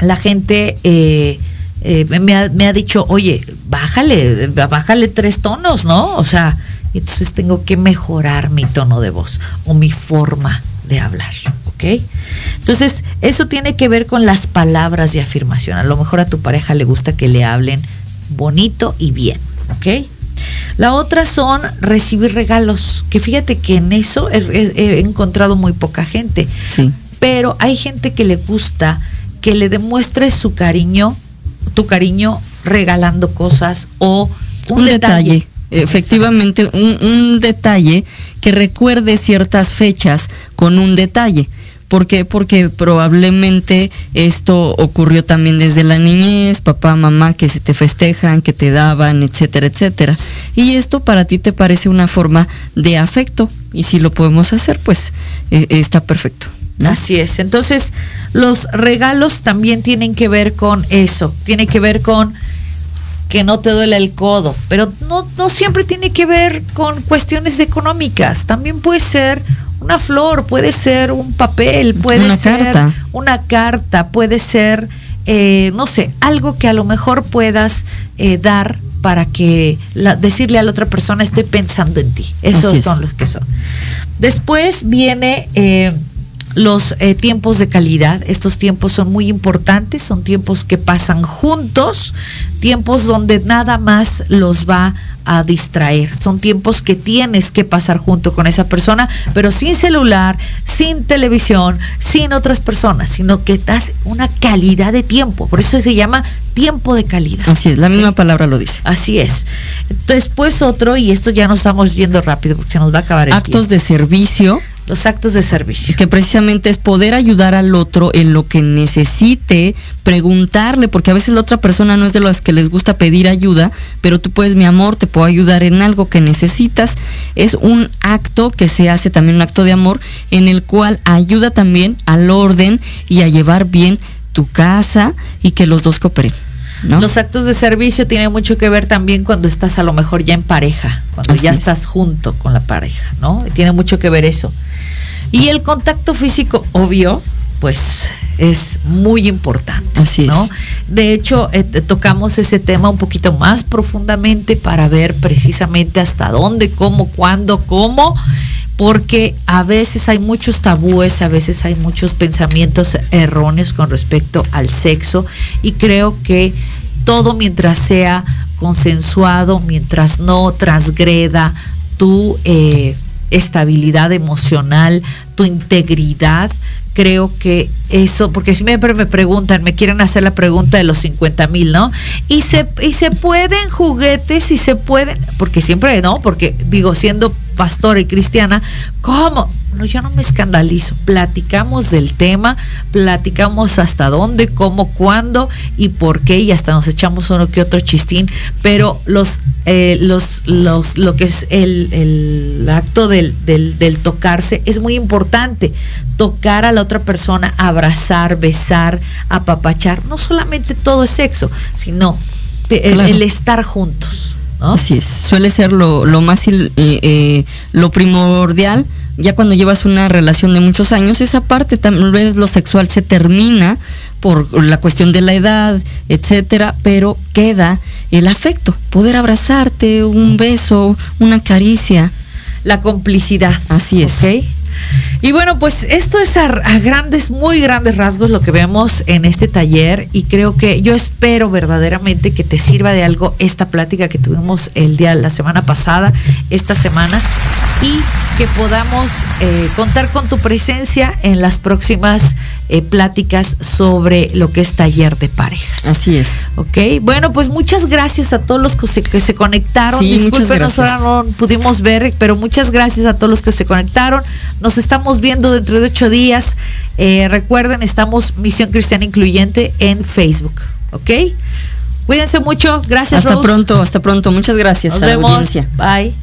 la 0.00 0.14
gente 0.14 0.76
eh, 0.84 1.40
eh, 1.80 2.20
me, 2.20 2.66
ha, 2.66 2.72
dicho, 2.72 3.04
oye, 3.08 3.44
bájale, 3.68 4.46
bájale 4.46 5.08
tres 5.08 5.40
tonos, 5.40 5.84
¿no? 5.84 6.16
O 6.16 6.22
sea, 6.22 6.56
entonces 6.94 7.34
tengo 7.34 7.64
que 7.64 7.76
mejorar 7.76 8.50
mi 8.50 8.64
tono 8.66 9.00
de 9.00 9.10
voz 9.10 9.40
o 9.64 9.74
mi 9.74 9.90
forma 9.90 10.62
de 10.88 11.00
hablar, 11.00 11.34
¿ok? 11.74 12.00
Entonces, 12.54 13.02
eso 13.20 13.46
tiene 13.46 13.74
que 13.74 13.88
ver 13.88 14.06
con 14.06 14.26
las 14.26 14.46
palabras 14.46 15.12
de 15.12 15.22
afirmación. 15.22 15.76
A 15.76 15.82
lo 15.82 15.96
mejor 15.96 16.20
a 16.20 16.26
tu 16.26 16.38
pareja 16.38 16.74
le 16.74 16.84
gusta 16.84 17.16
que 17.16 17.26
le 17.26 17.44
hablen 17.44 17.82
bonito 18.36 18.94
y 19.00 19.10
bien, 19.10 19.40
¿ok? 19.76 20.06
La 20.76 20.94
otra 20.94 21.26
son 21.26 21.60
recibir 21.80 22.34
regalos, 22.34 23.04
que 23.10 23.20
fíjate 23.20 23.56
que 23.56 23.76
en 23.76 23.92
eso 23.92 24.28
he, 24.30 25.00
encontrado 25.00 25.56
muy 25.56 25.72
poca 25.72 26.04
gente. 26.04 26.46
Sí. 26.68 26.92
Pero 27.18 27.56
hay 27.58 27.76
gente 27.76 28.12
que 28.12 28.24
le 28.24 28.36
gusta 28.36 29.00
que 29.40 29.54
le 29.54 29.68
demuestres 29.68 30.34
su 30.34 30.54
cariño, 30.54 31.14
tu 31.74 31.86
cariño 31.86 32.40
regalando 32.64 33.34
cosas 33.34 33.88
o 33.98 34.30
un, 34.68 34.86
detalle. 34.86 35.46
Efectivamente, 35.70 36.68
un 36.72 37.40
detalle 37.40 38.04
que 38.40 38.52
recuerde 38.52 39.16
ciertas 39.16 39.72
fechas 39.72 40.28
con 40.56 40.78
un 40.78 40.94
detalle. 40.94 41.48
¿Por 41.92 42.06
qué? 42.06 42.24
Porque 42.24 42.70
probablemente 42.70 43.90
esto 44.14 44.70
ocurrió 44.78 45.26
también 45.26 45.58
desde 45.58 45.84
la 45.84 45.98
niñez, 45.98 46.62
papá, 46.62 46.96
mamá, 46.96 47.34
que 47.34 47.50
se 47.50 47.60
te 47.60 47.74
festejan, 47.74 48.40
que 48.40 48.54
te 48.54 48.70
daban, 48.70 49.22
etcétera, 49.22 49.66
etcétera. 49.66 50.16
Y 50.56 50.76
esto 50.76 51.00
para 51.00 51.26
ti 51.26 51.38
te 51.38 51.52
parece 51.52 51.90
una 51.90 52.08
forma 52.08 52.48
de 52.74 52.96
afecto 52.96 53.50
y 53.74 53.82
si 53.82 53.98
lo 53.98 54.10
podemos 54.10 54.54
hacer, 54.54 54.80
pues 54.82 55.12
eh, 55.50 55.66
está 55.68 56.02
perfecto. 56.02 56.46
Así 56.82 57.16
es. 57.16 57.38
Entonces, 57.38 57.92
los 58.32 58.64
regalos 58.72 59.42
también 59.42 59.82
tienen 59.82 60.14
que 60.14 60.28
ver 60.28 60.54
con 60.54 60.86
eso, 60.88 61.34
tiene 61.44 61.66
que 61.66 61.78
ver 61.78 62.00
con 62.00 62.32
que 63.32 63.44
no 63.44 63.60
te 63.60 63.70
duele 63.70 63.96
el 63.96 64.12
codo, 64.12 64.54
pero 64.68 64.92
no, 65.08 65.26
no 65.38 65.48
siempre 65.48 65.84
tiene 65.84 66.12
que 66.12 66.26
ver 66.26 66.62
con 66.74 67.00
cuestiones 67.00 67.58
económicas, 67.60 68.44
también 68.44 68.80
puede 68.80 69.00
ser 69.00 69.42
una 69.80 69.98
flor, 69.98 70.44
puede 70.44 70.70
ser 70.70 71.12
un 71.12 71.32
papel, 71.32 71.94
puede 71.94 72.36
ser 72.36 72.76
una 73.12 73.40
carta, 73.40 74.08
puede 74.08 74.38
ser 74.38 74.86
eh, 75.24 75.72
no 75.74 75.86
sé, 75.86 76.10
algo 76.20 76.56
que 76.56 76.68
a 76.68 76.74
lo 76.74 76.84
mejor 76.84 77.22
puedas 77.22 77.86
eh, 78.18 78.36
dar 78.36 78.76
para 79.00 79.24
que 79.24 79.78
decirle 80.20 80.58
a 80.58 80.62
la 80.62 80.70
otra 80.70 80.84
persona 80.84 81.24
estoy 81.24 81.44
pensando 81.44 82.00
en 82.00 82.12
ti. 82.12 82.34
Esos 82.42 82.82
son 82.82 83.00
los 83.00 83.14
que 83.14 83.24
son. 83.24 83.42
Después 84.18 84.90
viene 84.90 85.48
eh, 85.54 85.94
los 86.54 86.94
eh, 86.98 87.14
tiempos 87.14 87.58
de 87.58 87.68
calidad. 87.68 88.22
Estos 88.26 88.58
tiempos 88.58 88.92
son 88.92 89.10
muy 89.10 89.28
importantes, 89.28 90.02
son 90.02 90.22
tiempos 90.22 90.64
que 90.64 90.78
pasan 90.78 91.22
juntos, 91.22 92.14
tiempos 92.60 93.04
donde 93.04 93.40
nada 93.40 93.78
más 93.78 94.24
los 94.28 94.68
va 94.68 94.94
a 95.24 95.44
distraer. 95.44 96.10
Son 96.20 96.38
tiempos 96.38 96.82
que 96.82 96.94
tienes 96.94 97.50
que 97.50 97.64
pasar 97.64 97.98
junto 97.98 98.32
con 98.34 98.46
esa 98.46 98.68
persona, 98.68 99.08
pero 99.34 99.50
sin 99.50 99.74
celular, 99.74 100.36
sin 100.64 101.04
televisión, 101.04 101.78
sin 101.98 102.32
otras 102.32 102.60
personas, 102.60 103.10
sino 103.10 103.44
que 103.44 103.58
das 103.58 103.92
una 104.04 104.28
calidad 104.28 104.92
de 104.92 105.02
tiempo. 105.02 105.46
Por 105.46 105.60
eso 105.60 105.80
se 105.80 105.94
llama 105.94 106.24
tiempo 106.54 106.94
de 106.94 107.04
calidad. 107.04 107.48
Así 107.48 107.70
es, 107.70 107.78
la 107.78 107.88
misma 107.88 108.12
palabra 108.12 108.46
lo 108.46 108.58
dice. 108.58 108.80
Así 108.84 109.18
es. 109.18 109.46
Después 110.06 110.62
otro, 110.62 110.96
y 110.96 111.10
esto 111.10 111.30
ya 111.30 111.48
nos 111.48 111.58
estamos 111.58 111.94
viendo 111.94 112.20
rápido 112.20 112.56
porque 112.56 112.72
se 112.72 112.78
nos 112.78 112.92
va 112.92 112.98
a 112.98 113.02
acabar 113.02 113.28
el 113.28 113.34
Actos 113.34 113.68
de 113.68 113.78
servicio 113.78 114.60
los 114.86 115.06
actos 115.06 115.32
de 115.32 115.42
servicio. 115.42 115.94
Que 115.96 116.06
precisamente 116.06 116.70
es 116.70 116.78
poder 116.78 117.14
ayudar 117.14 117.54
al 117.54 117.74
otro 117.74 118.10
en 118.14 118.32
lo 118.32 118.46
que 118.46 118.62
necesite, 118.62 119.74
preguntarle, 120.02 120.88
porque 120.88 121.10
a 121.10 121.14
veces 121.14 121.34
la 121.34 121.40
otra 121.40 121.58
persona 121.58 121.96
no 121.96 122.06
es 122.06 122.12
de 122.12 122.20
las 122.20 122.40
que 122.40 122.52
les 122.52 122.68
gusta 122.68 122.98
pedir 122.98 123.28
ayuda, 123.28 123.70
pero 124.00 124.20
tú 124.20 124.30
puedes, 124.30 124.56
mi 124.56 124.64
amor, 124.64 124.96
te 124.96 125.06
puedo 125.06 125.26
ayudar 125.26 125.62
en 125.62 125.82
algo 125.82 126.08
que 126.08 126.20
necesitas. 126.20 126.96
Es 127.36 127.54
un 127.54 127.88
acto 128.00 128.50
que 128.50 128.68
se 128.68 128.90
hace 128.90 129.10
también 129.10 129.36
un 129.36 129.42
acto 129.42 129.64
de 129.64 129.72
amor 129.72 130.00
en 130.30 130.48
el 130.48 130.62
cual 130.62 131.00
ayuda 131.04 131.50
también 131.50 131.96
al 132.06 132.30
orden 132.30 132.80
y 133.08 133.22
a 133.22 133.28
llevar 133.28 133.66
bien 133.66 133.98
tu 134.32 134.46
casa 134.46 135.14
y 135.42 135.52
que 135.52 135.66
los 135.66 135.82
dos 135.82 135.98
cooperen. 135.98 136.32
¿No? 136.82 137.00
Los 137.00 137.16
actos 137.16 137.44
de 137.44 137.54
servicio 137.54 138.08
tienen 138.08 138.32
mucho 138.32 138.58
que 138.58 138.68
ver 138.68 138.86
también 138.86 139.22
cuando 139.22 139.46
estás 139.46 139.78
a 139.78 139.84
lo 139.84 139.92
mejor 139.92 140.24
ya 140.24 140.34
en 140.34 140.42
pareja, 140.42 141.00
cuando 141.14 141.34
ya 141.36 141.52
estás 141.52 141.86
junto 141.86 142.32
con 142.34 142.52
la 142.52 142.60
pareja, 142.60 143.04
¿no? 143.20 143.44
Tiene 143.54 143.70
mucho 143.70 144.00
que 144.00 144.10
ver 144.10 144.24
eso. 144.24 144.52
Y 145.32 145.48
el 145.48 145.62
contacto 145.62 146.14
físico, 146.14 146.64
obvio, 146.72 147.22
pues 147.60 148.04
es 148.38 148.80
muy 148.84 149.28
importante. 149.28 150.00
Así 150.00 150.26
¿no? 150.26 150.48
De 150.88 151.12
hecho, 151.12 151.48
eh, 151.52 151.62
tocamos 151.62 152.38
ese 152.38 152.58
tema 152.58 152.90
un 152.90 152.98
poquito 152.98 153.32
más 153.32 153.64
profundamente 153.64 154.56
para 154.56 154.88
ver 154.88 155.14
precisamente 155.14 156.00
hasta 156.00 156.30
dónde, 156.30 156.70
cómo, 156.70 157.08
cuándo, 157.08 157.58
cómo, 157.64 158.14
porque 158.76 159.34
a 159.46 159.62
veces 159.62 160.08
hay 160.08 160.18
muchos 160.18 160.60
tabúes, 160.60 161.22
a 161.22 161.28
veces 161.28 161.64
hay 161.64 161.74
muchos 161.76 162.14
pensamientos 162.14 162.98
erróneos 163.10 163.72
con 163.72 163.88
respecto 163.90 164.42
al 164.52 164.68
sexo 164.68 165.24
y 165.62 165.72
creo 165.72 166.14
que 166.24 166.52
todo 167.04 167.34
mientras 167.34 167.78
sea 167.78 168.24
consensuado, 168.56 169.60
mientras 169.60 170.20
no 170.20 170.52
transgreda 170.52 171.54
tu... 171.96 172.38
Eh, 172.44 172.96
estabilidad 173.32 174.12
emocional, 174.12 175.02
tu 175.34 175.44
integridad. 175.44 176.50
Creo 176.94 177.32
que 177.38 177.70
eso, 177.90 178.32
porque 178.32 178.54
siempre 178.54 178.92
me 178.92 179.06
preguntan, 179.06 179.62
me 179.62 179.74
quieren 179.74 180.00
hacer 180.00 180.22
la 180.22 180.34
pregunta 180.34 180.76
de 180.76 180.84
los 180.84 180.98
50 180.98 181.46
mil, 181.48 181.72
¿no? 181.72 181.90
Y 182.28 182.42
se, 182.42 182.66
y 182.82 182.92
se 182.92 183.10
pueden 183.10 183.70
juguetes 183.70 184.50
y 184.50 184.58
se 184.58 184.76
pueden, 184.76 185.18
porque 185.38 185.62
siempre 185.62 186.00
no, 186.02 186.20
porque 186.20 186.54
digo, 186.68 186.94
siendo 186.94 187.32
pastora 187.56 188.00
y 188.00 188.04
cristiana, 188.04 188.62
¿cómo? 189.00 189.48
No, 189.76 189.84
yo 189.84 190.02
no 190.02 190.10
me 190.10 190.22
escandalizo. 190.22 190.94
Platicamos 191.04 191.90
del 191.90 192.12
tema, 192.12 192.56
platicamos 192.90 193.78
hasta 193.78 194.10
dónde, 194.10 194.48
cómo, 194.48 194.92
cuándo 194.92 195.48
y 195.76 195.88
por 195.88 196.20
qué, 196.20 196.40
y 196.40 196.52
hasta 196.52 196.72
nos 196.72 196.86
echamos 196.88 197.30
uno 197.30 197.48
que 197.48 197.62
otro 197.62 197.80
chistín, 197.80 198.28
pero 198.60 199.00
los, 199.06 199.40
eh, 199.64 199.96
los, 200.00 200.46
los, 200.46 200.98
lo 200.98 201.14
que 201.14 201.24
es 201.24 201.46
el, 201.50 201.88
el 201.92 202.68
acto 202.68 203.08
del, 203.08 203.34
del, 203.46 203.78
del, 203.78 203.98
tocarse 203.98 204.62
es 204.66 204.80
muy 204.80 204.94
importante. 204.94 205.72
Tocar 206.16 206.66
a 206.66 206.72
la 206.72 206.82
otra 206.82 206.98
persona, 206.98 207.54
abrazar, 207.56 208.38
besar, 208.38 209.00
apapachar. 209.30 210.04
No 210.06 210.18
solamente 210.18 210.74
todo 210.74 211.04
es 211.04 211.10
sexo, 211.10 211.50
sino 211.74 212.16
el 212.68 213.22
estar 213.22 213.62
juntos. 213.62 214.31
Así 214.62 214.94
es, 214.94 215.04
suele 215.04 215.50
ser 215.50 215.72
lo, 215.72 216.06
lo 216.06 216.20
más, 216.20 216.46
eh, 216.46 216.70
eh, 216.76 217.44
lo 217.72 217.90
primordial, 217.90 218.86
ya 219.16 219.34
cuando 219.34 219.54
llevas 219.54 219.84
una 219.84 220.08
relación 220.08 220.54
de 220.54 220.60
muchos 220.60 220.92
años, 220.92 221.20
esa 221.20 221.40
parte 221.40 221.76
tal 221.76 222.12
vez 222.12 222.36
lo 222.36 222.46
sexual 222.46 222.88
se 222.88 223.02
termina 223.02 223.76
por 224.20 224.62
la 224.62 224.78
cuestión 224.78 225.10
de 225.12 225.20
la 225.20 225.34
edad, 225.34 225.82
etcétera, 226.08 226.74
pero 226.82 227.18
queda 227.32 227.80
el 228.12 228.28
afecto, 228.28 228.74
poder 228.90 229.16
abrazarte, 229.16 230.04
un 230.04 230.36
beso, 230.36 230.96
una 231.18 231.42
caricia. 231.42 232.12
La 232.64 232.80
complicidad. 232.80 233.54
Así 233.68 234.02
es. 234.02 234.22
Y 235.22 235.30
bueno, 235.30 235.56
pues 235.60 235.86
esto 235.88 236.18
es 236.18 236.36
a, 236.36 236.48
grandes, 236.80 237.30
muy 237.30 237.60
grandes 237.60 237.96
rasgos 237.96 238.30
lo 238.30 238.40
que 238.40 238.50
vemos 238.50 239.04
en 239.06 239.24
este 239.24 239.46
taller 239.46 240.08
y 240.12 240.24
creo 240.24 240.56
que 240.56 240.82
yo 240.82 240.96
espero 240.96 241.48
verdaderamente 241.48 242.34
que 242.34 242.42
te 242.42 242.58
sirva 242.58 242.90
de 242.90 243.04
algo 243.04 243.36
esta 243.38 243.66
plática 243.68 244.08
que 244.08 244.18
tuvimos 244.18 244.72
el 244.74 244.96
día, 244.96 245.14
la 245.14 245.30
semana 245.30 245.62
pasada, 245.62 246.12
esta 246.50 246.74
semana 246.74 247.20
y 247.82 248.00
que 248.38 248.46
podamos 248.56 249.06
eh, 249.40 249.68
contar 249.76 250.08
con 250.08 250.26
tu 250.28 250.38
presencia 250.38 251.14
en 251.22 251.40
las 251.40 251.58
próximas 251.58 252.34
eh, 252.68 252.80
pláticas 252.80 253.56
sobre 253.60 254.30
lo 254.34 254.50
que 254.50 254.60
es 254.60 254.72
taller 254.72 255.18
de 255.18 255.28
parejas. 255.28 255.84
Así 255.86 256.16
es. 256.16 256.50
Ok, 256.56 256.78
bueno, 257.02 257.32
pues 257.32 257.48
muchas 257.48 257.86
gracias 257.86 258.32
a 258.32 258.38
todos 258.38 258.62
los 258.62 258.76
que 258.76 258.86
se, 258.86 259.02
que 259.02 259.20
se 259.20 259.34
conectaron. 259.34 260.00
Sí, 260.00 260.18
Discúlpenos, 260.18 260.78
ahora 260.78 260.98
no 260.98 261.24
pudimos 261.36 261.82
ver, 261.82 262.14
pero 262.18 262.36
muchas 262.36 262.70
gracias 262.70 263.04
a 263.06 263.14
todos 263.14 263.28
los 263.28 263.42
que 263.42 263.52
se 263.52 263.64
conectaron. 263.64 264.22
Nos 264.60 264.78
estamos 264.78 265.20
viendo 265.20 265.52
dentro 265.52 265.80
de 265.80 265.88
ocho 265.88 266.08
días. 266.08 266.56
Eh, 266.98 267.26
recuerden, 267.28 267.82
estamos 267.82 268.36
Misión 268.36 268.70
Cristiana 268.70 269.04
Incluyente 269.04 269.74
en 269.78 270.04
Facebook. 270.04 270.54
¿Ok? 270.92 271.10
Cuídense 272.06 272.40
mucho. 272.40 272.80
Gracias. 272.88 273.24
Hasta 273.24 273.40
pronto, 273.40 273.80
hasta 273.80 274.00
pronto. 274.00 274.32
Muchas 274.32 274.56
gracias 274.56 274.94
Nos 274.94 275.00
vemos. 275.00 275.52
Bye. 275.76 276.14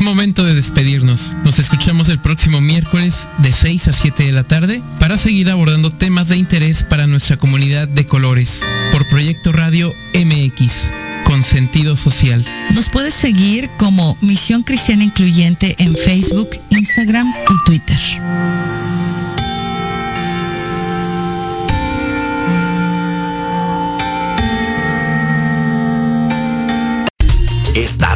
Momento 0.00 0.44
de 0.44 0.54
despedirnos. 0.54 1.34
Nos 1.44 1.58
escuchamos 1.58 2.08
el 2.08 2.18
próximo 2.18 2.60
miércoles 2.60 3.26
de 3.38 3.52
6 3.52 3.88
a 3.88 3.92
7 3.92 4.24
de 4.24 4.32
la 4.32 4.44
tarde 4.44 4.82
para 4.98 5.18
seguir 5.18 5.50
abordando 5.50 5.90
temas 5.90 6.28
de 6.28 6.36
interés 6.36 6.82
para 6.82 7.06
nuestra 7.06 7.36
comunidad 7.36 7.88
de 7.88 8.06
colores 8.06 8.60
por 8.92 9.06
Proyecto 9.08 9.52
Radio 9.52 9.92
MX 10.14 10.72
con 11.24 11.44
sentido 11.44 11.96
social. 11.96 12.44
Nos 12.74 12.88
puedes 12.88 13.14
seguir 13.14 13.70
como 13.78 14.16
Misión 14.20 14.62
Cristiana 14.62 15.04
Incluyente 15.04 15.76
en 15.78 15.94
Facebook, 15.94 16.50
Instagram 16.70 17.28
y 17.28 17.64
Twitter. 17.66 17.98